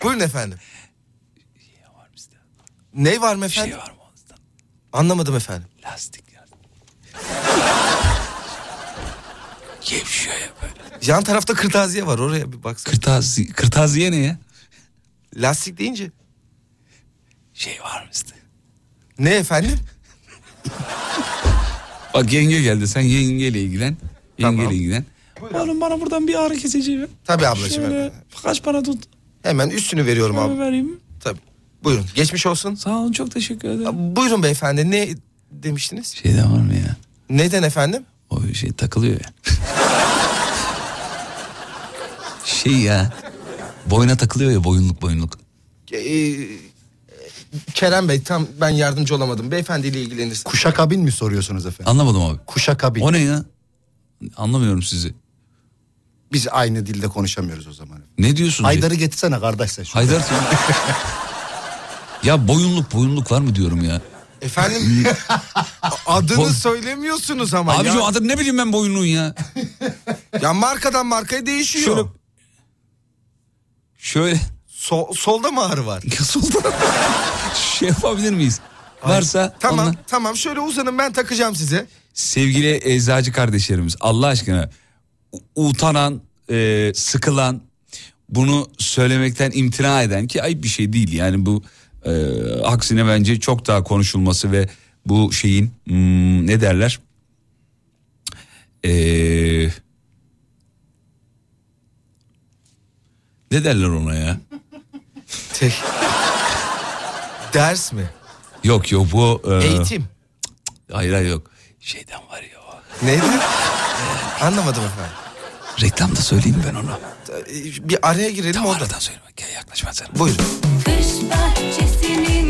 Buyurun 0.04 0.20
efendim. 0.20 0.58
Ne 2.94 3.22
var 3.22 3.36
mı 3.36 3.46
efendim? 3.46 3.72
Şey 3.72 3.80
var 3.80 3.92
mı? 3.92 3.98
Anlamadım 4.94 5.36
efendim. 5.36 5.68
Lastik 5.86 6.24
ya. 6.34 6.46
Gevşiyor 9.90 10.36
ya 10.36 10.48
böyle. 10.62 10.74
Yan 11.12 11.24
tarafta 11.24 11.54
kırtasiye 11.54 12.06
var 12.06 12.20
oraya 12.20 12.52
bir 12.52 12.64
baksana. 12.64 12.94
Kırtasiye, 12.94 13.48
kırtasiye 13.48 14.12
ne 14.12 14.16
ya? 14.16 14.38
Lastik 15.36 15.78
deyince. 15.78 16.12
Şey 17.54 17.80
var 17.84 18.02
mı 18.04 18.10
işte? 18.14 18.34
Ne 19.20 19.30
efendim? 19.30 19.80
Bak 22.14 22.34
yenge 22.34 22.62
geldi. 22.62 22.88
Sen 22.88 23.02
yengeyle 23.02 23.62
ilgilen. 23.62 23.98
Yengeyle 24.38 24.64
Tamam. 24.64 24.74
ilgilen. 24.74 25.06
Oğlum 25.54 25.82
bana 25.82 26.02
buradan 26.02 26.28
bir 26.28 26.36
ağrı 26.36 26.56
kesici 26.58 27.00
ver. 27.02 27.08
Tabii 27.26 27.48
ablacığım. 27.48 27.84
Şöyle 27.84 27.98
efendim. 28.06 28.20
kaç 28.44 28.64
para 28.64 28.84
tut? 28.84 29.04
Hemen 29.44 29.70
üstünü 29.70 30.06
veriyorum 30.06 30.36
Şöyle 30.36 30.52
abi. 30.52 30.60
vereyim. 30.60 31.00
Tabii. 31.20 31.40
Buyurun. 31.84 32.06
Geçmiş 32.16 32.46
olsun. 32.46 32.76
Sağ 32.76 32.98
olun 32.98 33.12
çok 33.12 33.32
teşekkür 33.32 33.70
ederim. 33.70 34.16
Buyurun 34.16 34.44
beyefendi. 34.44 34.92
Ne 34.92 35.10
demiştiniz? 35.52 36.14
Şeyden 36.14 36.54
var 36.54 36.60
mı 36.62 36.74
ya? 36.74 36.96
Neden 37.30 37.64
efendim? 37.64 38.04
O 38.30 38.42
şey 38.54 38.72
takılıyor 38.72 39.14
ya. 39.14 39.28
şey 42.48 42.74
ya. 42.74 43.14
Boyuna 43.86 44.18
takılıyor 44.18 44.52
ya 44.52 44.64
boyunluk 44.64 45.02
boyunluk. 45.02 45.34
Ee, 45.94 46.36
Kerem 47.74 48.10
Bey 48.10 48.24
tam 48.24 48.48
ben 48.62 48.70
yardımcı 48.70 49.16
olamadım. 49.16 49.52
Beyefendiyle 49.52 50.02
ilgilenirsin. 50.02 50.44
Kuşakabin 50.44 51.02
mi 51.02 51.12
soruyorsunuz 51.12 51.66
efendim? 51.66 51.92
Anlamadım 51.92 52.22
abi. 52.22 52.38
Kuşakabin. 52.46 53.02
O 53.02 53.14
ne 53.14 53.18
ya? 53.20 53.44
Anlamıyorum 54.38 54.82
sizi. 54.82 55.14
Biz 56.34 56.48
aynı 56.52 56.86
dilde 56.86 57.08
konuşamıyoruz 57.08 57.68
o 57.68 57.74
zaman. 57.74 58.00
Ne 58.18 58.38
diyorsunuz? 58.38 58.68
Haydar'ı 58.68 58.96
getirsene 58.96 59.40
kardeş 59.40 59.72
sen. 59.72 59.84
şuraya. 59.84 60.08
Haydar 60.08 60.28
kim? 60.28 60.38
ya 62.24 62.48
boyunluk 62.48 62.94
boyunluk 62.94 63.32
var 63.32 63.42
mı 63.42 63.56
diyorum 63.56 63.84
ya. 63.84 64.02
Efendim 64.42 65.06
adını 66.06 66.38
Boy- 66.38 66.54
söylemiyorsunuz 66.54 67.54
ama. 67.54 67.74
Abiciğim 67.74 68.00
ya. 68.00 68.06
adı 68.06 68.28
ne 68.28 68.38
bileyim 68.40 68.58
ben 68.58 68.74
boyunluğun 68.74 69.06
ya. 69.06 69.36
ya 70.42 70.54
markadan 70.54 71.06
markaya 71.06 71.46
değişiyor. 71.46 71.86
Şöyle 71.86 72.08
şöyle 73.98 74.40
Sol- 74.68 75.14
solda 75.14 75.52
mı 75.52 75.66
ağrı 75.66 75.86
var? 75.86 76.04
ya 76.04 76.18
solda 76.26 76.74
şey 77.80 77.90
yapabilir 77.90 78.32
miyiz? 78.32 78.60
Varsa 79.04 79.56
Tamam 79.60 79.86
onunla- 79.86 79.96
tamam 80.08 80.36
şöyle 80.38 80.60
uzanın 80.60 80.98
ben 80.98 81.14
takacağım 81.14 81.56
size. 81.56 81.88
sevgili 82.14 82.80
eczacı 82.84 83.32
kardeşlerimiz 83.32 83.96
Allah 84.00 84.28
aşkına 84.28 84.70
utanan, 85.56 86.22
e, 86.50 86.92
sıkılan, 86.96 87.62
bunu 88.30 88.70
söylemekten 88.78 89.52
imtina 89.54 90.04
eden 90.04 90.28
ki 90.28 90.44
ayıp 90.44 90.64
bir 90.64 90.68
şey 90.68 90.94
değil 90.94 91.14
yani 91.14 91.46
bu 91.46 91.64
e, 92.06 92.12
aksine 92.66 93.08
bence 93.08 93.40
çok 93.40 93.68
daha 93.68 93.84
konuşulması 93.84 94.52
ve 94.52 94.70
bu 95.06 95.34
şeyin 95.34 95.72
hmm, 95.86 96.48
ne 96.48 96.62
derler? 96.62 97.00
E, 98.86 98.92
ne 103.52 103.64
derler 103.64 103.88
ona 103.88 104.16
ya? 104.16 104.38
Tek. 105.54 105.74
Ders 107.54 107.94
mi? 107.94 108.10
Yok 108.64 108.92
yok 108.92 109.08
bu 109.12 109.42
e, 109.52 109.66
Eğitim. 109.68 110.06
hayır 110.92 111.14
hayır 111.14 111.30
yok 111.30 111.52
şeyden 111.80 112.20
var 112.30 112.42
ya 112.42 112.60
o. 112.62 113.06
Neydi? 113.06 113.22
Anlamadım 114.42 114.84
efendim. 114.84 115.12
reklamda 115.82 116.16
söyleyeyim 116.22 116.64
ben 116.70 116.76
onu. 116.76 117.00
Bir 117.90 118.10
araya 118.10 118.30
girelim 118.30 118.54
Tamam 118.54 118.70
orada. 118.72 118.84
aradan 118.84 119.00
söyleme 119.00 119.26
gel 119.36 119.50
yaklaşma 119.56 119.94
sen. 119.94 120.08
Buyurun. 120.20 120.46
Kış 120.86 121.08
bahçesinin 121.32 122.50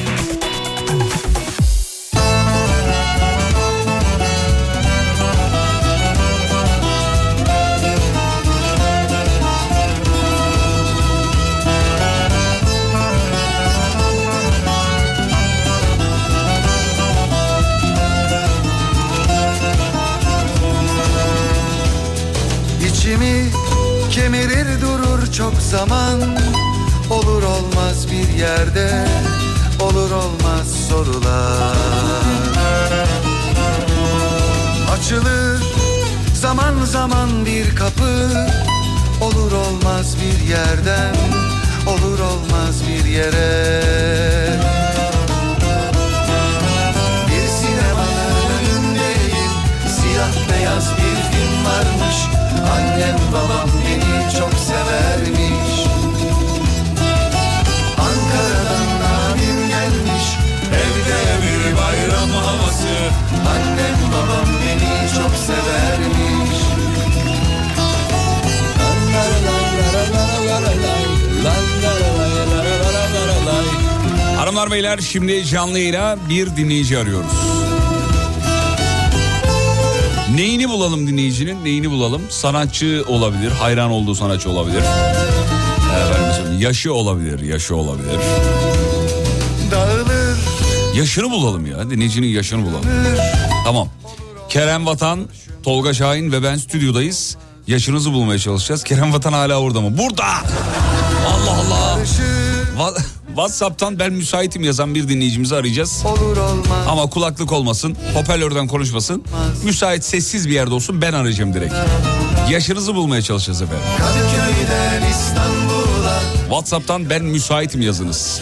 Zaman 25.71 26.19
Olur 27.09 27.43
olmaz 27.43 28.07
bir 28.11 28.39
yerde 28.39 29.05
Olur 29.79 30.11
olmaz 30.11 30.87
sorular. 30.89 31.75
Açılır 34.93 35.63
zaman 36.33 36.85
zaman 36.85 37.45
bir 37.45 37.75
kapı 37.75 38.29
Olur 39.21 39.51
olmaz 39.51 40.15
bir 40.21 40.49
yerden 40.49 41.15
Olur 41.87 42.19
olmaz 42.19 42.81
bir 42.87 43.09
yere. 43.09 43.81
Bir 47.27 47.47
sinemanın 47.47 48.35
önündeyim 48.59 49.51
Siyah 49.87 50.49
beyaz 50.51 50.91
bir 50.91 51.17
film 51.31 51.65
varmış. 51.65 52.15
Annem 52.73 53.17
babam 53.33 53.69
beni 53.85 54.39
çok 54.39 54.51
Ankara'dan 54.53 55.40
Annem 63.47 63.97
babam 64.13 64.47
beni 64.61 65.09
çok 65.09 65.35
severmiş 65.37 66.61
Hanımlar 74.37 74.71
beyler 74.71 74.99
şimdi 74.99 75.45
canlı 75.45 75.79
yayına 75.79 76.17
bir 76.29 76.55
dinleyici 76.55 76.97
arıyoruz. 76.97 77.31
Neyini 80.35 80.69
bulalım 80.69 81.07
dinleyicinin? 81.07 81.65
Neyini 81.65 81.91
bulalım? 81.91 82.21
Sanatçı 82.29 83.03
olabilir, 83.07 83.51
hayran 83.51 83.91
olduğu 83.91 84.15
sanatçı 84.15 84.49
olabilir. 84.49 84.83
Efendim 86.01 86.59
yaşı 86.59 86.93
olabilir, 86.93 87.39
yaşı 87.39 87.75
olabilir. 87.75 88.19
Yaşını 90.95 91.31
bulalım 91.31 91.65
ya, 91.65 91.89
dinleyicinin 91.89 92.27
yaşını 92.27 92.65
bulalım. 92.65 92.85
Tamam. 93.65 93.87
Kerem 94.49 94.85
Vatan, 94.85 95.27
Tolga 95.63 95.93
Şahin 95.93 96.31
ve 96.31 96.43
ben 96.43 96.57
stüdyodayız. 96.57 97.37
Yaşınızı 97.67 98.13
bulmaya 98.13 98.39
çalışacağız. 98.39 98.83
Kerem 98.83 99.13
Vatan 99.13 99.33
hala 99.33 99.59
orada 99.59 99.81
mı? 99.81 99.97
Burada! 99.97 100.25
Allah 101.27 101.51
Allah! 101.51 101.97
WhatsApp'tan 103.27 103.99
ben 103.99 104.13
müsaitim 104.13 104.63
yazan 104.63 104.95
bir 104.95 105.09
dinleyicimizi 105.09 105.55
arayacağız. 105.55 106.03
Ama 106.87 107.09
kulaklık 107.09 107.51
olmasın, 107.51 107.97
hoparlörden 108.13 108.67
konuşmasın. 108.67 109.23
Müsait 109.63 110.05
sessiz 110.05 110.49
bir 110.49 110.53
yerde 110.53 110.73
olsun 110.73 111.01
ben 111.01 111.13
arayacağım 111.13 111.53
direkt. 111.53 111.73
Yaşınızı 112.49 112.95
bulmaya 112.95 113.21
çalışacağız 113.21 113.61
efendim. 113.61 113.83
WhatsApp'tan 116.49 117.09
ben 117.09 117.23
müsaitim 117.23 117.81
yazınız. 117.81 118.41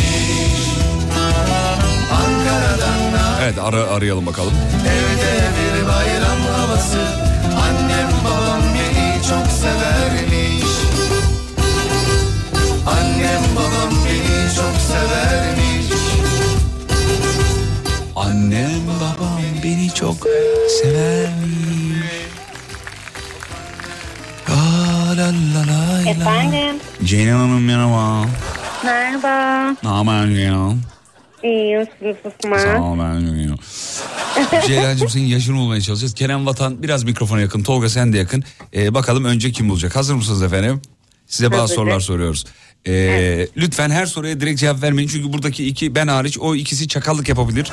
Evet 3.43 3.59
ara, 3.59 3.83
arayalım 3.83 4.25
bakalım. 4.25 4.53
Evde 4.85 5.41
bir 5.57 5.87
bayram 5.87 6.41
havası 6.55 6.99
Annem 7.61 8.09
babam 8.25 8.61
beni 8.73 9.23
çok 9.29 9.47
severmiş 9.51 10.65
Annem 12.87 13.41
babam 13.55 13.95
beni 14.05 14.55
çok 14.55 14.75
severmiş 14.81 15.85
Annem 18.15 18.81
babam 19.01 19.41
beni 19.63 19.93
çok 19.93 20.15
severmiş. 20.81 21.51
Efendim. 26.07 26.75
Ceylan 27.03 27.37
Hanım 27.39 27.65
merhaba. 27.65 28.25
Merhaba. 28.83 29.75
Ne 29.83 29.89
haber 29.89 30.27
Ceylan? 30.27 30.90
İyiyim 31.43 31.87
siz 31.99 32.15
Sağ 32.23 32.49
nasılsınız? 32.49 32.81
ol 32.81 32.99
ben 32.99 33.33
iyiyim. 33.33 33.55
Ceylancığım 34.67 35.09
senin 35.09 35.25
yaşını 35.25 35.55
bulmaya 35.57 35.81
çalışacağız. 35.81 36.13
Kerem 36.13 36.45
Vatan 36.45 36.83
biraz 36.83 37.03
mikrofona 37.03 37.41
yakın. 37.41 37.63
Tolga 37.63 37.89
sen 37.89 38.13
de 38.13 38.17
yakın. 38.17 38.43
Ee, 38.73 38.93
bakalım 38.93 39.25
önce 39.25 39.51
kim 39.51 39.69
bulacak? 39.69 39.95
Hazır 39.95 40.15
mısınız 40.15 40.43
efendim? 40.43 40.81
Size 41.27 41.51
bazı 41.51 41.61
Hazırım. 41.61 41.77
sorular 41.81 41.99
soruyoruz. 41.99 42.45
Ee, 42.87 43.47
Lütfen 43.57 43.89
her 43.89 44.05
soruya 44.05 44.39
direkt 44.41 44.59
cevap 44.59 44.81
vermeyin. 44.83 45.09
Çünkü 45.09 45.33
buradaki 45.33 45.67
iki 45.67 45.95
ben 45.95 46.07
hariç 46.07 46.37
o 46.39 46.55
ikisi 46.55 46.87
çakallık 46.87 47.29
yapabilir. 47.29 47.71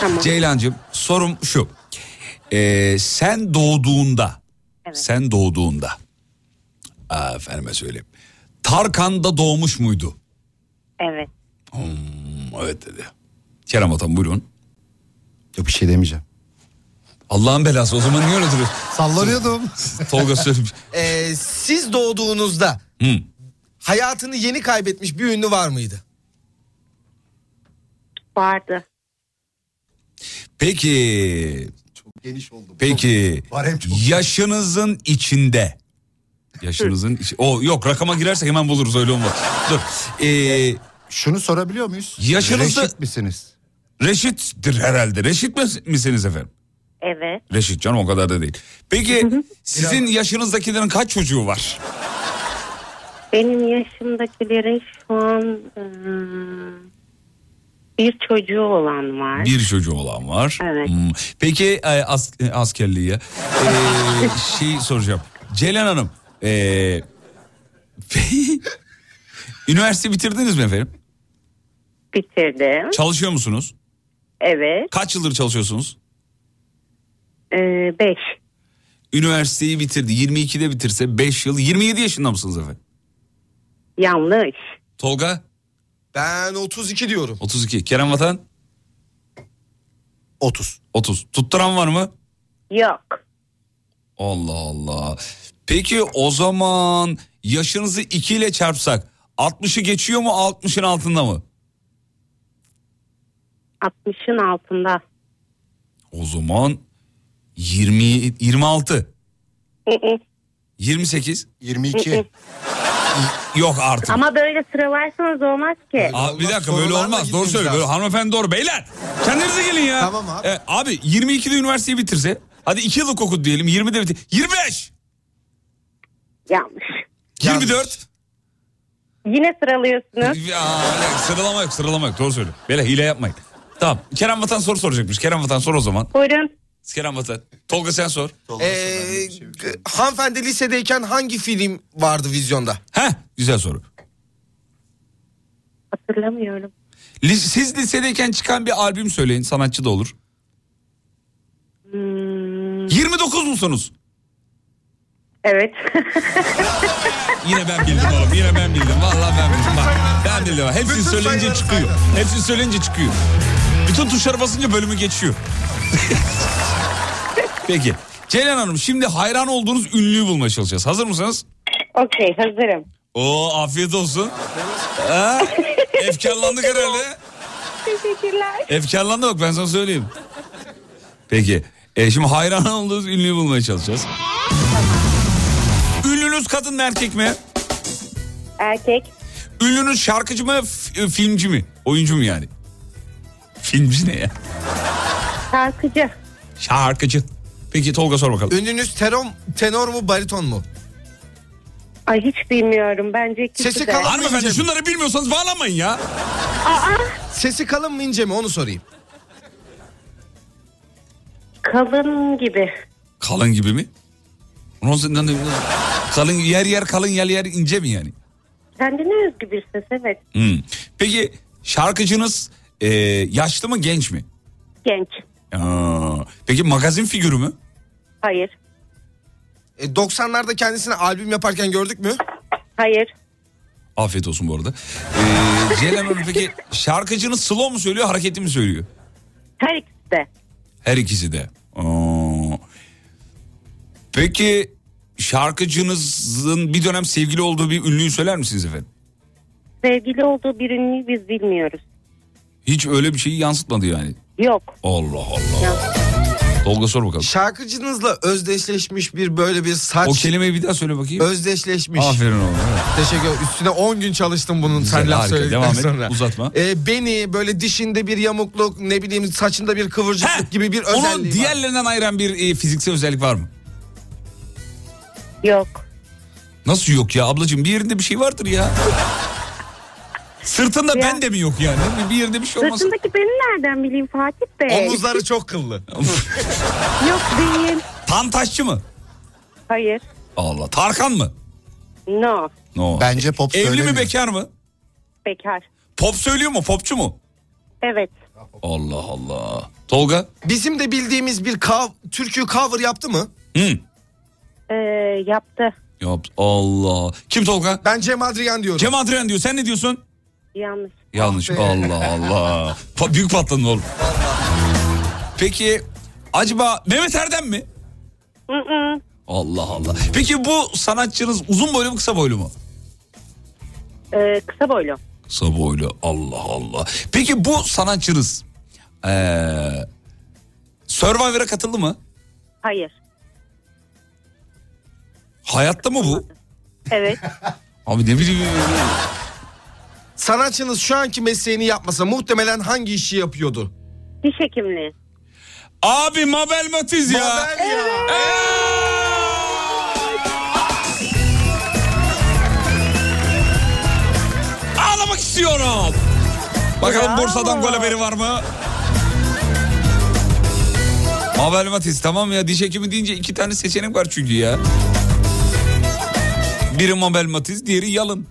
Tamam. 0.00 0.18
Ceylancığım 0.20 0.74
sorum 0.92 1.38
şu. 1.42 1.68
Ee, 2.52 2.96
sen 2.98 3.54
doğduğunda 3.54 4.40
sen 4.92 5.30
doğduğunda 5.30 5.88
Aa, 7.10 7.34
efendime 7.36 7.74
söyleyeyim. 7.74 8.06
Tarkan'da 8.62 9.36
doğmuş 9.36 9.78
muydu? 9.78 10.16
Evet. 11.00 11.28
Hmm, 11.72 11.80
evet 12.62 12.86
dedi. 12.86 13.04
Kerem 13.66 13.90
Vatan 13.90 14.16
buyurun. 14.16 14.44
Yok 15.56 15.66
bir 15.66 15.72
şey 15.72 15.88
demeyeceğim. 15.88 16.24
Allah'ın 17.30 17.64
belası 17.64 17.96
o 17.96 18.00
zaman 18.00 18.26
niye 18.26 18.36
öyle 18.36 18.46
duruyorsun? 18.46 18.74
Sallanıyordum. 18.96 19.62
Tolga 20.10 20.36
söylemiş. 20.36 20.72
Ee, 20.92 21.34
siz 21.36 21.92
doğduğunuzda 21.92 22.80
Hı. 23.02 23.16
hayatını 23.78 24.36
yeni 24.36 24.60
kaybetmiş 24.60 25.18
bir 25.18 25.24
ünlü 25.24 25.50
var 25.50 25.68
mıydı? 25.68 26.04
Vardı. 28.36 28.84
Peki. 30.58 31.68
Geniş 32.22 32.52
oldu. 32.52 32.76
Peki. 32.78 33.42
Çok. 33.50 34.08
Yaşınızın 34.08 34.98
içinde. 35.04 35.78
Yaşınızın 36.62 37.16
içi. 37.16 37.34
O 37.38 37.62
yok 37.62 37.86
rakama 37.86 38.14
girersek 38.14 38.48
hemen 38.48 38.68
buluruz 38.68 38.96
öyle 38.96 39.12
olmaz. 39.12 39.32
Dur. 39.70 39.80
Ee, 40.24 40.76
Şunu 41.10 41.40
sorabiliyor 41.40 41.86
muyuz? 41.86 42.16
Yaşınızda- 42.20 42.82
Reşit 42.82 43.00
misiniz? 43.00 43.54
Reşit'tir 44.02 44.78
herhalde. 44.80 45.24
Reşit 45.24 45.56
mis- 45.56 45.86
misiniz 45.86 46.24
efendim? 46.24 46.50
Evet. 47.02 47.42
Reşit 47.52 47.80
canım 47.82 47.98
o 47.98 48.06
kadar 48.06 48.28
da 48.28 48.40
değil. 48.40 48.58
Peki 48.90 49.30
sizin 49.64 50.06
yaşınızdakilerin 50.06 50.88
kaç 50.88 51.10
çocuğu 51.10 51.46
var? 51.46 51.78
Benim 53.32 53.68
yaşımdakilerin 53.68 54.82
şu 55.08 55.14
an 55.14 55.42
ıı, 55.78 56.74
bir 57.98 58.16
çocuğu 58.28 58.60
olan 58.60 59.20
var. 59.20 59.44
Bir 59.44 59.60
çocuğu 59.64 59.92
olan 59.94 60.28
var. 60.28 60.58
Evet. 60.62 60.88
Hmm. 60.88 61.10
Peki 61.38 61.64
e, 61.82 61.88
as, 61.88 62.32
e, 62.40 62.50
askerliği 62.50 63.08
ya. 63.08 63.18
Ee, 63.66 64.28
şey 64.58 64.80
soracağım. 64.80 65.20
Ceylan 65.54 65.86
Hanım. 65.86 66.10
ee, 66.42 67.00
üniversite 69.68 70.12
bitirdiniz 70.12 70.56
mi 70.56 70.62
efendim? 70.62 70.88
Bitirdim. 72.14 72.90
Çalışıyor 72.90 73.32
musunuz? 73.32 73.74
Evet. 74.40 74.90
Kaç 74.90 75.14
yıldır 75.14 75.32
çalışıyorsunuz? 75.32 75.98
Ee, 77.52 77.58
beş. 78.00 78.18
Üniversiteyi 79.12 79.80
bitirdi. 79.80 80.12
22'de 80.12 80.70
bitirse 80.70 81.18
5 81.18 81.46
yıl. 81.46 81.58
27 81.58 82.00
yaşında 82.00 82.30
mısınız 82.30 82.58
efendim? 82.58 82.80
Yanlış. 83.98 84.56
Tolga? 84.98 85.42
Ben 86.14 86.54
32 86.54 87.08
diyorum. 87.08 87.38
32. 87.40 87.84
Kerem 87.84 88.12
Vatan? 88.12 88.40
30. 90.40 90.80
30. 90.94 91.26
Tutturan 91.32 91.76
var 91.76 91.88
mı? 91.88 92.12
Yok. 92.70 93.00
Allah 94.18 94.52
Allah. 94.52 95.16
Peki 95.66 96.02
o 96.02 96.30
zaman 96.30 97.18
yaşınızı 97.44 98.00
2 98.00 98.34
ile 98.36 98.52
çarpsak 98.52 99.12
60'ı 99.38 99.82
geçiyor 99.82 100.20
mu 100.20 100.28
60'ın 100.28 100.84
altında 100.84 101.24
mı? 101.24 101.42
60'ın 103.82 104.38
altında. 104.38 105.00
O 106.12 106.24
zaman 106.24 106.78
20 107.56 107.94
26 108.40 108.94
Hı 109.88 109.94
hı. 109.94 110.18
28 110.78 111.48
22. 111.60 112.24
yok 113.56 113.76
artık. 113.80 114.10
Ama 114.10 114.34
böyle 114.34 114.64
sıralarsanız 114.72 115.42
olmaz 115.42 115.76
ki. 115.90 116.10
Abi 116.12 116.40
bir 116.40 116.48
dakika 116.48 116.76
böyle 116.76 116.94
olmaz. 116.94 117.32
Doğru 117.32 117.46
söylüyor. 117.46 117.74
Böyle 117.74 117.84
hanımefendi 117.84 118.32
doğru. 118.32 118.50
Beyler 118.50 118.84
kendinize 119.24 119.62
gelin 119.62 119.80
ya. 119.86 120.00
Tamam 120.00 120.28
abi. 120.28 120.48
E, 120.48 120.58
abi 120.66 120.94
22'de 120.94 121.54
üniversiteyi 121.54 121.98
bitirse 121.98 122.38
hadi 122.64 122.80
2 122.80 123.00
yıllık 123.00 123.20
okudu 123.22 123.44
diyelim 123.44 123.68
20'de 123.68 124.00
bitir. 124.02 124.16
25 124.30 124.92
Yanlış. 126.50 126.84
24 127.42 128.10
Yine 129.26 129.54
sıralıyorsunuz. 129.62 130.48
Ya, 130.48 130.60
sıralama 131.26 131.62
yok 131.62 131.72
sıralama 131.72 132.06
yok 132.06 132.18
doğru 132.18 132.32
söylüyor. 132.32 132.54
Böyle 132.68 132.84
hile 132.84 133.02
yapmayın. 133.02 133.36
Tamam 133.80 133.98
Kerem 134.14 134.42
Vatan 134.42 134.58
soru 134.58 134.78
soracakmış. 134.78 135.18
Kerem 135.18 135.42
Vatan 135.42 135.58
sor 135.58 135.74
o 135.74 135.80
zaman. 135.80 136.08
Buyurun. 136.14 136.50
Kerem 136.94 137.16
Vatan. 137.16 137.40
Tolga 137.68 137.92
sen 137.92 138.08
sor. 138.08 138.30
Ee, 138.60 139.26
g- 139.26 139.80
hanımefendi 139.88 140.44
lisedeyken 140.44 141.02
hangi 141.02 141.38
film 141.38 141.82
vardı 141.94 142.28
vizyonda? 142.30 142.78
Heh 142.92 143.10
güzel 143.36 143.58
soru. 143.58 143.82
Hatırlamıyorum. 145.90 146.72
Lis- 147.22 147.48
Siz 147.48 147.76
lisedeyken 147.76 148.30
çıkan 148.30 148.66
bir 148.66 148.70
albüm 148.84 149.10
söyleyin 149.10 149.42
sanatçı 149.42 149.84
da 149.84 149.90
olur. 149.90 150.14
Hmm, 151.90 152.86
29 152.88 153.44
musunuz? 153.44 153.92
evet. 155.44 155.74
Yine 157.48 157.68
ben 157.68 157.86
bildim 157.86 158.08
oğlum 158.18 158.34
yine 158.34 158.54
ben 158.54 158.74
bildim. 158.74 159.00
Vallahi 159.02 159.38
ben 159.38 159.50
bildim. 159.58 159.76
Bak, 159.76 159.94
ben 160.24 160.46
bildim. 160.46 160.66
Hepsini 160.66 160.90
Bütün 160.90 161.02
söyleyince 161.10 161.54
çıkıyor. 161.54 161.80
saydım. 161.80 162.16
Hepsini 162.16 162.40
söyleyince 162.42 162.80
çıkıyor. 162.80 163.12
Bütün 163.90 164.08
tuşlara 164.08 164.40
basınca 164.40 164.72
bölümü 164.72 164.94
geçiyor. 164.96 165.34
Peki. 167.66 167.94
Ceylan 168.28 168.56
Hanım 168.56 168.78
şimdi 168.78 169.06
hayran 169.06 169.48
olduğunuz 169.48 169.94
ünlüyü 169.94 170.26
bulmaya 170.26 170.50
çalışacağız. 170.50 170.86
Hazır 170.86 171.06
mısınız? 171.06 171.44
Okey 171.94 172.36
hazırım. 172.36 172.84
Oo 173.14 173.48
afiyet 173.62 173.94
olsun. 173.94 174.30
Ha? 175.08 175.40
Efkarlandık 175.94 176.64
herhalde. 176.64 177.16
Teşekkürler. 177.84 178.54
Efkarlandık 178.68 179.40
ben 179.40 179.52
sana 179.52 179.66
söyleyeyim. 179.66 180.04
Peki. 181.28 181.62
E, 181.96 182.10
şimdi 182.10 182.26
hayran 182.26 182.66
olduğunuz 182.66 183.06
ünlüyü 183.06 183.34
bulmaya 183.34 183.62
çalışacağız. 183.62 184.06
Ünlünüz 186.06 186.46
kadın 186.46 186.74
mı 186.74 186.82
erkek 186.82 187.14
mi? 187.14 187.32
Erkek. 188.58 189.02
Ünlünüz 189.62 190.00
şarkıcı 190.00 190.44
mı 190.44 190.60
f- 190.62 191.02
e, 191.02 191.08
filmci 191.08 191.48
mi? 191.48 191.64
Oyuncu 191.84 192.16
mu 192.16 192.22
yani? 192.24 192.48
Filmci 193.62 194.08
ne 194.08 194.16
ya? 194.18 194.30
Şarkıcı. 195.50 196.10
Şarkıcı. 196.58 197.22
Peki 197.72 197.92
Tolga 197.92 198.18
sor 198.18 198.32
bakalım. 198.32 198.58
Ünlünüz 198.58 198.94
terom, 198.94 199.26
tenor 199.56 199.88
mu 199.88 200.08
bariton 200.08 200.44
mu? 200.44 200.62
Ay 202.06 202.20
hiç 202.20 202.50
bilmiyorum. 202.50 203.12
Bence 203.14 203.44
ikisi 203.44 203.62
Sesi 203.72 203.86
de. 203.86 203.92
kalın. 203.92 204.04
Hanımefendi 204.04 204.54
şunları 204.54 204.86
bilmiyorsanız 204.86 205.30
bağlamayın 205.30 205.74
ya. 205.74 206.00
Sesi 207.32 207.66
kalın 207.66 207.92
mı 207.92 208.02
ince 208.02 208.24
mi 208.24 208.32
onu 208.32 208.48
sorayım. 208.48 208.82
Kalın 211.62 212.38
gibi. 212.38 212.70
Kalın 213.18 213.52
gibi 213.52 213.72
mi? 213.72 213.86
Nasıl, 214.82 215.14
nasıl- 215.14 215.34
kalın 216.14 216.32
yer 216.32 216.66
yer 216.66 216.84
kalın 216.84 217.06
yer 217.08 217.26
yer 217.26 217.44
ince 217.44 217.80
mi 217.80 217.88
yani? 217.88 218.12
Kendine 218.78 219.26
özgü 219.28 219.50
bir 219.50 219.64
ses 219.72 219.84
evet. 219.90 220.18
Hmm. 220.32 220.58
Peki 220.98 221.32
şarkıcınız 221.62 222.50
e, 222.80 222.88
yaşlı 223.30 223.68
mı 223.68 223.78
genç 223.78 224.10
mi? 224.10 224.24
Genç. 224.84 225.08
Aa, 225.52 226.24
peki 226.46 226.62
magazin 226.62 227.04
figürü 227.04 227.36
mü? 227.38 227.52
Hayır. 228.20 228.50
E, 229.78 229.84
90'larda 229.86 230.56
kendisine 230.56 230.94
albüm 230.94 231.30
yaparken 231.30 231.70
gördük 231.70 231.98
mü? 232.00 232.12
Hayır. 232.76 233.14
Afiyet 233.96 234.28
olsun 234.28 234.48
bu 234.48 234.54
arada. 234.56 234.68
Ee, 234.70 235.76
Ceylan 235.80 236.04
Hanım 236.04 236.18
peki 236.26 236.50
şarkıcınız 236.72 237.40
slow 237.40 237.72
mu 237.72 237.78
söylüyor 237.78 238.06
hareketli 238.06 238.40
mi 238.40 238.48
söylüyor? 238.50 238.84
Her 239.58 239.76
ikisi 239.76 240.10
de. 240.10 240.26
Her 240.84 240.96
ikisi 240.96 241.32
de. 241.32 241.46
Aa. 241.76 242.56
Peki 244.12 244.70
şarkıcınızın 245.18 246.74
bir 246.74 246.84
dönem 246.84 247.04
sevgili 247.04 247.42
olduğu 247.42 247.70
bir 247.70 247.84
ünlüyü 247.84 248.10
söyler 248.10 248.36
misiniz 248.36 248.64
efendim? 248.64 248.88
Sevgili 249.84 250.24
olduğu 250.24 250.58
bir 250.58 250.70
ünlüyü 250.70 251.08
biz 251.08 251.28
bilmiyoruz. 251.28 251.80
Hiç 252.66 252.86
öyle 252.86 253.14
bir 253.14 253.18
şeyi 253.18 253.38
yansıtmadı 253.38 253.86
yani. 253.86 254.14
Yok. 254.38 254.62
Allah 254.82 255.18
Allah. 255.18 255.94
Tolga 256.64 256.88
sor 256.88 257.06
bakalım. 257.06 257.22
Şarkıcınızla 257.22 258.18
özdeşleşmiş 258.22 259.14
bir 259.14 259.36
böyle 259.36 259.64
bir 259.64 259.74
saç... 259.74 260.08
O 260.08 260.12
kelimeyi 260.12 260.54
bir 260.54 260.62
daha 260.62 260.74
söyle 260.74 260.98
bakayım. 260.98 261.24
Özdeşleşmiş. 261.24 262.00
Aferin 262.06 262.32
oğlum. 262.32 262.54
evet. 262.72 262.82
Teşekkür 262.96 263.28
ederim. 263.28 263.46
Üstüne 263.52 263.68
10 263.70 264.00
gün 264.00 264.12
çalıştım 264.12 264.62
bunun 264.62 264.80
Güzel, 264.80 265.00
sen 265.02 265.10
laf 265.10 265.18
harika. 265.20 265.28
söyledikten 265.36 265.62
Devam 265.62 265.74
et, 265.74 265.80
sonra. 265.82 266.08
uzatma. 266.10 266.52
E, 266.56 266.86
beni 266.86 267.32
böyle 267.32 267.60
dişinde 267.60 268.06
bir 268.06 268.18
yamukluk 268.18 268.80
ne 268.80 269.02
bileyim 269.02 269.32
saçında 269.32 269.76
bir 269.76 269.90
kıvırcıklık 269.90 270.50
gibi 270.50 270.72
bir 270.72 270.82
Onun 270.82 270.98
özelliği 270.98 271.26
var. 271.28 271.32
diğerlerinden 271.32 271.84
ayıran 271.84 272.18
bir 272.18 272.30
e, 272.50 272.54
fiziksel 272.54 272.94
özellik 272.94 273.20
var 273.20 273.34
mı? 273.34 273.48
Yok. 275.44 275.68
Nasıl 276.66 276.92
yok 276.92 277.16
ya 277.16 277.26
ablacığım 277.26 277.64
bir 277.64 277.70
yerinde 277.70 277.98
bir 277.98 278.04
şey 278.04 278.20
vardır 278.20 278.46
ya. 278.46 278.70
Sırtında 280.42 280.94
ben 280.94 281.22
de 281.22 281.28
mi 281.28 281.38
yok 281.38 281.52
yani? 281.60 281.78
Bir 282.10 282.14
yerinde 282.14 282.40
bir 282.42 282.46
şey 282.46 282.62
olmaz. 282.62 282.78
Sırtındaki 282.80 283.14
beni 283.14 283.24
nereden 283.24 283.84
bileyim 283.84 284.06
Fatih 284.06 284.46
Bey? 284.60 284.86
Omuzları 284.86 285.24
çok 285.24 285.48
kıllı. 285.48 285.74
Yok 287.08 287.20
değil. 287.38 287.78
Tantaşçı 288.06 288.64
mı? 288.64 288.80
Hayır. 289.68 290.02
Allah. 290.36 290.66
Tarkan 290.70 291.12
mı? 291.12 291.32
No. 292.08 292.48
No. 292.76 293.00
Bence 293.00 293.32
pop 293.32 293.56
Evli 293.56 293.82
mi 293.82 293.96
bekar 293.96 294.28
mı? 294.28 294.48
Bekar. 295.26 295.62
Pop 295.96 296.14
söylüyor 296.14 296.50
mu? 296.50 296.62
Popçu 296.62 296.96
mu? 296.96 297.18
Evet. 297.82 298.10
Allah 298.62 298.96
Allah. 298.96 299.70
Tolga? 299.88 300.26
Bizim 300.44 300.78
de 300.78 300.92
bildiğimiz 300.92 301.44
bir 301.44 301.60
kav, 301.60 301.88
türkü 302.10 302.46
cover 302.46 302.80
yaptı 302.80 303.08
mı? 303.08 303.28
Hı. 303.56 303.68
Ee, 304.70 304.74
yaptı. 305.26 305.74
Yap. 306.00 306.24
Allah. 306.36 307.12
Kim 307.28 307.44
Tolga? 307.44 307.80
Ben 307.84 308.00
Cem 308.00 308.22
Adrian 308.22 308.62
diyorum. 308.62 308.78
Cem 308.78 308.94
Adrian 308.94 309.28
diyor. 309.28 309.38
Sen 309.40 309.56
ne 309.56 309.66
diyorsun? 309.66 310.04
Yanlış. 310.54 310.92
Yanlış. 311.12 311.50
Allah 311.50 312.08
Allah. 312.10 312.76
Pa- 312.96 313.14
büyük 313.14 313.30
patladın 313.30 313.64
oğlum. 313.64 313.82
Peki 315.38 315.82
acaba 316.32 316.82
Mehmet 316.86 317.14
Erdem 317.14 317.48
mi? 317.48 317.62
Hı 318.50 318.56
hı. 318.56 319.00
Allah 319.28 319.62
Allah. 319.62 319.94
Peki 320.12 320.44
bu 320.44 320.76
sanatçınız 320.76 321.42
uzun 321.48 321.74
boylu 321.74 321.90
mu 321.90 321.96
kısa 321.96 322.16
boylu 322.16 322.36
mu? 322.38 322.50
Ee, 324.12 324.40
kısa 324.46 324.68
boylu. 324.68 324.96
Kısa 325.24 325.58
boylu. 325.58 325.96
Allah 326.02 326.40
Allah. 326.40 326.84
Peki 327.12 327.44
bu 327.44 327.62
sanatçınız 327.64 328.44
ee, 329.06 329.70
Survivor'a 330.86 331.46
katıldı 331.46 331.78
mı? 331.78 331.96
Hayır. 332.62 332.92
Hayatta 335.44 335.90
mı 335.90 336.04
bu? 336.04 336.26
Evet. 336.90 337.18
Abi 337.86 338.02
ne 338.02 338.18
bileyim. 338.18 338.48
Sanatçınız 340.20 340.80
şu 340.80 340.96
anki 340.96 341.20
mesleğini 341.20 341.64
yapmasa 341.64 342.04
muhtemelen 342.04 342.60
hangi 342.60 342.94
işi 342.94 343.16
yapıyordu? 343.16 343.72
Diş 344.22 344.34
hekimliği. 344.38 344.92
Abi 345.82 346.24
Mabel 346.24 346.68
Matiz 346.72 347.10
ya. 347.10 347.20
Mabel 347.20 347.70
ya. 347.70 348.10
Ağlamak 354.78 355.18
istiyorum. 355.18 355.94
Bakalım 356.82 357.18
Bursa'dan 357.18 357.60
gol 357.60 357.68
haberi 357.72 358.00
var 358.00 358.12
mı? 358.12 358.40
Mabel 361.36 361.66
Matiz 361.70 362.00
tamam 362.00 362.32
ya 362.32 362.48
diş 362.48 362.60
hekimi 362.60 362.90
deyince 362.90 363.14
iki 363.14 363.34
tane 363.34 363.54
seçenek 363.54 363.96
var 363.96 364.06
çünkü 364.10 364.32
ya. 364.32 364.58
Biri 366.78 366.94
Mabel 366.94 367.26
Matiz 367.26 367.66
diğeri 367.66 367.90
Yalın. 367.90 368.26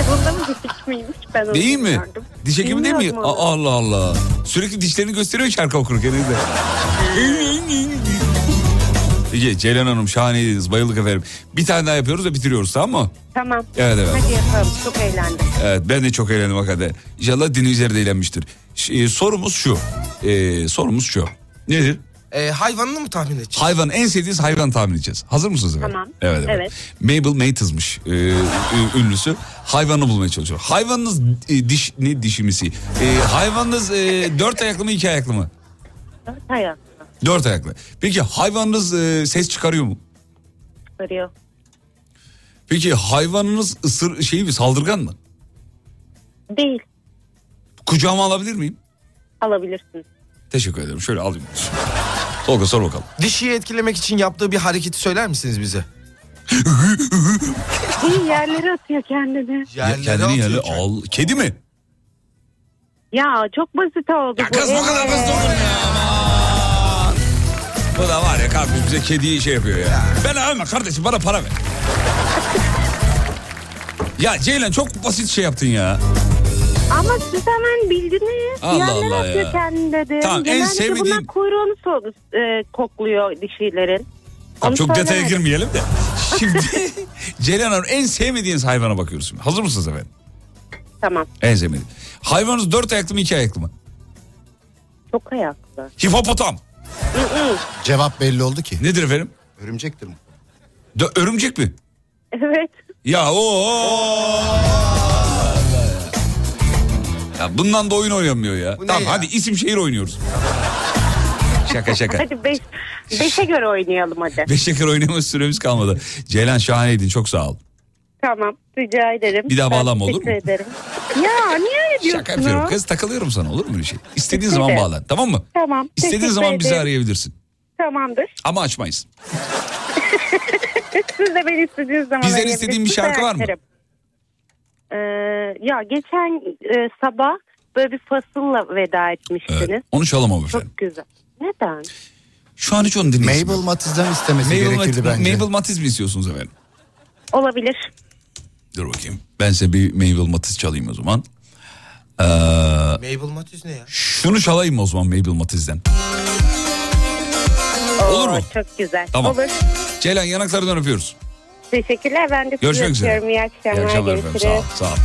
Yanında 0.00 0.32
mı 0.32 0.38
diş 0.48 0.70
hekimiymiş 0.70 1.16
ben 1.34 1.44
onu 1.46 1.54
Değil 1.54 1.78
mi? 1.78 1.84
bilmiyordum. 1.84 2.24
Diş 2.46 2.58
hekimi 2.58 2.84
değil 2.84 2.94
mi? 2.94 3.00
Bilmiyordum 3.00 3.24
onu. 3.30 3.42
Aa, 3.42 3.52
Allah 3.52 3.70
Allah. 3.70 4.16
Sürekli 4.44 4.80
dişlerini 4.80 5.12
gösteriyor 5.14 5.50
şarkı 5.50 5.78
okurken. 5.78 6.12
de. 6.12 6.16
Peki 9.32 9.58
Ceylan 9.58 9.86
Hanım 9.86 10.08
şahaneydiniz. 10.08 10.70
Bayıldık 10.70 10.98
efendim. 10.98 11.22
Bir 11.56 11.66
tane 11.66 11.86
daha 11.86 11.94
yapıyoruz 11.94 12.24
ve 12.24 12.34
bitiriyoruz 12.34 12.72
tamam 12.72 13.02
mı? 13.02 13.10
Tamam. 13.34 13.64
Evet, 13.76 13.98
evet. 13.98 14.08
Hadi 14.22 14.32
yapalım. 14.32 14.72
Çok 14.84 14.96
eğlendim. 14.96 15.46
Evet 15.64 15.82
ben 15.84 16.04
de 16.04 16.10
çok 16.12 16.30
eğlendim 16.30 16.56
hakikaten. 16.56 16.90
İnşallah 17.20 17.54
dinleyiciler 17.54 17.94
de 17.94 18.00
eğlenmiştir. 18.00 18.44
Ş- 18.74 18.94
e, 18.94 19.08
sorumuz 19.08 19.54
şu. 19.54 19.78
E, 20.22 20.68
sorumuz 20.68 21.04
şu. 21.04 21.24
Nedir? 21.68 21.98
E, 22.32 22.50
hayvanını 22.50 23.00
mı 23.00 23.10
tahmin 23.10 23.36
edeceğiz? 23.36 23.62
Hayvan 23.62 23.90
en 23.90 24.06
sevdiğiniz 24.06 24.40
hayvan 24.40 24.70
tahmin 24.70 24.94
edeceğiz. 24.94 25.24
Hazır 25.28 25.48
mısınız 25.48 25.76
efendim? 25.76 25.92
Tamam. 25.92 26.08
Evet, 26.20 26.44
evet. 26.48 26.60
Evet. 26.60 26.72
Mabel 27.00 27.46
Matiz'mış 27.46 28.00
e, 28.06 28.10
ünlüsü. 28.98 29.36
Hayvanı 29.64 30.08
bulmaya 30.08 30.28
çalışıyor. 30.28 30.60
Hayvanınız 30.62 31.20
e, 31.48 31.68
diş 31.68 31.92
ne 31.98 32.22
dişimisi? 32.22 32.66
E, 33.02 33.18
hayvanınız 33.18 33.90
e, 33.90 34.30
dört 34.38 34.62
ayaklı 34.62 34.84
mı 34.84 34.92
iki 34.92 35.10
ayaklı 35.10 35.32
mı? 35.32 35.50
Dört 36.26 36.50
ayaklı 36.50 36.80
Dört 37.24 37.46
ayaklı. 37.46 37.74
Peki 38.00 38.20
hayvanınız 38.22 38.94
e, 38.94 39.26
ses 39.26 39.48
çıkarıyor 39.48 39.84
mu? 39.84 39.98
çıkarıyor. 40.90 41.30
Peki 42.68 42.94
hayvanınız 42.94 43.76
ısır 43.84 44.22
şeyi 44.22 44.44
mi 44.44 44.52
saldırgan 44.52 45.00
mı? 45.00 45.14
Değil. 46.56 46.78
Kucağıma 47.86 48.24
alabilir 48.24 48.54
miyim? 48.54 48.76
Alabilirsin. 49.40 50.04
Teşekkür 50.50 50.82
ederim. 50.82 51.00
Şöyle 51.00 51.20
alayım. 51.20 51.46
Tolga 52.50 52.66
sor 52.66 52.82
bakalım. 52.82 53.04
Dişiyi 53.20 53.52
etkilemek 53.52 53.96
için 53.96 54.18
yaptığı 54.18 54.52
bir 54.52 54.56
hareketi 54.56 54.98
söyler 54.98 55.28
misiniz 55.28 55.60
bize? 55.60 55.84
İyi 58.08 58.26
yerlere 58.28 58.72
atıyor 58.72 59.02
kendini. 59.02 59.64
Ya, 59.74 59.96
kendini 60.04 60.38
yerle 60.38 60.60
al. 60.60 61.02
Kedi 61.10 61.34
mi? 61.34 61.52
Ya 63.12 63.48
çok 63.54 63.76
basit 63.76 64.10
oldu 64.10 64.42
bu. 64.54 64.58
Kız 64.58 64.70
bu 64.70 64.86
kadar 64.86 65.06
Evet. 65.06 65.12
basit 65.12 65.28
olur 65.28 65.36
mu 65.48 65.54
ya? 65.64 65.78
Aman. 65.88 67.14
Bu 67.98 68.08
da 68.08 68.22
var 68.22 68.38
ya 68.38 68.48
kardeşim 68.48 68.84
bize 68.86 69.00
kediyi 69.00 69.40
şey 69.40 69.54
yapıyor 69.54 69.78
ya. 69.78 70.02
Ben 70.24 70.34
alma 70.36 70.64
kardeşim 70.64 71.04
bana 71.04 71.18
para 71.18 71.44
ver. 71.44 71.50
ya 74.18 74.38
Ceylan 74.38 74.70
çok 74.70 75.04
basit 75.04 75.28
şey 75.28 75.44
yaptın 75.44 75.66
ya. 75.66 75.98
Ama 76.98 77.18
siz 77.30 77.46
hemen 77.46 77.90
bildiniz. 77.90 78.58
Allah 78.62 78.76
Yerlere 78.78 79.06
Allah 79.14 79.18
atıyor 79.18 79.44
ya. 79.44 79.52
kendini 79.52 79.92
dedim. 79.92 80.20
Tamam, 80.20 80.38
en 80.38 80.44
Genellikle 80.44 80.84
sevmediğin- 80.84 81.04
bunlar 81.04 81.26
kuyruğunu 81.26 81.74
so- 81.84 82.12
e, 82.60 82.64
kokluyor 82.72 83.30
dişilerin. 83.36 84.06
Tamam, 84.60 84.70
Onu 84.72 84.76
çok 84.76 84.88
detaya 84.88 85.04
söylemedim. 85.06 85.36
girmeyelim 85.36 85.68
de. 85.74 85.80
Şimdi 86.38 86.58
Ceylan 87.40 87.70
Hanım 87.70 87.84
en 87.88 88.06
sevmediğiniz 88.06 88.64
hayvana 88.64 88.98
bakıyoruz 88.98 89.28
şimdi. 89.28 89.42
Hazır 89.42 89.62
mısınız 89.62 89.88
efendim? 89.88 90.08
Tamam. 91.00 91.26
En 91.42 91.54
sevmediğim. 91.54 91.88
Hayvanınız 92.22 92.72
dört 92.72 92.92
ayaklı 92.92 93.14
mı 93.14 93.20
iki 93.20 93.36
ayaklı 93.36 93.60
mı? 93.60 93.70
Çok 95.12 95.32
ayaklı. 95.32 95.90
Hipopotam. 96.06 96.56
Cevap 97.84 98.20
belli 98.20 98.42
oldu 98.42 98.62
ki. 98.62 98.76
Nedir 98.82 99.02
efendim? 99.02 99.30
Örümcektir 99.64 100.06
mi? 100.06 100.14
Dö- 100.98 101.20
örümcek 101.20 101.58
mi? 101.58 101.72
Evet. 102.32 102.70
Ya 103.04 103.32
o. 103.32 103.64
Ya 107.40 107.58
bundan 107.58 107.90
da 107.90 107.94
oyun 107.94 108.10
oynanmıyor 108.10 108.56
ya. 108.56 108.78
Bu 108.78 108.86
Tamam 108.86 109.02
ya? 109.02 109.10
hadi 109.10 109.26
isim 109.26 109.56
şehir 109.56 109.76
oynuyoruz. 109.76 110.18
şaka 111.72 111.94
şaka. 111.94 112.18
Hadi 112.18 112.44
beş, 112.44 112.58
beşe 113.20 113.44
göre 113.44 113.68
oynayalım 113.68 114.18
hadi. 114.20 114.44
Beş 114.50 114.62
şeker 114.62 114.84
oynama 114.86 115.22
süremiz 115.22 115.58
kalmadı. 115.58 116.00
Ceylan 116.28 116.58
şahaneydin 116.58 117.08
çok 117.08 117.28
sağ 117.28 117.48
ol. 117.48 117.56
Tamam 118.22 118.56
rica 118.78 119.12
ederim. 119.12 119.44
Bir 119.48 119.58
daha 119.58 119.70
Ben 119.70 119.78
bağlanma, 119.78 120.04
olur 120.04 120.12
teşekkür 120.12 120.30
mu? 120.30 120.36
ederim. 120.36 120.66
Ya 121.16 121.58
niye 121.58 121.80
öyle 121.90 122.02
diyorsun? 122.02 122.18
Şaka 122.18 122.32
yapıyorum 122.32 122.66
kız 122.68 122.84
takılıyorum 122.84 123.30
sana 123.30 123.52
olur 123.52 123.66
mu 123.66 123.72
öyle 123.74 123.84
şey? 123.84 123.98
İstediğin 124.16 124.50
Teşekkür 124.50 124.66
zaman 124.66 124.76
bağlan 124.84 125.04
tamam 125.08 125.30
mı? 125.30 125.42
Tamam. 125.54 125.88
İstediğin 125.96 126.20
teşekkür 126.20 126.34
zaman 126.34 126.58
bizi 126.58 126.68
ederim. 126.68 126.82
arayabilirsin. 126.82 127.34
Tamamdır. 127.78 128.24
Ama 128.44 128.60
açmayız. 128.60 129.06
Siz 131.16 131.34
de 131.34 131.46
beni 131.46 131.64
istediğiniz 131.64 132.08
zaman 132.08 132.26
Bizden 132.28 132.46
istediğin 132.46 132.84
bir 132.84 132.90
şarkı 132.90 133.22
var 133.22 133.34
mı? 133.34 133.42
Açarım. 133.42 133.60
Ee, 134.92 134.96
ya 135.60 135.82
geçen 135.90 136.42
e, 136.74 136.88
sabah 137.00 137.34
böyle 137.76 137.90
bir 137.92 137.98
fasılla 137.98 138.74
veda 138.74 139.10
etmiştiniz. 139.12 139.62
Evet, 139.70 139.82
onu 139.92 140.06
çalamam 140.06 140.44
efendim. 140.44 140.68
Çok 140.68 140.78
güzel. 140.78 141.04
Neden? 141.40 141.82
Şu 142.56 142.76
an 142.76 142.84
hiç 142.84 142.96
onu 142.96 143.12
dinleyesim 143.12 143.48
Mabel. 143.48 143.60
Matiz'den 143.60 144.12
istemesi 144.12 144.54
Mabel, 144.54 144.64
gerekirdi 144.76 145.02
Mat- 145.02 145.18
bence. 145.18 145.36
Mabel 145.36 145.46
Matiz 145.50 145.78
mi 145.78 145.86
istiyorsunuz 145.86 146.28
efendim? 146.28 146.50
Olabilir. 147.32 147.92
Dur 148.76 148.88
bakayım. 148.88 149.20
Ben 149.40 149.50
size 149.50 149.72
bir 149.72 149.92
Mabel 149.92 150.30
Matiz 150.30 150.58
çalayım 150.58 150.88
o 150.88 150.94
zaman. 150.94 151.24
Ee, 152.20 152.24
Mabel 152.94 153.32
Matthews 153.34 153.64
ne 153.64 153.70
ya? 153.72 153.84
şunu 153.86 154.40
çalayım 154.40 154.78
o 154.78 154.86
zaman 154.86 155.06
Mabel 155.06 155.30
Matiz'den. 155.32 155.80
Olur 158.12 158.28
Oo, 158.28 158.32
mu? 158.32 158.40
Çok 158.54 158.78
güzel. 158.78 159.06
Tamam. 159.12 159.32
Olur. 159.34 159.48
Ceylan 160.00 160.24
yanaklarından 160.24 160.78
öpüyoruz. 160.78 161.16
Teşekkürler. 161.70 162.30
Ben 162.30 162.46
de 162.50 162.50
sizi 162.50 162.60
Görüşmek 162.60 162.90
üzere. 162.90 163.10
öpüyorum. 163.16 163.28
İyi 163.28 163.42
akşamlar. 163.42 163.82
İyi 163.82 163.86
akşamlar 163.86 164.14
efendim. 164.14 164.40
Sağ 164.40 164.48
ol. 164.58 164.62
Sağ 164.74 164.84
ol. 164.84 164.90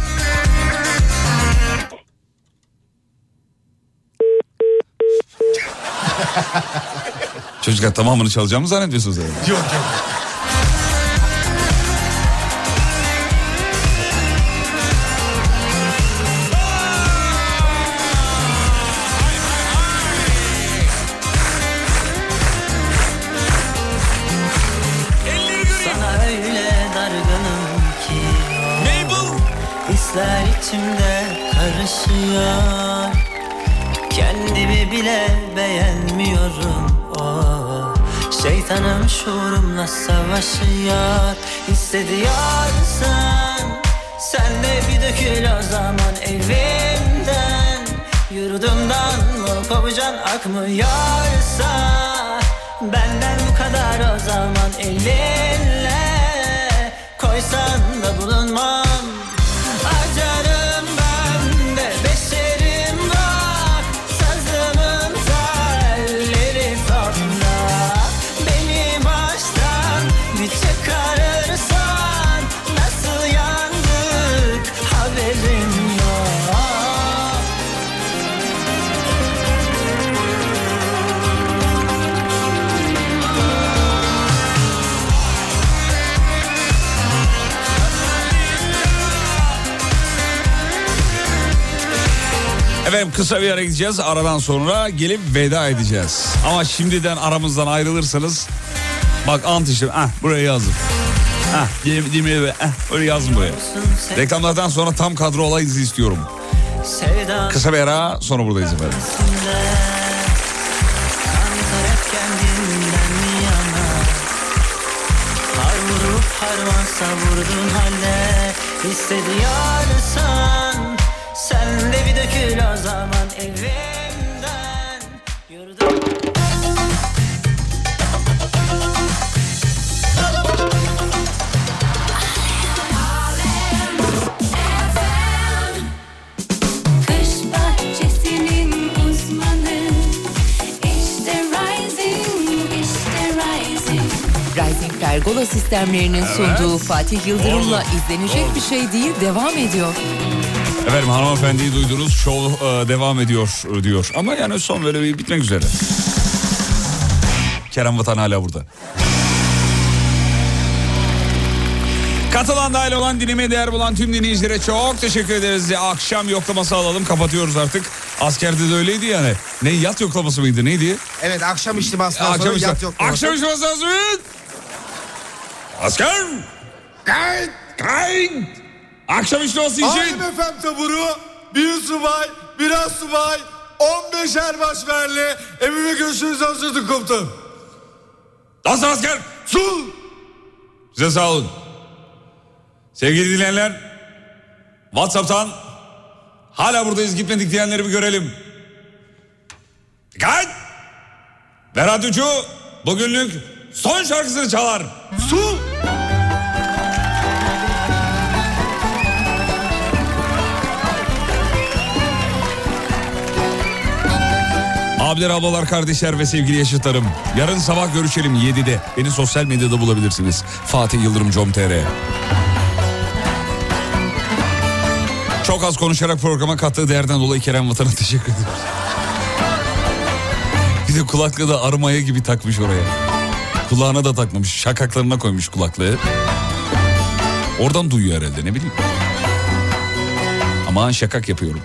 Çocuklar 7.62 7.94
tamamını 7.94 8.30
çalacağımı 8.30 8.68
zannediyorsunuz 8.68 9.18
herhalde. 9.18 9.52
Yok 9.52 9.60
yok. 9.74 9.84
Karışıyor 31.86 33.12
Kendimi 34.10 34.92
bile 34.92 35.28
beğenmiyorum. 35.56 37.14
Oh. 37.20 37.96
Şeytanım 38.42 39.10
şuurumla 39.10 39.88
savaşıyor 39.88 41.36
Hissediyorsan 41.68 43.60
Sen 44.20 44.64
de 44.64 44.82
bir 44.90 45.02
dökül 45.02 45.46
o 45.60 45.62
zaman 45.62 46.16
evimden. 46.26 47.82
Yurdumdan 48.32 49.20
mı 49.38 49.68
kovacan 49.70 50.14
akmıyorsa 50.14 51.70
Benden 52.82 53.40
bu 53.52 53.58
kadar 53.58 54.16
o 54.16 54.20
zaman 54.20 54.72
elinle 54.80 56.16
Koysan 57.18 57.95
Efendim 92.96 93.14
kısa 93.16 93.42
bir 93.42 93.52
ara 93.52 93.64
gideceğiz. 93.64 94.00
Aradan 94.00 94.38
sonra 94.38 94.90
gelip 94.90 95.20
veda 95.36 95.70
edeceğiz. 95.70 96.26
Ama 96.48 96.66
şimdiden 96.66 97.18
aramızdan 97.18 97.68
ayrılırsanız 97.68 98.48
bak 99.28 99.46
ant 99.46 99.70
işte. 99.70 99.88
Ah 99.94 100.10
buraya 100.22 100.44
yazdım. 100.44 100.74
Ah 101.56 101.68
diye 101.86 102.44
ve 102.44 102.54
ah 102.62 102.94
öyle 102.94 103.06
yazdım 103.06 103.36
buraya. 103.36 103.52
Reklamlardan 104.18 104.70
sonra 104.70 104.92
tam 104.92 105.16
kadro 105.16 105.44
olayınızı 105.44 105.80
istiyorum. 105.80 106.18
Kısa 107.52 107.74
bir 107.74 107.80
ara 107.80 108.18
sonra 108.22 108.44
buradayız 108.44 108.74
efendim. 108.74 108.98
harman 116.40 116.86
savurdun 116.86 117.70
halde 117.70 118.54
Hissediyorsan 118.84 120.65
dökül 122.16 122.58
o 122.74 122.78
zaman 122.78 123.28
evimden. 123.40 125.02
Yurdum 125.50 126.06
Pergola 145.16 145.46
sistemlerinin 145.46 146.26
sunduğu 146.26 146.78
Fatih 146.78 147.28
Yıldırım'la 147.28 147.84
izlenecek 147.84 148.56
bir 148.56 148.62
şey 148.62 148.92
değil 148.92 149.12
devam 149.22 149.58
ediyor. 149.58 149.94
Efendim 150.88 151.10
hanımefendiyi 151.10 151.74
duydunuz. 151.74 152.14
Şov 152.14 152.52
e, 152.52 152.88
devam 152.88 153.20
ediyor 153.20 153.78
e, 153.80 153.84
diyor. 153.84 154.12
Ama 154.16 154.34
yani 154.34 154.60
son 154.60 154.84
böyle 154.84 155.02
bir 155.02 155.18
bitmek 155.18 155.42
üzere. 155.42 155.66
Kerem 157.72 158.00
Vatan 158.00 158.18
hala 158.18 158.44
burada. 158.44 158.64
Katılan 162.34 162.74
dahil 162.74 162.92
olan 162.92 163.20
dinlemeye 163.20 163.52
değer 163.52 163.72
bulan 163.72 163.96
tüm 163.96 164.14
dinleyicilere 164.14 164.62
çok 164.62 165.02
teşekkür 165.02 165.34
ederiz. 165.34 165.72
Akşam 165.72 166.30
yoklaması 166.30 166.76
alalım 166.76 167.06
kapatıyoruz 167.06 167.58
artık. 167.58 167.86
Askerde 168.22 168.70
de 168.72 168.76
öyleydi 168.76 169.06
yani. 169.06 169.34
Ne 169.62 169.70
yat 169.70 170.02
yoklaması 170.02 170.42
mıydı 170.42 170.66
neydi? 170.66 170.98
Evet 171.22 171.44
akşam 171.44 171.78
içtimasından 171.80 172.26
sonra 172.26 172.50
Akşam, 172.50 172.58
yat 172.58 172.74
işte, 172.74 172.86
yok. 172.86 172.94
akşam 173.00 173.34
içtiması 173.34 173.62
lazım. 173.62 173.88
Asker! 175.82 176.26
Kayıt! 177.06 177.50
Kayıt! 177.78 178.65
Akşam 179.08 179.44
içtiması 179.44 179.74
için. 179.74 179.88
Halim 179.88 180.22
efem 180.22 180.62
taburu, 180.62 181.06
bir 181.56 181.74
subay, 181.74 182.30
bir 182.60 182.72
az 182.72 182.96
subay, 183.00 183.40
15 184.14 184.36
erbaş 184.36 184.88
verli, 184.88 185.36
evime 185.62 185.94
görüşürüz 185.94 186.42
hazırdık 186.42 186.90
komutanım. 186.90 187.34
Nasıl 188.66 188.88
asker? 188.88 189.18
Sul! 189.46 189.88
Size 190.96 191.12
sağ 191.12 191.32
olun. 191.32 191.48
Sevgili 192.94 193.30
dinleyenler, 193.34 193.82
WhatsApp'tan 194.92 195.50
hala 196.52 196.86
buradayız 196.86 197.16
gitmedik 197.16 197.52
diyenleri 197.52 197.86
bir 197.86 197.90
görelim. 197.90 198.34
Dikkat! 200.12 200.48
Ve 201.76 201.88
radyocu 201.88 202.26
bugünlük 202.86 203.34
son 203.74 204.04
şarkısını 204.04 204.50
çalar. 204.50 204.84
Su! 205.30 205.60
Abiler, 215.06 215.30
ablalar, 215.30 215.66
kardeşler 215.66 216.20
ve 216.20 216.26
sevgili 216.26 216.58
yaşıtlarım. 216.58 217.06
Yarın 217.38 217.58
sabah 217.58 217.94
görüşelim 217.94 218.36
7'de. 218.36 218.82
Beni 218.98 219.12
sosyal 219.12 219.46
medyada 219.46 219.82
bulabilirsiniz. 219.82 220.44
Fatih 220.66 221.04
Yıldırım 221.04 221.32
com.tr 221.32 221.72
Çok 225.44 225.64
az 225.64 225.78
konuşarak 225.78 226.20
programa 226.20 226.58
kattığı 226.58 226.90
değerden 226.90 227.20
dolayı 227.20 227.42
Kerem 227.42 227.70
Vatan'a 227.70 227.90
teşekkür 227.96 228.34
ediyoruz. 228.34 228.60
Bir 230.90 230.96
de 230.96 231.06
kulaklığı 231.06 231.50
da 231.50 231.62
armaya 231.62 232.02
gibi 232.02 232.24
takmış 232.24 232.60
oraya. 232.60 232.84
Kulağına 233.70 234.04
da 234.04 234.14
takmamış. 234.14 234.54
Şakaklarına 234.54 235.20
koymuş 235.20 235.48
kulaklığı. 235.48 235.98
Oradan 237.60 237.92
duyuyor 237.92 238.22
herhalde 238.22 238.46
ne 238.46 238.56
bileyim. 238.56 238.74
Aman 240.70 240.92
şakak 240.92 241.30
yapıyorum. 241.30 241.62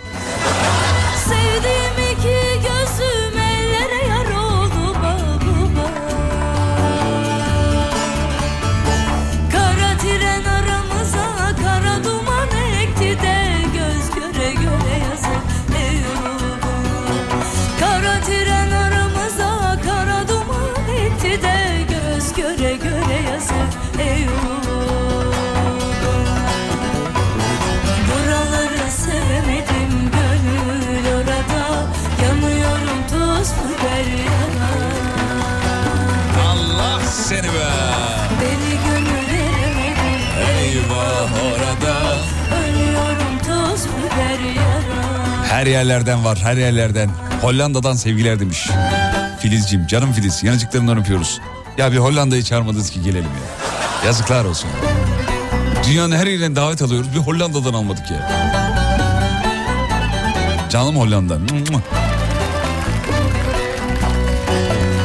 Her 45.61 45.67
yerlerden 45.67 46.25
var 46.25 46.39
her 46.39 46.57
yerlerden. 46.57 47.11
Hollanda'dan 47.43 47.97
sevgiler 47.97 48.41
demiş. 48.41 48.69
Filizciğim 49.41 49.87
canım 49.87 50.13
Filiz 50.13 50.45
yanıcıklarından 50.45 50.99
öpüyoruz. 50.99 51.41
Ya 51.79 51.93
bir 51.93 51.97
Hollanda'yı 51.97 52.43
çağırmadınız 52.43 52.91
ki 52.91 53.03
gelelim 53.03 53.25
ya. 53.25 54.07
Yazıklar 54.07 54.45
olsun. 54.45 54.71
Dünyanın 55.89 56.17
her 56.17 56.27
yerinden 56.27 56.57
davet 56.57 56.83
alıyoruz 56.83 57.15
bir 57.15 57.19
Hollanda'dan 57.19 57.75
almadık 57.75 58.11
ya. 58.11 58.31
Canım 60.71 60.97
Hollanda. 60.97 61.39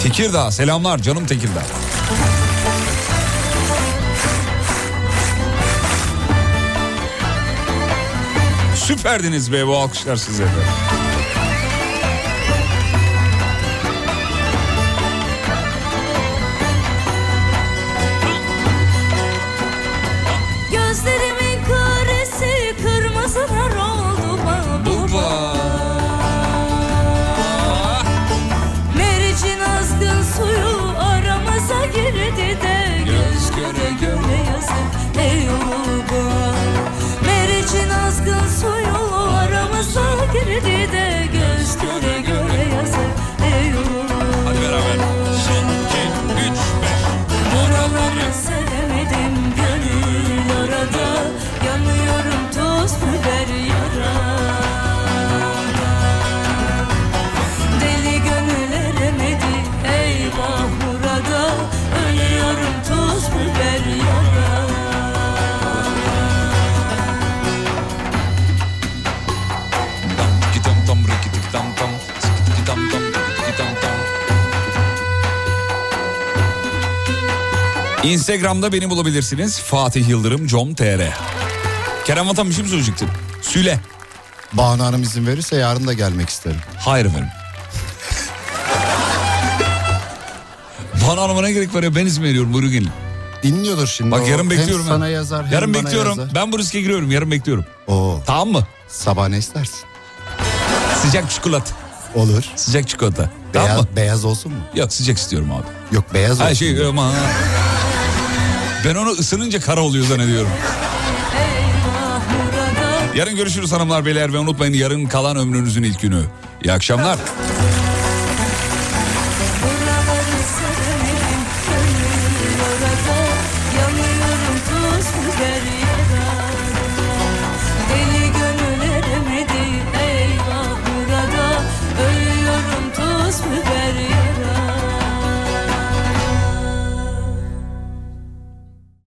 Tekirdağ 0.03 0.51
selamlar 0.51 0.97
canım 0.97 1.25
Tekirdağ. 1.25 1.63
Süperdiniz 8.87 9.51
be 9.51 9.67
bu 9.67 9.77
alkışlar 9.77 10.15
size 10.15 10.43
de. 10.43 10.94
Instagram'da 78.05 78.71
beni 78.71 78.89
bulabilirsiniz. 78.89 79.59
Fatih 79.59 80.09
Yıldırım 80.09 80.47
com.tr 80.47 81.01
Kerem 82.05 82.29
Vatan 82.29 82.49
bir 82.49 82.53
şey 82.53 82.63
mi 82.63 82.69
söyleyecektin? 82.69 83.09
Süle. 83.41 83.79
Banu 84.53 84.83
Hanım 84.83 85.03
izin 85.03 85.27
verirse 85.27 85.55
yarın 85.55 85.87
da 85.87 85.93
gelmek 85.93 86.29
isterim. 86.29 86.57
Hayır 86.79 87.05
efendim. 87.05 87.27
Bana 91.07 91.21
Hanım'a 91.21 91.41
ne 91.41 91.51
gerek 91.51 91.75
var 91.75 91.83
ya 91.83 91.95
ben 91.95 92.05
izin 92.05 92.23
veriyorum 92.23 92.53
buyurun 92.53 92.71
gelin. 92.71 92.89
Dinliyordur 93.43 93.87
şimdi. 93.87 94.11
Bak 94.11 94.21
o. 94.21 94.25
yarın 94.25 94.49
bekliyorum. 94.49 94.85
Hem 94.85 94.91
ben. 94.91 94.95
sana 94.95 95.07
yazar 95.07 95.45
hem 95.45 95.53
Yarın 95.53 95.73
bana 95.73 95.83
bekliyorum. 95.83 96.19
yazar. 96.19 96.35
Ben 96.35 96.51
bu 96.51 96.59
riske 96.59 96.81
giriyorum 96.81 97.11
yarın 97.11 97.31
bekliyorum. 97.31 97.65
Oo. 97.87 98.19
Tamam 98.25 98.47
mı? 98.49 98.67
Sabah 98.87 99.27
ne 99.29 99.37
istersin? 99.37 99.79
Sıcak 101.01 101.31
çikolata. 101.31 101.75
Olur. 102.15 102.43
Sıcak 102.55 102.87
çikolata. 102.87 103.29
Beyaz, 103.53 103.67
Tamam 103.67 103.81
mı? 103.83 103.87
beyaz 103.95 104.25
olsun 104.25 104.51
mu? 104.51 104.59
Yok 104.75 104.93
sıcak 104.93 105.17
istiyorum 105.17 105.51
abi. 105.51 105.95
Yok 105.95 106.13
beyaz 106.13 106.31
olsun. 106.41 106.49
Her 106.49 106.55
şey 106.55 106.73
mu? 106.91 107.11
Ben 108.85 108.95
onu 108.95 109.09
ısınınca 109.09 109.59
kara 109.59 109.81
oluyor 109.81 110.05
zannediyorum. 110.05 110.49
Yarın 113.15 113.35
görüşürüz 113.35 113.71
hanımlar 113.71 114.05
beyler 114.05 114.33
ve 114.33 114.39
unutmayın 114.39 114.73
yarın 114.73 115.05
kalan 115.05 115.37
ömrünüzün 115.37 115.83
ilk 115.83 116.01
günü. 116.01 116.21
İyi 116.63 116.73
akşamlar. 116.73 117.19